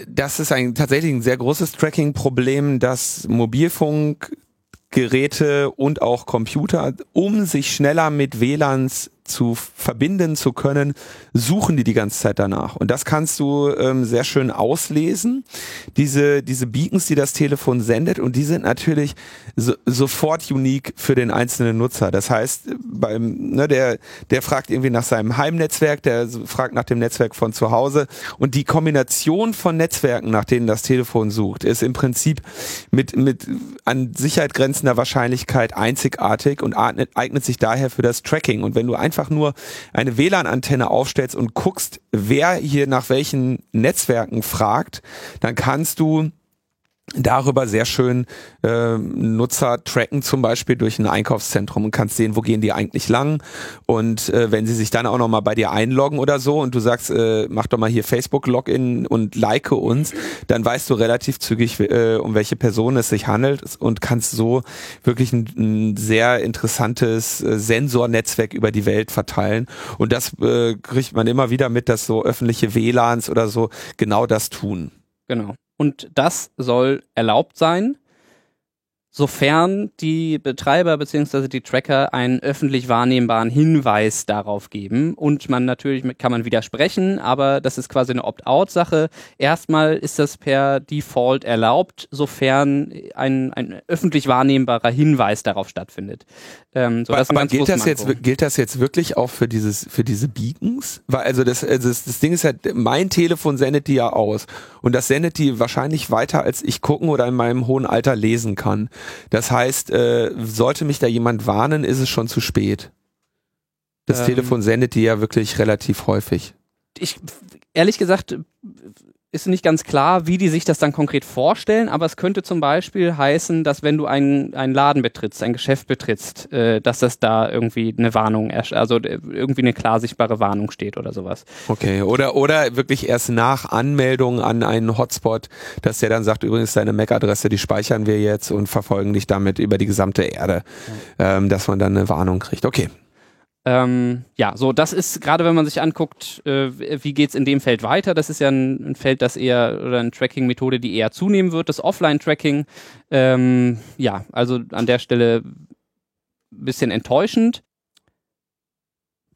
das 0.08 0.40
ist 0.40 0.52
ein 0.52 0.76
tatsächlich 0.76 1.14
ein 1.14 1.22
sehr 1.22 1.38
großes 1.38 1.72
Tracking-Problem, 1.74 2.80
dass 2.80 3.28
Mobilfunkgeräte 3.28 5.72
und 5.72 6.02
auch 6.02 6.26
Computer, 6.26 6.94
um 7.14 7.46
sich 7.46 7.74
schneller 7.74 8.10
mit 8.10 8.40
WLANs 8.40 9.12
zu 9.26 9.56
verbinden 9.56 10.36
zu 10.36 10.54
können, 10.54 10.94
suchen 11.34 11.78
die 11.78 11.84
die 11.84 11.94
ganze 11.94 12.20
Zeit 12.20 12.40
danach. 12.40 12.76
Und 12.76 12.92
das 12.92 13.06
kannst 13.06 13.40
du 13.40 13.74
ähm, 13.76 14.06
sehr 14.06 14.24
schön 14.24 14.52
auslesen. 14.52 15.44
Diese, 15.98 16.44
diese 16.44 16.68
Beacons, 16.68 17.08
die 17.08 17.16
das 17.16 17.34
Telefon 17.34 17.82
sendet, 17.82 18.20
und 18.20 18.36
die 18.36 18.44
sind 18.44 18.64
natürlich 18.64 19.16
so, 19.56 19.74
sofort 19.86 20.50
unique 20.52 20.94
für 20.96 21.16
den 21.16 21.32
einzelnen 21.32 21.78
Nutzer. 21.78 22.12
Das 22.12 22.30
heißt, 22.30 22.76
beim, 22.84 23.36
ne, 23.52 23.68
der, 23.68 23.98
der 24.30 24.42
fragt 24.42 24.70
irgendwie 24.70 24.90
nach 24.92 25.04
seinem 25.04 25.38
Heimnetzwerk, 25.38 26.04
der 26.04 26.28
fragt 26.28 26.74
nach 26.74 26.84
dem 26.84 27.00
Netzwerk 27.00 27.36
von 27.36 27.52
zu 27.52 27.72
Hause. 27.72 28.08
Und 28.38 28.56
die 28.56 28.64
Kombination 28.64 29.54
von 29.54 29.78
Netzwerken, 29.78 30.30
nach 30.30 30.46
denen 30.46 30.68
das 30.68 30.84
Telefon 30.84 31.32
sucht, 31.32 31.64
ist 31.64 31.82
im 31.82 31.94
Prinzip 31.94 32.42
mit, 32.92 33.16
mit 33.16 33.48
an 33.86 34.14
Sicherheit 34.14 34.54
grenzender 34.54 34.98
Wahrscheinlichkeit 34.98 35.76
einzigartig 35.76 36.62
und 36.62 36.74
eignet, 36.76 37.46
sich 37.46 37.58
daher 37.58 37.90
für 37.90 38.02
das 38.02 38.24
Tracking. 38.24 38.64
Und 38.64 38.76
wenn 38.76 38.88
du 38.88 38.96
einfach 38.96 39.15
einfach 39.16 39.30
nur 39.30 39.54
eine 39.94 40.18
WLAN-Antenne 40.18 40.90
aufstellst 40.90 41.36
und 41.36 41.54
guckst, 41.54 42.02
wer 42.12 42.56
hier 42.56 42.88
nach 42.88 43.10
welchen 43.10 43.64
Netzwerken 43.72 44.44
fragt, 44.44 45.02
dann 45.40 45.56
kannst 45.56 46.00
du 46.00 46.32
darüber 47.14 47.68
sehr 47.68 47.86
schön 47.86 48.26
äh, 48.64 48.98
Nutzer 48.98 49.84
tracken, 49.84 50.22
zum 50.22 50.42
Beispiel 50.42 50.76
durch 50.76 50.98
ein 50.98 51.06
Einkaufszentrum 51.08 51.86
und 51.86 51.92
kannst 51.92 52.18
sehen, 52.18 52.36
wo 52.36 52.42
gehen 52.42 52.62
die 52.62 52.74
eigentlich 52.74 53.10
lang. 53.10 53.44
Und 53.86 54.30
äh, 54.30 54.52
wenn 54.52 54.66
sie 54.66 54.74
sich 54.74 54.90
dann 54.90 55.06
auch 55.06 55.18
nochmal 55.18 55.44
bei 55.44 55.54
dir 55.54 55.72
einloggen 55.72 56.18
oder 56.18 56.40
so 56.40 56.60
und 56.60 56.74
du 56.74 56.80
sagst, 56.80 57.12
äh, 57.12 57.48
mach 57.50 57.68
doch 57.68 57.78
mal 57.78 57.90
hier 57.90 58.04
Facebook-Login 58.04 59.06
und 59.06 59.36
like 59.36 59.72
uns, 59.72 60.14
dann 60.48 60.66
weißt 60.66 60.90
du 60.90 60.96
relativ 60.96 61.40
zügig, 61.40 61.80
äh, 61.80 62.16
um 62.16 62.34
welche 62.34 62.56
Person 62.56 62.98
es 62.98 63.10
sich 63.10 63.28
handelt 63.28 63.76
und 63.80 64.02
kannst 64.02 64.32
so 64.32 64.64
wirklich 65.04 65.32
ein, 65.32 65.46
ein 65.58 65.98
sehr 65.98 66.40
interessantes 66.40 67.42
äh, 67.42 67.60
Sensornetzwerk 67.60 68.54
über 68.54 68.72
die 68.72 68.86
Welt 68.86 69.12
verteilen. 69.12 69.68
Und 69.98 70.12
das 70.12 70.34
äh, 70.42 70.76
kriegt 70.76 71.14
man 71.14 71.28
immer 71.28 71.50
wieder 71.50 71.70
mit, 71.70 71.88
dass 71.88 72.08
so 72.08 72.24
öffentliche 72.24 72.74
WLANs 72.74 73.30
oder 73.30 73.48
so 73.48 73.70
genau 73.98 74.26
das 74.26 74.50
tun. 74.50 74.92
Genau. 75.28 75.56
Und 75.78 76.10
das 76.16 76.52
soll 76.58 77.04
erlaubt 77.16 77.58
sein 77.58 77.98
sofern 79.18 79.92
die 80.02 80.40
Betreiber 80.40 80.98
bzw. 80.98 81.48
die 81.48 81.62
Tracker 81.62 82.14
einen 82.14 82.42
öffentlich 82.42 82.90
wahrnehmbaren 82.90 83.50
Hinweis 83.50 84.26
darauf 84.26 84.70
geben. 84.70 85.14
Und 85.14 85.48
man 85.48 85.64
natürlich 85.64 86.18
kann 86.18 86.34
man 86.34 86.44
widersprechen, 86.44 87.18
aber 87.20 87.62
das 87.62 87.78
ist 87.78 87.88
quasi 87.88 88.12
eine 88.12 88.26
Opt-out-Sache. 88.26 89.08
Erstmal 89.38 89.96
ist 89.96 90.20
das 90.20 90.36
per 90.36 90.82
Default 90.82 91.46
erlaubt, 91.46 92.10
sofern 92.12 92.92
ein, 93.16 93.54
ein 93.54 93.82
öffentlich 93.88 94.28
wahrnehmbarer 94.28 94.92
Hinweis 94.92 95.44
darauf 95.44 95.70
stattfindet. 95.70 96.26
Ähm, 96.74 97.06
so, 97.06 97.14
aber, 97.14 97.26
aber 97.30 97.46
gilt, 97.48 97.70
das 97.70 97.86
jetzt, 97.86 98.06
gilt 98.22 98.42
das 98.42 98.58
jetzt 98.58 98.82
wirklich 98.82 99.16
auch 99.16 99.30
für 99.30 99.48
dieses 99.48 99.88
für 99.90 100.04
diese 100.04 100.28
Beacons? 100.28 101.04
Weil 101.08 101.22
also 101.22 101.46
das, 101.46 101.64
also 101.64 101.88
das, 101.88 102.04
das 102.04 102.20
Ding 102.20 102.34
ist 102.34 102.44
halt, 102.44 102.76
mein 102.76 103.10
Telefon 103.10 103.56
sendet 103.56 103.88
die 103.88 103.94
ja 103.94 104.10
aus 104.10 104.46
und 104.82 104.94
das 104.94 105.08
sendet 105.08 105.38
die 105.38 105.58
wahrscheinlich 105.58 106.12
weiter, 106.12 106.44
als 106.44 106.62
ich 106.62 106.82
gucken 106.82 107.08
oder 107.08 107.26
in 107.28 107.34
meinem 107.34 107.66
hohen 107.66 107.86
Alter 107.86 108.18
lesen 108.18 108.56
kann. 108.56 108.90
Das 109.30 109.52
heißt, 109.52 109.92
äh, 109.92 110.32
sollte 110.38 110.86
mich 110.86 111.00
da 111.00 111.08
jemand 111.08 111.48
warnen, 111.48 111.84
ist 111.84 112.00
es 112.00 112.10
schon 112.10 112.28
zu 112.28 112.42
spät. 112.42 112.92
Das 114.06 114.22
ähm, 114.22 114.26
Telefon 114.28 114.62
sendet 114.62 114.96
die 114.96 115.04
ja 115.04 115.20
wirklich 115.20 115.60
relativ 115.60 116.08
häufig. 116.08 116.54
Ich, 116.98 117.20
ehrlich 117.74 117.98
gesagt, 117.98 118.38
ist 119.36 119.48
nicht 119.48 119.64
ganz 119.64 119.84
klar, 119.84 120.26
wie 120.28 120.38
die 120.38 120.50
sich 120.50 120.66
das 120.66 120.80
dann 120.80 120.94
konkret 120.94 121.26
vorstellen, 121.26 121.90
aber 121.90 122.06
es 122.06 122.16
könnte 122.16 122.42
zum 122.42 122.62
Beispiel 122.62 123.18
heißen, 123.18 123.64
dass 123.64 123.84
wenn 123.84 123.98
du 123.98 124.06
einen, 124.06 124.54
einen 124.56 124.74
Laden 124.74 125.02
betrittst, 125.02 125.44
ein 125.44 125.54
Geschäft 125.54 125.88
betrittst, 125.88 126.52
äh, 126.52 126.82
dass 126.82 127.00
das 127.00 127.20
da 127.20 127.50
irgendwie 127.50 127.94
eine 127.98 128.14
Warnung, 128.14 128.52
also 128.52 128.96
irgendwie 128.96 129.62
eine 129.62 129.74
klar 129.74 130.00
sichtbare 130.00 130.40
Warnung 130.40 130.72
steht 130.72 130.98
oder 130.98 131.14
sowas. 131.14 131.44
Okay, 131.68 132.02
oder, 132.02 132.36
oder 132.36 132.76
wirklich 132.76 133.10
erst 133.10 133.30
nach 133.30 133.66
Anmeldung 133.66 134.42
an 134.42 134.64
einen 134.64 134.98
Hotspot, 134.98 135.50
dass 135.82 136.00
der 136.00 136.10
dann 136.10 136.24
sagt, 136.24 136.44
übrigens 136.44 136.74
deine 136.74 136.94
MAC-Adresse, 136.94 137.50
die 137.50 137.58
speichern 137.58 138.06
wir 138.06 138.20
jetzt 138.20 138.52
und 138.52 138.68
verfolgen 138.68 139.14
dich 139.14 139.28
damit 139.28 139.60
über 139.60 139.78
die 139.78 139.86
gesamte 139.86 140.24
Erde, 140.24 140.64
ja. 141.20 141.38
ähm, 141.38 141.50
dass 141.50 141.68
man 141.68 141.78
dann 141.78 141.98
eine 141.98 142.08
Warnung 142.10 142.40
kriegt. 142.40 142.66
Okay. 142.66 142.90
Ähm, 143.68 144.26
ja, 144.36 144.56
so 144.56 144.74
das 144.74 144.94
ist 144.94 145.22
gerade, 145.22 145.44
wenn 145.44 145.56
man 145.56 145.66
sich 145.66 145.82
anguckt, 145.82 146.46
äh, 146.46 146.70
wie 147.04 147.14
geht's 147.14 147.34
in 147.34 147.46
dem 147.46 147.60
Feld 147.60 147.82
weiter. 147.82 148.14
Das 148.14 148.30
ist 148.30 148.40
ja 148.40 148.50
ein, 148.50 148.92
ein 148.92 148.96
Feld, 148.96 149.24
das 149.24 149.36
eher 149.36 149.82
oder 149.84 150.00
eine 150.00 150.12
Tracking-Methode, 150.12 150.80
die 150.80 150.96
eher 150.96 151.10
zunehmen 151.10 151.52
wird, 151.52 151.68
das 151.68 151.84
Offline-Tracking. 151.84 152.66
Ähm, 153.10 153.80
ja, 153.98 154.26
also 154.32 154.60
an 154.72 154.86
der 154.86 155.00
Stelle 155.00 155.42
bisschen 156.52 156.92
enttäuschend. 156.92 157.64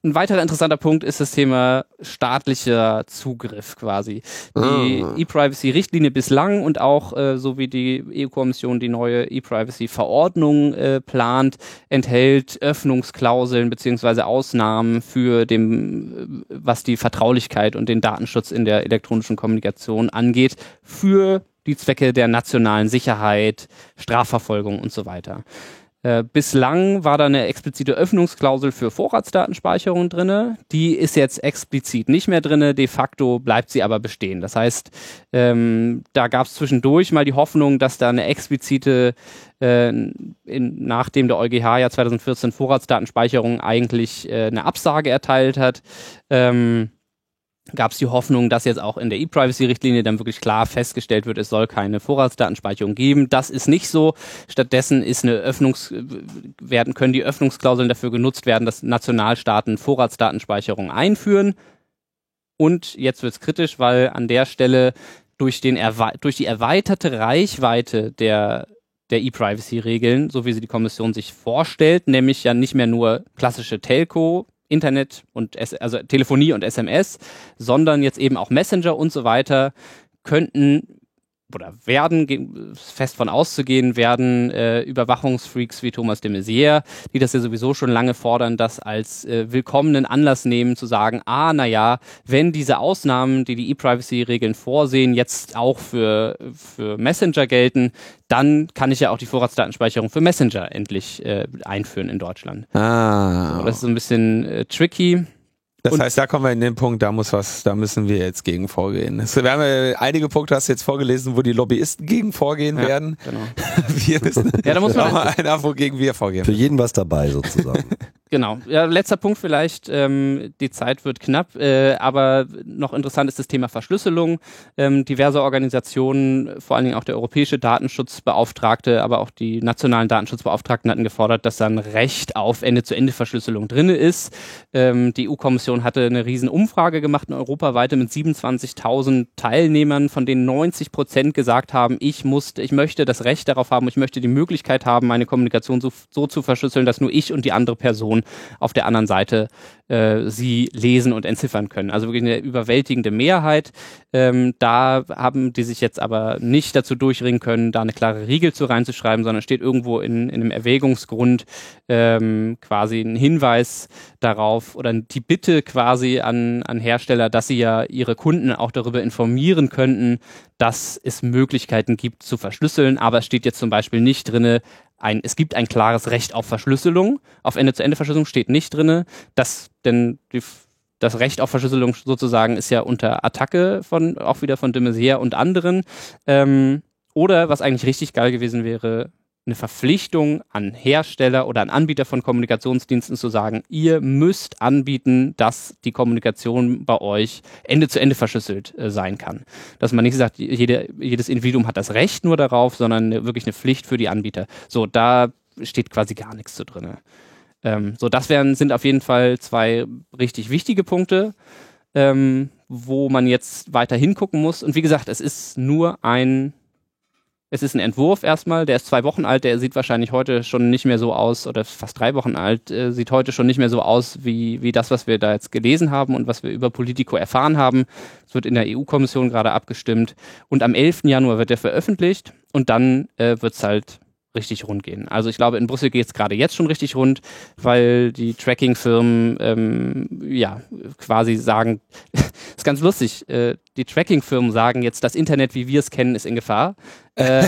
Ein 0.01 0.15
weiterer 0.15 0.41
interessanter 0.41 0.77
Punkt 0.77 1.03
ist 1.03 1.19
das 1.19 1.31
Thema 1.31 1.83
staatlicher 1.99 3.03
Zugriff 3.07 3.75
quasi. 3.75 4.21
Die 4.55 5.03
ah. 5.03 5.13
E-Privacy-Richtlinie 5.17 6.09
bislang 6.09 6.63
und 6.63 6.79
auch 6.79 7.17
äh, 7.17 7.37
so 7.37 7.57
wie 7.57 7.67
die 7.67 8.05
EU-Kommission 8.09 8.79
die 8.79 8.87
neue 8.87 9.25
E-Privacy-Verordnung 9.25 10.73
äh, 10.73 11.01
plant, 11.01 11.57
enthält 11.89 12.61
Öffnungsklauseln 12.61 13.69
beziehungsweise 13.69 14.25
Ausnahmen 14.25 15.01
für 15.01 15.45
dem, 15.45 16.45
äh, 16.47 16.55
was 16.63 16.83
die 16.83 16.95
Vertraulichkeit 16.95 17.75
und 17.75 17.89
den 17.89 17.99
Datenschutz 17.99 18.51
in 18.51 18.63
der 18.63 18.85
elektronischen 18.85 19.35
Kommunikation 19.35 20.09
angeht, 20.09 20.55
für 20.81 21.41
die 21.65 21.75
Zwecke 21.75 22.13
der 22.13 22.29
nationalen 22.29 22.87
Sicherheit, 22.87 23.67
Strafverfolgung 23.97 24.79
und 24.79 24.93
so 24.93 25.05
weiter. 25.05 25.43
Äh, 26.01 26.23
bislang 26.23 27.03
war 27.03 27.17
da 27.17 27.25
eine 27.25 27.47
explizite 27.47 27.93
Öffnungsklausel 27.93 28.71
für 28.71 28.89
Vorratsdatenspeicherung 28.89 30.09
drinne. 30.09 30.57
Die 30.71 30.95
ist 30.95 31.17
jetzt 31.17 31.43
explizit 31.43 32.07
nicht 32.07 32.29
mehr 32.29 32.39
drinne. 32.39 32.73
De 32.73 32.87
facto 32.87 33.39
bleibt 33.39 33.69
sie 33.69 33.83
aber 33.83 33.99
bestehen. 33.99 34.39
Das 34.39 34.55
heißt, 34.55 34.91
ähm, 35.33 36.03
da 36.13 36.29
gab 36.29 36.47
es 36.47 36.55
zwischendurch 36.55 37.11
mal 37.11 37.25
die 37.25 37.33
Hoffnung, 37.33 37.79
dass 37.79 37.97
da 37.97 38.09
eine 38.09 38.25
explizite, 38.25 39.13
äh, 39.61 39.89
in, 39.89 40.23
nachdem 40.45 41.27
der 41.27 41.37
EuGH 41.37 41.79
ja 41.79 41.89
2014 41.89 42.53
Vorratsdatenspeicherung 42.53 43.59
eigentlich 43.59 44.29
äh, 44.29 44.47
eine 44.47 44.63
Absage 44.63 45.09
erteilt 45.09 45.57
hat, 45.57 45.81
ähm, 46.29 46.91
gab 47.75 47.91
es 47.91 47.97
die 47.97 48.07
Hoffnung, 48.07 48.49
dass 48.49 48.65
jetzt 48.65 48.79
auch 48.79 48.97
in 48.97 49.09
der 49.09 49.19
E-Privacy-Richtlinie 49.19 50.03
dann 50.03 50.19
wirklich 50.19 50.41
klar 50.41 50.65
festgestellt 50.65 51.25
wird, 51.25 51.37
es 51.37 51.49
soll 51.49 51.67
keine 51.67 51.99
Vorratsdatenspeicherung 51.99 52.95
geben. 52.95 53.29
Das 53.29 53.49
ist 53.49 53.67
nicht 53.67 53.89
so. 53.89 54.13
Stattdessen 54.47 55.03
ist 55.03 55.23
eine 55.23 55.33
Öffnungs 55.33 55.93
werden 56.61 56.93
können 56.93 57.13
die 57.13 57.23
Öffnungsklauseln 57.23 57.89
dafür 57.89 58.11
genutzt 58.11 58.45
werden, 58.45 58.65
dass 58.65 58.83
Nationalstaaten 58.83 59.77
Vorratsdatenspeicherung 59.77 60.91
einführen. 60.91 61.55
Und 62.57 62.95
jetzt 62.95 63.23
wird 63.23 63.33
es 63.33 63.39
kritisch, 63.39 63.79
weil 63.79 64.09
an 64.09 64.27
der 64.27 64.45
Stelle 64.45 64.93
durch, 65.37 65.61
den 65.61 65.79
durch 66.19 66.35
die 66.35 66.45
erweiterte 66.45 67.19
Reichweite 67.19 68.11
der 68.11 68.67
der 69.09 69.21
E-Privacy-Regeln, 69.21 70.29
so 70.29 70.45
wie 70.45 70.53
sie 70.53 70.61
die 70.61 70.67
Kommission 70.67 71.13
sich 71.13 71.33
vorstellt, 71.33 72.07
nämlich 72.07 72.43
ja 72.43 72.53
nicht 72.53 72.75
mehr 72.75 72.87
nur 72.87 73.23
klassische 73.35 73.79
Telco, 73.79 74.45
Internet 74.69 75.23
und 75.33 75.55
S 75.55 75.73
also 75.73 75.97
Telefonie 75.99 76.53
und 76.53 76.63
SMS, 76.63 77.17
sondern 77.57 78.01
jetzt 78.03 78.17
eben 78.17 78.37
auch 78.37 78.49
Messenger 78.49 78.95
und 78.95 79.11
so 79.11 79.23
weiter 79.23 79.73
könnten 80.23 80.98
oder 81.53 81.73
werden, 81.85 82.75
fest 82.75 83.15
von 83.15 83.29
auszugehen, 83.29 83.95
werden 83.95 84.51
äh, 84.51 84.81
Überwachungsfreaks 84.81 85.83
wie 85.83 85.91
Thomas 85.91 86.21
de 86.21 86.31
Maizière, 86.31 86.83
die 87.13 87.19
das 87.19 87.33
ja 87.33 87.39
sowieso 87.39 87.73
schon 87.73 87.89
lange 87.89 88.13
fordern, 88.13 88.57
das 88.57 88.79
als 88.79 89.25
äh, 89.25 89.51
willkommenen 89.51 90.05
Anlass 90.05 90.45
nehmen, 90.45 90.75
zu 90.75 90.85
sagen, 90.85 91.21
ah, 91.25 91.51
na 91.53 91.65
ja, 91.65 91.99
wenn 92.25 92.51
diese 92.51 92.77
Ausnahmen, 92.77 93.45
die 93.45 93.55
die 93.55 93.69
E-Privacy-Regeln 93.71 94.53
vorsehen, 94.53 95.13
jetzt 95.13 95.55
auch 95.55 95.79
für, 95.79 96.37
für 96.53 96.97
Messenger 96.97 97.47
gelten, 97.47 97.91
dann 98.27 98.67
kann 98.73 98.91
ich 98.91 98.99
ja 98.99 99.09
auch 99.09 99.17
die 99.17 99.25
Vorratsdatenspeicherung 99.25 100.09
für 100.09 100.21
Messenger 100.21 100.73
endlich 100.73 101.25
äh, 101.25 101.47
einführen 101.65 102.09
in 102.09 102.19
Deutschland. 102.19 102.67
Ah. 102.75 103.57
So, 103.57 103.65
das 103.65 103.75
ist 103.75 103.81
so 103.81 103.87
ein 103.87 103.95
bisschen 103.95 104.45
äh, 104.45 104.65
tricky. 104.65 105.25
Das 105.81 105.93
und 105.93 106.01
heißt, 106.01 106.17
da 106.17 106.27
kommen 106.27 106.43
wir 106.43 106.51
in 106.51 106.59
den 106.59 106.75
Punkt, 106.75 107.01
da 107.01 107.11
muss 107.11 107.31
was, 107.31 107.63
da 107.63 107.73
müssen 107.73 108.09
wir 108.09 108.17
jetzt 108.17 108.43
gegen 108.43 108.67
vorgehen. 108.67 109.17
Wir 109.19 109.51
haben 109.51 109.61
ja 109.61 109.97
einige 109.99 110.27
Punkte, 110.27 110.55
hast 110.55 110.67
du 110.67 110.73
jetzt 110.73 110.83
vorgelesen, 110.83 111.37
wo 111.37 111.41
die 111.41 111.53
Lobbyisten 111.53 112.05
gegen 112.05 112.33
vorgehen 112.33 112.77
ja, 112.77 112.87
werden. 112.87 113.17
Genau. 113.23 113.39
wir 113.87 114.21
müssen 114.21 114.51
ja, 114.65 114.73
da 114.73 114.79
muss 114.81 114.95
man 114.95 115.11
auch 115.11 115.37
einer, 115.37 115.63
wogegen 115.63 115.97
wir 115.97 116.13
vorgehen. 116.13 116.43
Für 116.43 116.51
jeden 116.51 116.77
was 116.77 116.91
dabei 116.91 117.29
sozusagen. 117.29 117.85
Genau. 118.31 118.59
Ja, 118.67 118.85
letzter 118.85 119.17
Punkt 119.17 119.39
vielleicht. 119.39 119.89
Ähm, 119.89 120.53
die 120.61 120.69
Zeit 120.69 121.03
wird 121.03 121.19
knapp, 121.19 121.55
äh, 121.55 121.95
aber 121.95 122.45
noch 122.63 122.93
interessant 122.93 123.27
ist 123.27 123.39
das 123.39 123.47
Thema 123.47 123.69
Verschlüsselung. 123.69 124.39
Ähm, 124.77 125.03
diverse 125.03 125.41
Organisationen, 125.41 126.61
vor 126.61 126.77
allen 126.77 126.85
Dingen 126.85 126.95
auch 126.95 127.03
der 127.03 127.15
europäische 127.15 127.57
Datenschutzbeauftragte, 127.57 129.01
aber 129.01 129.17
auch 129.19 129.31
die 129.31 129.61
nationalen 129.61 130.07
Datenschutzbeauftragten 130.07 130.91
hatten 130.91 131.03
gefordert, 131.03 131.43
dass 131.47 131.57
da 131.57 131.65
ein 131.65 131.79
Recht 131.79 132.35
auf 132.35 132.61
Ende-zu-Ende-Verschlüsselung 132.61 133.67
drinne 133.67 133.95
ist. 133.95 134.31
Ähm, 134.73 135.11
die 135.15 135.27
EU-Kommission 135.27 135.83
hatte 135.83 136.05
eine 136.05 136.27
riesen 136.27 136.49
Umfrage 136.49 137.01
gemacht, 137.01 137.29
eine 137.29 137.37
europaweite 137.37 137.95
mit 137.95 138.11
27.000 138.11 139.25
Teilnehmern, 139.37 140.07
von 140.07 140.27
denen 140.27 140.45
90 140.45 140.91
Prozent 140.91 141.33
gesagt 141.33 141.73
haben, 141.73 141.97
ich 141.99 142.23
muss, 142.25 142.53
ich 142.59 142.71
möchte 142.71 143.05
das 143.05 143.25
Recht 143.25 143.47
darauf 143.47 143.71
haben, 143.71 143.87
ich 143.87 143.97
möchte 143.97 144.21
die 144.21 144.27
Möglichkeit 144.27 144.85
haben, 144.85 145.07
meine 145.07 145.25
Kommunikation 145.25 145.81
so, 145.81 145.91
so 146.11 146.27
zu 146.27 146.43
verschlüsseln, 146.43 146.85
dass 146.85 147.01
nur 147.01 147.11
ich 147.11 147.33
und 147.33 147.43
die 147.43 147.53
andere 147.53 147.75
Person 147.75 148.18
auf 148.59 148.73
der 148.73 148.85
anderen 148.85 149.07
Seite 149.07 149.47
äh, 149.89 150.29
sie 150.29 150.69
lesen 150.71 151.13
und 151.13 151.25
entziffern 151.25 151.67
können. 151.67 151.89
Also 151.89 152.07
wirklich 152.07 152.23
eine 152.23 152.37
überwältigende 152.37 153.11
Mehrheit. 153.11 153.71
Ähm, 154.13 154.53
da 154.59 155.03
haben 155.09 155.51
die 155.51 155.63
sich 155.63 155.81
jetzt 155.81 155.99
aber 155.99 156.37
nicht 156.39 156.75
dazu 156.75 156.95
durchringen 156.95 157.39
können, 157.39 157.71
da 157.71 157.81
eine 157.81 157.93
klare 157.93 158.27
Riegel 158.27 158.53
zu 158.53 158.65
reinzuschreiben, 158.65 159.23
sondern 159.23 159.41
steht 159.41 159.61
irgendwo 159.61 159.99
in, 159.99 160.29
in 160.29 160.41
einem 160.41 160.51
Erwägungsgrund 160.51 161.45
ähm, 161.87 162.57
quasi 162.61 163.01
ein 163.01 163.15
Hinweis 163.15 163.87
darauf 164.19 164.75
oder 164.75 164.93
die 164.93 165.21
Bitte 165.21 165.63
quasi 165.63 166.19
an, 166.19 166.63
an 166.63 166.79
Hersteller, 166.79 167.29
dass 167.29 167.47
sie 167.47 167.57
ja 167.57 167.83
ihre 167.83 168.15
Kunden 168.15 168.51
auch 168.51 168.71
darüber 168.71 169.01
informieren 169.01 169.69
könnten, 169.69 170.19
dass 170.59 170.99
es 171.03 171.23
Möglichkeiten 171.23 171.97
gibt 171.97 172.21
zu 172.21 172.37
verschlüsseln, 172.37 172.97
aber 172.97 173.19
es 173.19 173.25
steht 173.25 173.45
jetzt 173.45 173.59
zum 173.59 173.69
Beispiel 173.69 174.01
nicht 174.01 174.31
drinne, 174.31 174.61
ein, 174.99 175.21
es 175.23 175.35
gibt 175.35 175.55
ein 175.55 175.67
klares 175.67 176.11
Recht 176.11 176.33
auf 176.33 176.45
Verschlüsselung. 176.45 177.19
Auf 177.43 177.55
Ende-zu-Ende-Verschlüsselung 177.55 178.25
steht 178.25 178.49
nicht 178.49 178.73
drinne, 178.73 179.05
dass 179.35 179.69
denn 179.85 180.19
die, 180.33 180.41
das 180.99 181.19
Recht 181.19 181.41
auf 181.41 181.49
Verschlüsselung 181.49 181.95
sozusagen 181.95 182.57
ist 182.57 182.69
ja 182.69 182.81
unter 182.81 183.23
Attacke 183.25 183.81
von 183.83 184.17
auch 184.17 184.41
wieder 184.41 184.57
von 184.57 184.73
de 184.73 184.81
Maizière 184.81 185.15
und 185.15 185.33
anderen. 185.33 185.83
Ähm, 186.27 186.83
oder 187.13 187.49
was 187.49 187.61
eigentlich 187.61 187.85
richtig 187.85 188.13
geil 188.13 188.31
gewesen 188.31 188.63
wäre, 188.63 189.11
eine 189.45 189.55
Verpflichtung 189.55 190.41
an 190.49 190.73
Hersteller 190.73 191.47
oder 191.47 191.61
an 191.61 191.69
Anbieter 191.69 192.05
von 192.05 192.21
Kommunikationsdiensten 192.21 193.15
zu 193.15 193.29
sagen, 193.29 193.63
ihr 193.69 194.01
müsst 194.01 194.61
anbieten, 194.61 195.33
dass 195.37 195.75
die 195.85 195.91
Kommunikation 195.91 196.85
bei 196.85 196.99
euch 196.99 197.41
Ende 197.63 197.87
zu 197.87 197.99
Ende 197.99 198.15
verschlüsselt 198.15 198.77
äh, 198.77 198.91
sein 198.91 199.17
kann. 199.17 199.43
Dass 199.79 199.91
man 199.91 200.03
nicht 200.03 200.15
sagt, 200.15 200.37
jede, 200.37 200.89
jedes 200.99 201.29
Individuum 201.29 201.67
hat 201.67 201.77
das 201.77 201.93
Recht 201.93 202.25
nur 202.25 202.37
darauf, 202.37 202.75
sondern 202.75 203.25
wirklich 203.25 203.45
eine 203.45 203.53
Pflicht 203.53 203.87
für 203.87 203.97
die 203.97 204.09
Anbieter. 204.09 204.45
So, 204.67 204.85
da 204.85 205.29
steht 205.61 205.89
quasi 205.89 206.13
gar 206.13 206.35
nichts 206.35 206.55
zu 206.55 206.63
drin. 206.63 206.97
Ähm, 207.63 207.95
so, 207.97 208.07
das 208.07 208.29
wären, 208.29 208.55
sind 208.55 208.71
auf 208.71 208.85
jeden 208.85 209.01
Fall 209.01 209.39
zwei 209.39 209.85
richtig 210.17 210.49
wichtige 210.49 210.83
Punkte. 210.83 211.33
Ähm, 211.95 212.49
wo 212.69 213.09
man 213.09 213.25
jetzt 213.25 213.73
weiter 213.73 213.97
hingucken 213.97 214.41
muss. 214.41 214.61
Und 214.61 214.75
wie 214.75 214.83
gesagt, 214.83 215.09
es 215.09 215.19
ist 215.19 215.57
nur 215.57 215.97
ein 216.03 216.53
es 217.51 217.63
ist 217.63 217.73
ein 217.73 217.79
Entwurf 217.79 218.23
erstmal, 218.23 218.65
der 218.65 218.75
ist 218.75 218.85
zwei 218.85 219.03
Wochen 219.03 219.25
alt, 219.25 219.43
der 219.43 219.57
sieht 219.57 219.75
wahrscheinlich 219.75 220.11
heute 220.11 220.43
schon 220.43 220.69
nicht 220.69 220.85
mehr 220.85 220.99
so 220.99 221.13
aus, 221.13 221.47
oder 221.47 221.65
fast 221.65 221.99
drei 221.99 222.13
Wochen 222.13 222.35
alt, 222.35 222.69
äh, 222.69 222.91
sieht 222.91 223.11
heute 223.11 223.31
schon 223.31 223.47
nicht 223.47 223.57
mehr 223.57 223.69
so 223.69 223.81
aus 223.81 224.19
wie, 224.23 224.61
wie 224.61 224.71
das, 224.71 224.91
was 224.91 225.07
wir 225.07 225.17
da 225.17 225.33
jetzt 225.33 225.51
gelesen 225.51 225.89
haben 225.89 226.15
und 226.15 226.27
was 226.27 226.43
wir 226.43 226.51
über 226.51 226.69
Politico 226.69 227.15
erfahren 227.15 227.57
haben. 227.57 227.85
Es 228.27 228.35
wird 228.35 228.45
in 228.45 228.53
der 228.53 228.65
EU-Kommission 228.67 229.29
gerade 229.29 229.51
abgestimmt 229.51 230.15
und 230.47 230.61
am 230.61 230.75
11. 230.75 231.01
Januar 231.05 231.39
wird 231.39 231.49
er 231.49 231.57
veröffentlicht 231.57 232.33
und 232.53 232.69
dann 232.69 233.07
äh, 233.17 233.37
wird 233.39 233.53
es 233.53 233.63
halt 233.63 233.99
richtig 234.35 234.67
rund 234.67 234.83
gehen. 234.83 235.07
Also 235.07 235.29
ich 235.29 235.37
glaube, 235.37 235.57
in 235.57 235.67
Brüssel 235.67 235.89
geht 235.89 236.05
es 236.05 236.13
gerade 236.13 236.35
jetzt 236.35 236.55
schon 236.55 236.67
richtig 236.67 236.95
rund, 236.95 237.21
weil 237.57 238.11
die 238.11 238.33
Tracking-Firmen 238.33 239.37
ähm, 239.39 240.21
ja 240.21 240.61
quasi 240.97 241.35
sagen, 241.35 241.81
ist 242.55 242.63
ganz 242.63 242.81
lustig, 242.81 243.27
äh, 243.27 243.55
die 243.75 243.85
Tracking-Firmen 243.85 244.51
sagen 244.51 244.83
jetzt, 244.83 245.03
das 245.03 245.15
Internet, 245.15 245.55
wie 245.55 245.67
wir 245.67 245.79
es 245.79 245.89
kennen, 245.89 246.15
ist 246.15 246.25
in 246.25 246.35
Gefahr. 246.35 246.75
Äh, 247.15 247.47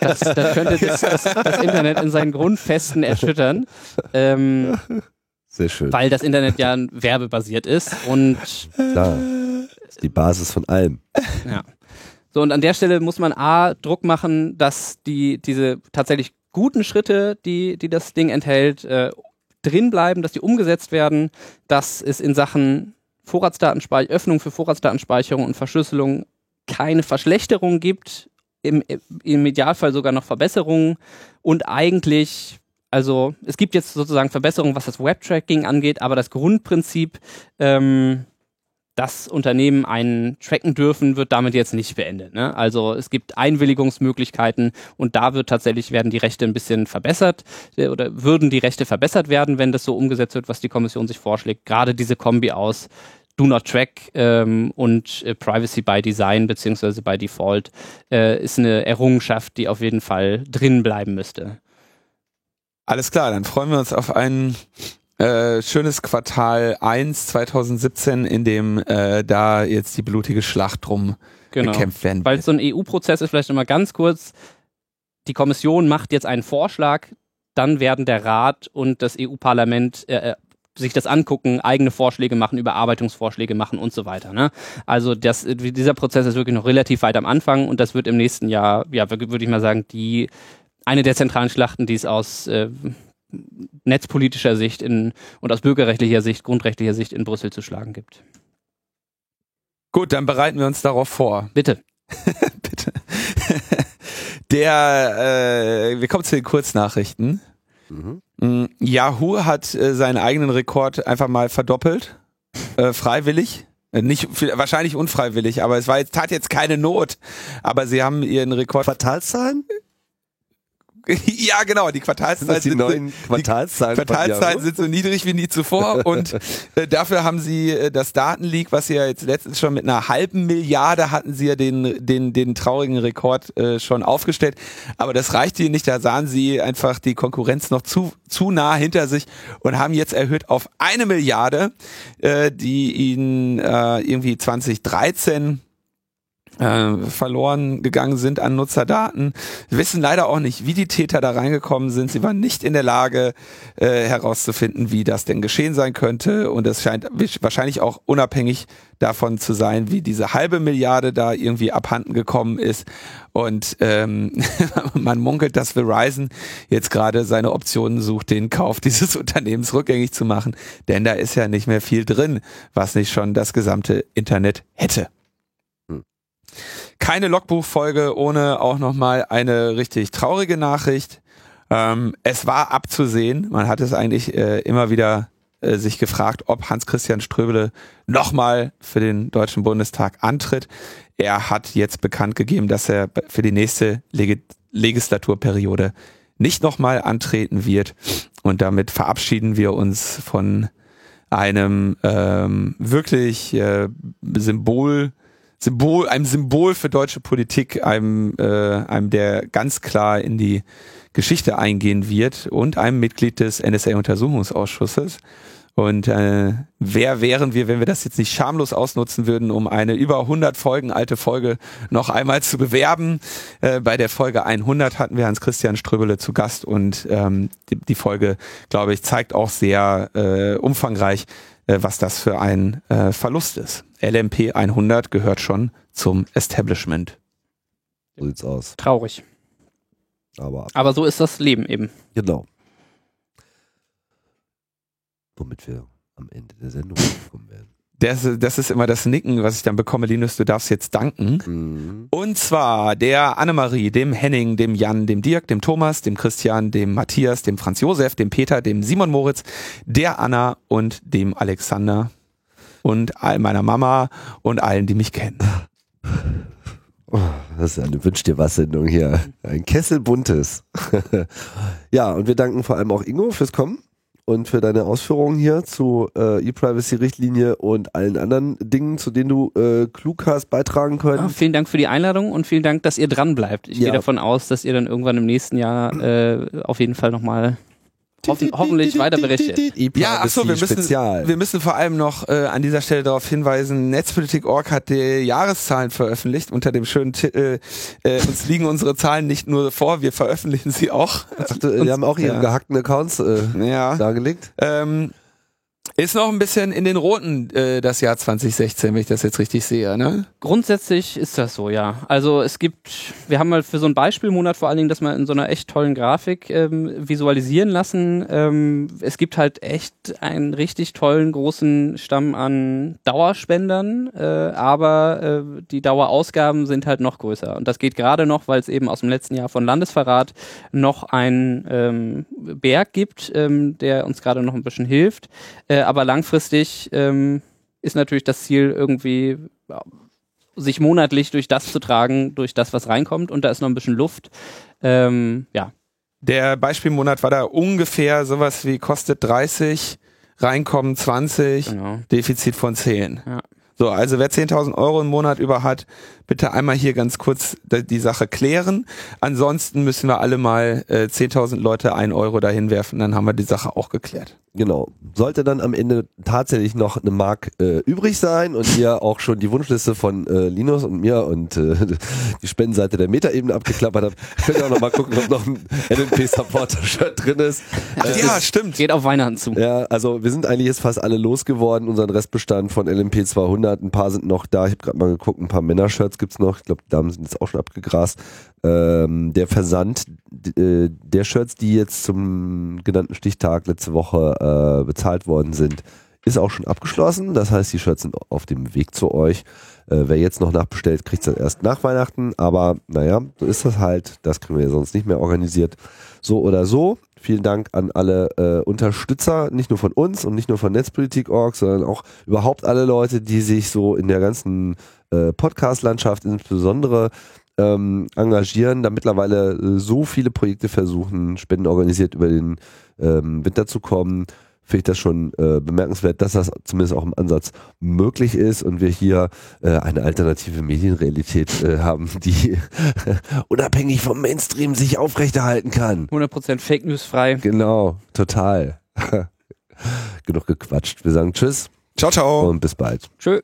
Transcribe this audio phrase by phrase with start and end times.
[0.00, 3.66] das, das, könnte das, das, Internet in seinen Grundfesten erschüttern.
[4.12, 4.78] Ähm,
[5.48, 5.92] Sehr schön.
[5.92, 8.38] Weil das Internet ja werbebasiert ist und
[8.74, 9.18] Klar
[10.02, 11.00] Die Basis von allem.
[11.46, 11.62] Ja.
[12.34, 16.82] So, und an der Stelle muss man A, Druck machen, dass die, diese tatsächlich guten
[16.82, 19.10] Schritte, die, die das Ding enthält, äh,
[19.62, 21.30] drin bleiben, dass die umgesetzt werden,
[21.68, 26.26] dass es in Sachen Vorratsdatenspeicherung, Öffnung für Vorratsdatenspeicherung und Verschlüsselung
[26.66, 28.28] keine Verschlechterung gibt,
[28.62, 28.82] im,
[29.22, 30.96] im Idealfall sogar noch Verbesserungen.
[31.40, 32.58] Und eigentlich,
[32.90, 37.20] also es gibt jetzt sozusagen Verbesserungen, was das Web-Tracking angeht, aber das Grundprinzip,
[37.60, 38.26] ähm,
[38.94, 42.34] dass Unternehmen einen tracken dürfen, wird damit jetzt nicht beendet.
[42.34, 42.56] Ne?
[42.56, 47.44] Also es gibt Einwilligungsmöglichkeiten und da wird tatsächlich werden die Rechte ein bisschen verbessert
[47.76, 51.08] äh, oder würden die Rechte verbessert werden, wenn das so umgesetzt wird, was die Kommission
[51.08, 51.66] sich vorschlägt.
[51.66, 52.88] Gerade diese Kombi aus
[53.36, 57.72] Do Not Track ähm, und äh, Privacy by Design beziehungsweise by Default
[58.12, 61.58] äh, ist eine Errungenschaft, die auf jeden Fall drin bleiben müsste.
[62.86, 64.54] Alles klar, dann freuen wir uns auf ein
[65.18, 71.16] äh, schönes Quartal 1 2017, in dem äh, da jetzt die blutige Schlacht drum
[71.52, 71.72] genau.
[71.72, 74.32] gekämpft werden Weil so ein EU-Prozess ist vielleicht nochmal ganz kurz,
[75.26, 77.08] die Kommission macht jetzt einen Vorschlag,
[77.54, 80.34] dann werden der Rat und das EU-Parlament äh, äh,
[80.76, 84.32] sich das angucken, eigene Vorschläge machen, Überarbeitungsvorschläge machen und so weiter.
[84.32, 84.50] Ne?
[84.86, 88.16] Also das, dieser Prozess ist wirklich noch relativ weit am Anfang und das wird im
[88.16, 90.28] nächsten Jahr, ja, würde ich mal sagen, die
[90.84, 92.70] eine der zentralen Schlachten, die es aus äh,
[93.84, 98.22] netzpolitischer Sicht in, und aus bürgerrechtlicher Sicht, grundrechtlicher Sicht in Brüssel zu schlagen gibt.
[99.92, 101.50] Gut, dann bereiten wir uns darauf vor.
[101.54, 101.82] Bitte.
[102.62, 102.92] Bitte.
[104.50, 107.40] Der, äh, wir kommen zu den Kurznachrichten.
[107.88, 108.22] Mhm.
[108.38, 112.18] Mm, Yahoo hat äh, seinen eigenen Rekord einfach mal verdoppelt,
[112.76, 113.66] äh, freiwillig.
[113.92, 117.18] Äh, nicht wahrscheinlich unfreiwillig, aber es war jetzt, tat jetzt keine Not.
[117.62, 118.84] Aber sie haben ihren Rekord.
[118.84, 119.64] Quartalszahlen?
[121.26, 125.48] ja, genau, die Quartalszahlen sind, die neuen Quartalszahlen, die Quartalszahlen sind so niedrig wie nie
[125.48, 126.36] zuvor und
[126.74, 130.08] äh, dafür haben sie äh, das Datenleak, was sie ja jetzt letztens schon mit einer
[130.08, 134.56] halben Milliarde hatten sie ja den den den traurigen Rekord äh, schon aufgestellt,
[134.96, 138.74] aber das reicht ihnen nicht, da sahen sie einfach die Konkurrenz noch zu zu nah
[138.74, 139.26] hinter sich
[139.60, 141.72] und haben jetzt erhöht auf eine Milliarde,
[142.18, 145.60] äh, die ihnen äh, irgendwie 2013
[146.58, 149.32] äh, verloren gegangen sind an Nutzerdaten.
[149.68, 152.10] Wir wissen leider auch nicht, wie die Täter da reingekommen sind.
[152.10, 153.34] Sie waren nicht in der Lage
[153.76, 156.50] äh, herauszufinden, wie das denn geschehen sein könnte.
[156.50, 157.06] Und es scheint
[157.40, 158.66] wahrscheinlich auch unabhängig
[158.98, 162.86] davon zu sein, wie diese halbe Milliarde da irgendwie abhanden gekommen ist.
[163.32, 164.32] Und ähm,
[164.94, 166.28] man munkelt, dass Verizon
[166.68, 170.56] jetzt gerade seine Optionen sucht, den Kauf dieses Unternehmens rückgängig zu machen.
[170.88, 172.40] Denn da ist ja nicht mehr viel drin,
[172.72, 175.08] was nicht schon das gesamte Internet hätte.
[176.98, 181.22] Keine Logbuchfolge ohne auch nochmal eine richtig traurige Nachricht.
[181.70, 186.68] Ähm, es war abzusehen, man hat es eigentlich äh, immer wieder äh, sich gefragt, ob
[186.68, 187.72] Hans-Christian Ströbele
[188.06, 190.68] nochmal für den Deutschen Bundestag antritt.
[191.16, 195.92] Er hat jetzt bekannt gegeben, dass er für die nächste Leg Legislaturperiode
[196.36, 197.94] nicht nochmal antreten wird.
[198.42, 200.68] Und damit verabschieden wir uns von
[201.30, 203.88] einem ähm, wirklich äh,
[204.36, 205.12] Symbol
[205.64, 210.62] Symbol, einem Symbol für deutsche Politik, einem, äh, einem, der ganz klar in die
[211.14, 215.18] Geschichte eingehen wird und einem Mitglied des NSA-Untersuchungsausschusses.
[215.76, 219.94] Und äh, wer wären wir, wenn wir das jetzt nicht schamlos ausnutzen würden, um eine
[219.94, 221.56] über 100 Folgen alte Folge
[221.88, 223.18] noch einmal zu bewerben?
[223.62, 227.96] Äh, bei der Folge 100 hatten wir Hans-Christian Ströbele zu Gast und ähm, die, die
[227.96, 228.36] Folge,
[228.68, 231.24] glaube ich, zeigt auch sehr äh, umfangreich,
[231.66, 233.84] was das für ein äh, Verlust ist.
[234.00, 237.18] LMP 100 gehört schon zum Establishment.
[238.16, 238.74] So sieht's aus.
[238.76, 239.24] Traurig.
[240.38, 241.90] Aber, Aber so ist das Leben eben.
[242.14, 242.46] Genau.
[245.36, 245.86] Womit wir
[246.16, 246.98] am Ende der Sendung
[247.30, 247.73] kommen werden.
[248.00, 250.06] Das, das ist immer das Nicken, was ich dann bekomme.
[250.06, 251.38] Linus, du darfst jetzt danken.
[251.46, 252.08] Mhm.
[252.10, 256.92] Und zwar der Annemarie, dem Henning, dem Jan, dem Dirk, dem Thomas, dem Christian, dem
[256.94, 259.44] Matthias, dem Franz Josef, dem Peter, dem Simon Moritz,
[259.86, 262.10] der Anna und dem Alexander
[262.82, 264.08] und all meiner Mama
[264.42, 265.38] und allen, die mich kennen.
[267.06, 267.20] Oh,
[267.58, 269.20] das ist eine Wünsch dir was Sendung hier.
[269.44, 270.64] Ein Kessel buntes.
[271.92, 273.78] ja, und wir danken vor allem auch Ingo fürs Kommen
[274.26, 279.52] und für deine Ausführungen hier zu äh, E-Privacy-Richtlinie und allen anderen Dingen, zu denen du
[279.56, 281.26] äh, klug hast beitragen können.
[281.26, 283.68] Oh, vielen Dank für die Einladung und vielen Dank, dass ihr dran bleibt.
[283.68, 283.84] Ich ja.
[283.84, 287.58] gehe davon aus, dass ihr dann irgendwann im nächsten Jahr äh, auf jeden Fall nochmal
[288.26, 289.58] Hoffen, hoffentlich weiter berichtet.
[289.96, 293.90] Ja, achso, wir müssen, wir müssen vor allem noch äh, an dieser Stelle darauf hinweisen,
[293.90, 297.58] Netzpolitik.org hat die Jahreszahlen veröffentlicht unter dem schönen Titel,
[298.02, 301.26] äh, uns liegen unsere Zahlen nicht nur vor, wir veröffentlichen sie auch.
[301.38, 302.40] Ach, die haben auch ihre ja.
[302.40, 303.96] gehackten Accounts äh, ja.
[303.96, 304.52] dargelegt.
[304.58, 305.12] Ähm,
[305.96, 309.38] Ist noch ein bisschen in den Roten äh, das Jahr 2016, wenn ich das jetzt
[309.38, 310.26] richtig sehe, ne?
[310.40, 312.00] Grundsätzlich ist das so, ja.
[312.08, 312.90] Also es gibt,
[313.28, 315.50] wir haben mal für so einen Beispielmonat vor allen Dingen das mal in so einer
[315.50, 318.26] echt tollen Grafik ähm, visualisieren lassen.
[318.28, 325.62] Ähm, es gibt halt echt einen richtig tollen großen Stamm an Dauerspendern, äh, aber äh,
[325.70, 327.56] die Dauerausgaben sind halt noch größer.
[327.56, 330.34] Und das geht gerade noch, weil es eben aus dem letzten Jahr von Landesverrat
[330.72, 335.28] noch einen ähm, Berg gibt, ähm, der uns gerade noch ein bisschen hilft.
[335.68, 337.42] Äh, aber langfristig ähm,
[337.82, 339.38] ist natürlich das Ziel irgendwie
[340.56, 343.74] sich monatlich durch das zu tragen, durch das, was reinkommt und da ist noch ein
[343.74, 344.30] bisschen Luft.
[344.82, 345.72] Ähm, ja.
[346.20, 349.98] Der Beispielmonat war da ungefähr sowas wie kostet 30,
[350.38, 351.98] reinkommen 20, genau.
[352.10, 353.22] Defizit von 10.
[353.26, 353.40] Ja.
[353.76, 355.86] So, also wer 10.000 Euro im Monat über hat,
[356.26, 358.86] bitte einmal hier ganz kurz die Sache klären.
[359.20, 363.32] Ansonsten müssen wir alle mal äh, 10.000 Leute ein Euro dahin werfen, dann haben wir
[363.32, 364.38] die Sache auch geklärt.
[364.56, 364.92] Genau.
[365.14, 369.40] Sollte dann am Ende tatsächlich noch eine Mark äh, übrig sein und ihr auch schon
[369.40, 371.74] die Wunschliste von äh, Linus und mir und äh,
[372.42, 375.58] die Spendenseite der Metaebene abgeklappert habt, könnt ihr auch noch mal gucken, ob noch ein
[375.88, 377.62] LNP-Supporter-Shirt drin ist.
[378.04, 378.76] Äh, ja, stimmt.
[378.76, 379.54] Geht auf Weihnachten zu.
[379.54, 383.82] Ja, also wir sind eigentlich jetzt fast alle losgeworden, unseren Restbestand von LMP 200.
[383.82, 384.66] Ein paar sind noch da.
[384.66, 386.58] Ich habe gerade mal geguckt, ein paar Männershirts gibt's noch.
[386.58, 388.18] Ich glaube, Damen sind jetzt auch schon abgegrast.
[388.62, 390.04] Ähm, der Versand
[390.56, 395.82] äh, der Shirts, die jetzt zum genannten Stichtag letzte Woche äh, bezahlt worden sind,
[396.24, 397.34] ist auch schon abgeschlossen.
[397.34, 399.44] Das heißt, die Shirts sind auf dem Weg zu euch.
[399.86, 402.32] Äh, wer jetzt noch nachbestellt, kriegt es erst nach Weihnachten.
[402.36, 404.18] Aber naja, so ist das halt.
[404.22, 405.76] Das kriegen wir ja sonst nicht mehr organisiert.
[406.22, 406.98] So oder so.
[407.24, 411.56] Vielen Dank an alle äh, Unterstützer, nicht nur von uns und nicht nur von Netzpolitik.org,
[411.56, 414.76] sondern auch überhaupt alle Leute, die sich so in der ganzen
[415.10, 417.08] äh, Podcast-Landschaft insbesondere
[417.56, 422.56] ähm, engagieren, da mittlerweile äh, so viele Projekte versuchen, Spenden organisiert über den
[422.98, 424.26] ähm, Winter zu kommen,
[424.64, 428.80] finde ich das schon äh, bemerkenswert, dass das zumindest auch im Ansatz möglich ist und
[428.80, 429.28] wir hier
[429.62, 432.58] äh, eine alternative Medienrealität äh, haben, die
[433.48, 436.06] unabhängig vom Mainstream sich aufrechterhalten kann.
[436.08, 437.34] 100% Fake News frei.
[437.34, 438.80] Genau, total.
[440.26, 441.04] Genug gequatscht.
[441.04, 441.68] Wir sagen Tschüss.
[441.96, 442.48] Ciao, ciao.
[442.48, 443.08] Und bis bald.
[443.18, 443.40] Tschö.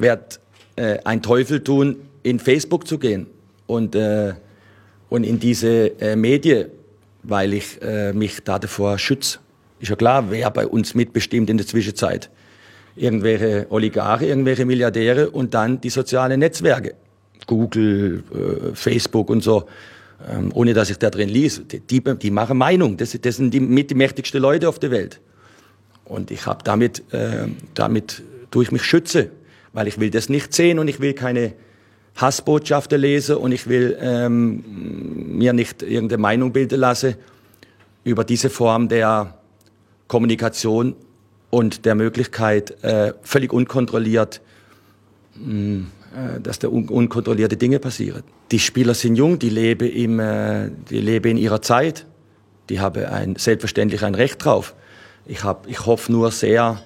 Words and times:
Ich 0.00 0.02
werde 0.02 0.24
äh, 0.76 0.98
ein 1.04 1.20
Teufel 1.20 1.62
tun, 1.62 1.96
in 2.22 2.38
Facebook 2.38 2.86
zu 2.86 2.98
gehen 2.98 3.26
und, 3.66 3.94
äh, 3.94 4.32
und 5.10 5.24
in 5.24 5.38
diese 5.38 6.00
äh, 6.00 6.16
Medien, 6.16 6.68
weil 7.22 7.52
ich 7.52 7.80
äh, 7.82 8.14
mich 8.14 8.42
da 8.42 8.58
davor 8.58 8.98
schütze. 8.98 9.40
Ist 9.78 9.90
ja 9.90 9.96
klar, 9.96 10.30
wer 10.30 10.50
bei 10.50 10.66
uns 10.66 10.94
mitbestimmt 10.94 11.50
in 11.50 11.58
der 11.58 11.66
Zwischenzeit. 11.66 12.30
Irgendwelche 12.96 13.66
Oligarchen, 13.68 14.28
irgendwelche 14.28 14.64
Milliardäre 14.64 15.30
und 15.30 15.52
dann 15.52 15.80
die 15.82 15.90
sozialen 15.90 16.40
Netzwerke. 16.40 16.94
Google, 17.46 18.22
äh, 18.32 18.74
Facebook 18.74 19.28
und 19.28 19.42
so. 19.42 19.66
Ähm, 20.30 20.50
ohne 20.54 20.72
dass 20.72 20.88
ich 20.88 20.98
da 20.98 21.10
drin 21.10 21.28
lies. 21.28 21.62
Die, 21.70 21.80
die, 21.80 22.00
die 22.00 22.30
machen 22.30 22.56
Meinung. 22.56 22.96
Das, 22.96 23.18
das 23.20 23.36
sind 23.36 23.52
die 23.52 23.60
mit 23.60 23.90
die 23.90 23.94
mächtigsten 23.94 24.40
Leute 24.40 24.66
auf 24.66 24.78
der 24.78 24.90
Welt. 24.90 25.20
Und 26.04 26.30
ich 26.30 26.46
habe 26.46 26.64
damit, 26.64 27.02
äh, 27.12 27.48
damit 27.74 28.22
durch 28.50 28.72
mich 28.72 28.82
schütze 28.82 29.30
weil 29.72 29.88
ich 29.88 29.98
will 30.00 30.10
das 30.10 30.28
nicht 30.28 30.52
sehen 30.52 30.78
und 30.78 30.88
ich 30.88 31.00
will 31.00 31.14
keine 31.14 31.52
Hassbotschaften 32.16 33.00
lesen 33.00 33.36
und 33.36 33.52
ich 33.52 33.68
will 33.68 33.96
ähm, 34.00 34.64
mir 35.38 35.52
nicht 35.52 35.82
irgendeine 35.82 36.20
Meinung 36.20 36.52
bilden 36.52 36.80
lassen 36.80 37.14
über 38.04 38.24
diese 38.24 38.50
Form 38.50 38.88
der 38.88 39.34
Kommunikation 40.08 40.96
und 41.50 41.84
der 41.84 41.94
Möglichkeit, 41.94 42.82
äh, 42.82 43.12
völlig 43.22 43.52
unkontrolliert, 43.52 44.40
mh, 45.34 45.52
mm, 45.52 45.86
äh, 46.36 46.40
dass 46.40 46.58
da 46.58 46.68
un 46.68 46.88
unkontrollierte 46.88 47.56
Dinge 47.56 47.78
passieren. 47.78 48.22
Die 48.50 48.58
Spieler 48.58 48.94
sind 48.94 49.16
jung, 49.16 49.38
die 49.38 49.50
leben, 49.50 49.88
im, 49.88 50.18
äh, 50.18 50.70
die 50.90 51.00
leben 51.00 51.32
in 51.32 51.36
ihrer 51.36 51.62
Zeit, 51.62 52.06
die 52.68 52.80
haben 52.80 53.04
ein, 53.04 53.36
selbstverständlich 53.36 54.04
ein 54.04 54.14
Recht 54.14 54.44
drauf. 54.44 54.74
Ich, 55.26 55.44
hab, 55.44 55.68
ich 55.68 55.86
hoffe 55.86 56.10
nur 56.10 56.30
sehr, 56.30 56.82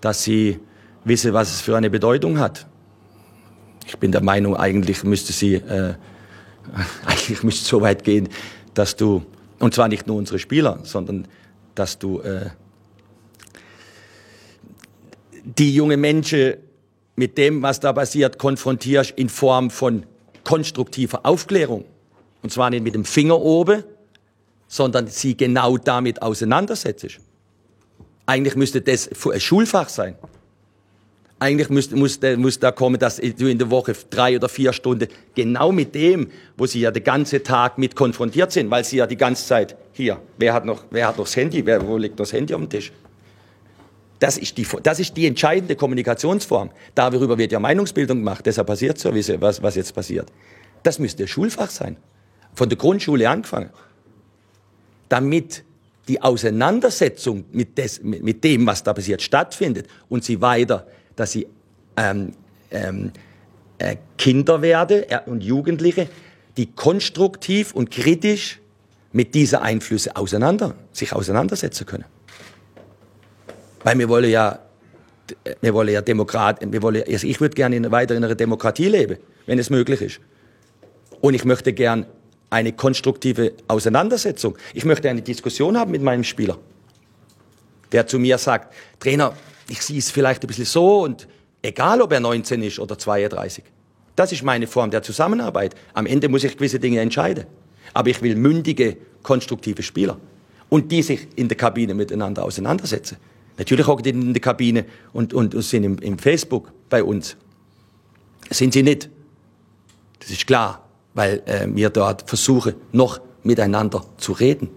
dass 0.00 0.22
sie 0.22 0.58
wisse, 1.04 1.32
was 1.32 1.50
es 1.50 1.60
für 1.60 1.76
eine 1.76 1.90
Bedeutung 1.90 2.38
hat. 2.38 2.66
Ich 3.86 3.98
bin 3.98 4.12
der 4.12 4.22
Meinung, 4.22 4.56
eigentlich 4.56 5.02
müsste 5.04 5.32
sie, 5.32 5.54
äh, 5.54 5.94
eigentlich 7.04 7.42
müsste 7.42 7.62
es 7.62 7.68
so 7.68 7.80
weit 7.80 8.04
gehen, 8.04 8.28
dass 8.74 8.96
du, 8.96 9.22
und 9.58 9.74
zwar 9.74 9.88
nicht 9.88 10.06
nur 10.06 10.16
unsere 10.16 10.38
Spieler, 10.38 10.78
sondern 10.84 11.26
dass 11.74 11.98
du 11.98 12.20
äh, 12.20 12.50
die 15.44 15.74
junge 15.74 15.96
Menschen 15.96 16.54
mit 17.16 17.36
dem, 17.36 17.62
was 17.62 17.80
da 17.80 17.92
passiert, 17.92 18.38
konfrontierst 18.38 19.12
in 19.12 19.28
Form 19.28 19.70
von 19.70 20.06
konstruktiver 20.44 21.24
Aufklärung. 21.24 21.84
Und 22.42 22.52
zwar 22.52 22.70
nicht 22.70 22.82
mit 22.82 22.94
dem 22.94 23.04
Finger 23.04 23.40
oben, 23.40 23.84
sondern 24.66 25.06
sie 25.06 25.36
genau 25.36 25.76
damit 25.76 26.22
auseinandersetzt. 26.22 27.20
Eigentlich 28.26 28.56
müsste 28.56 28.80
das 28.80 29.10
ein 29.30 29.40
Schulfach 29.40 29.88
sein. 29.88 30.16
Eigentlich 31.42 31.70
muss, 31.70 31.90
muss, 31.90 32.20
muss 32.36 32.60
da 32.60 32.70
kommen, 32.70 33.00
dass 33.00 33.16
du 33.16 33.48
in 33.48 33.58
der 33.58 33.68
Woche 33.68 33.96
drei 34.10 34.36
oder 34.36 34.48
vier 34.48 34.72
Stunden 34.72 35.08
genau 35.34 35.72
mit 35.72 35.92
dem, 35.92 36.30
wo 36.56 36.66
sie 36.66 36.82
ja 36.82 36.92
den 36.92 37.02
ganzen 37.02 37.42
Tag 37.42 37.78
mit 37.78 37.96
konfrontiert 37.96 38.52
sind, 38.52 38.70
weil 38.70 38.84
sie 38.84 38.98
ja 38.98 39.08
die 39.08 39.16
ganze 39.16 39.44
Zeit 39.44 39.76
hier, 39.92 40.20
wer 40.38 40.54
hat 40.54 40.64
noch, 40.64 40.84
wer 40.92 41.08
hat 41.08 41.18
noch 41.18 41.24
das 41.24 41.34
Handy, 41.34 41.66
wer, 41.66 41.84
wo 41.84 41.96
liegt 41.96 42.20
das 42.20 42.32
Handy 42.32 42.54
auf 42.54 42.60
dem 42.60 42.70
Tisch? 42.70 42.92
Das 44.20 44.38
ist, 44.38 44.56
die, 44.56 44.64
das 44.84 45.00
ist 45.00 45.16
die 45.16 45.26
entscheidende 45.26 45.74
Kommunikationsform. 45.74 46.70
Darüber 46.94 47.36
wird 47.36 47.50
ja 47.50 47.58
Meinungsbildung 47.58 48.18
gemacht, 48.18 48.46
deshalb 48.46 48.68
passiert 48.68 49.00
so, 49.00 49.12
was, 49.12 49.60
was 49.60 49.74
jetzt 49.74 49.92
passiert. 49.92 50.30
Das 50.84 51.00
müsste 51.00 51.26
Schulfach 51.26 51.70
sein. 51.70 51.96
Von 52.54 52.68
der 52.68 52.78
Grundschule 52.78 53.28
angefangen. 53.28 53.70
Damit 55.08 55.64
die 56.06 56.22
Auseinandersetzung 56.22 57.46
mit, 57.50 57.76
des, 57.78 58.00
mit, 58.00 58.44
dem, 58.44 58.64
was 58.64 58.84
da 58.84 58.94
passiert, 58.94 59.22
stattfindet 59.22 59.88
und 60.08 60.22
sie 60.22 60.40
weiter, 60.40 60.86
dass 61.16 61.32
sie 61.32 61.46
ähm, 61.96 62.32
ähm, 62.70 63.12
äh, 63.78 63.96
Kinder 64.18 64.62
werde 64.62 65.10
äh, 65.10 65.20
und 65.26 65.42
Jugendliche, 65.42 66.08
die 66.56 66.66
konstruktiv 66.66 67.74
und 67.74 67.90
kritisch 67.90 68.60
mit 69.12 69.34
dieser 69.34 69.62
Einflüsse 69.62 70.16
auseinander, 70.16 70.74
sich 70.92 71.12
auseinandersetzen 71.12 71.86
können. 71.86 72.04
Weil 73.84 73.98
wir 73.98 74.08
wollen 74.08 74.30
ja, 74.30 74.58
wir 75.60 75.74
wollen 75.74 75.88
ja 75.88 76.00
Demokrat, 76.00 76.60
wir 76.60 76.82
wollen, 76.82 77.02
also 77.06 77.26
ich 77.26 77.40
würde 77.40 77.54
gerne 77.54 77.90
weiter 77.90 78.14
in 78.14 78.24
einer 78.24 78.34
Demokratie 78.34 78.88
leben, 78.88 79.18
wenn 79.46 79.58
es 79.58 79.70
möglich 79.70 80.00
ist. 80.00 80.20
Und 81.20 81.34
ich 81.34 81.44
möchte 81.44 81.72
gern 81.72 82.06
eine 82.50 82.72
konstruktive 82.72 83.54
Auseinandersetzung. 83.66 84.56
Ich 84.74 84.84
möchte 84.84 85.08
eine 85.08 85.22
Diskussion 85.22 85.78
haben 85.78 85.90
mit 85.90 86.02
meinem 86.02 86.24
Spieler, 86.24 86.58
der 87.92 88.06
zu 88.06 88.18
mir 88.18 88.38
sagt, 88.38 88.74
Trainer, 89.00 89.34
ich 89.72 89.82
sehe 89.82 89.98
es 89.98 90.10
vielleicht 90.10 90.44
ein 90.44 90.46
bisschen 90.46 90.66
so 90.66 91.00
und 91.02 91.26
egal 91.62 92.02
ob 92.02 92.12
er 92.12 92.20
19 92.20 92.62
ist 92.62 92.78
oder 92.78 92.98
32. 92.98 93.64
Das 94.14 94.30
ist 94.30 94.42
meine 94.42 94.66
Form 94.66 94.90
der 94.90 95.02
Zusammenarbeit. 95.02 95.74
Am 95.94 96.04
Ende 96.04 96.28
muss 96.28 96.44
ich 96.44 96.56
gewisse 96.56 96.78
Dinge 96.78 97.00
entscheiden. 97.00 97.46
Aber 97.94 98.10
ich 98.10 98.20
will 98.20 98.36
mündige, 98.36 98.98
konstruktive 99.22 99.82
Spieler. 99.82 100.18
Und 100.68 100.92
die 100.92 101.02
sich 101.02 101.26
in 101.36 101.48
der 101.48 101.56
Kabine 101.56 101.94
miteinander 101.94 102.44
auseinandersetzen. 102.44 103.16
Natürlich 103.56 103.86
hocken 103.86 104.02
die 104.02 104.10
in 104.10 104.34
der 104.34 104.42
Kabine 104.42 104.84
und, 105.14 105.32
und, 105.32 105.54
und 105.54 105.62
sind 105.62 105.84
im, 105.84 105.98
im 105.98 106.18
Facebook 106.18 106.70
bei 106.90 107.02
uns. 107.02 107.36
Sind 108.50 108.74
sie 108.74 108.82
nicht. 108.82 109.08
Das 110.20 110.30
ist 110.30 110.46
klar, 110.46 110.86
weil 111.14 111.42
äh, 111.46 111.66
wir 111.68 111.88
dort 111.88 112.28
versuchen, 112.28 112.74
noch 112.92 113.20
miteinander 113.42 114.04
zu 114.18 114.32
reden. 114.32 114.68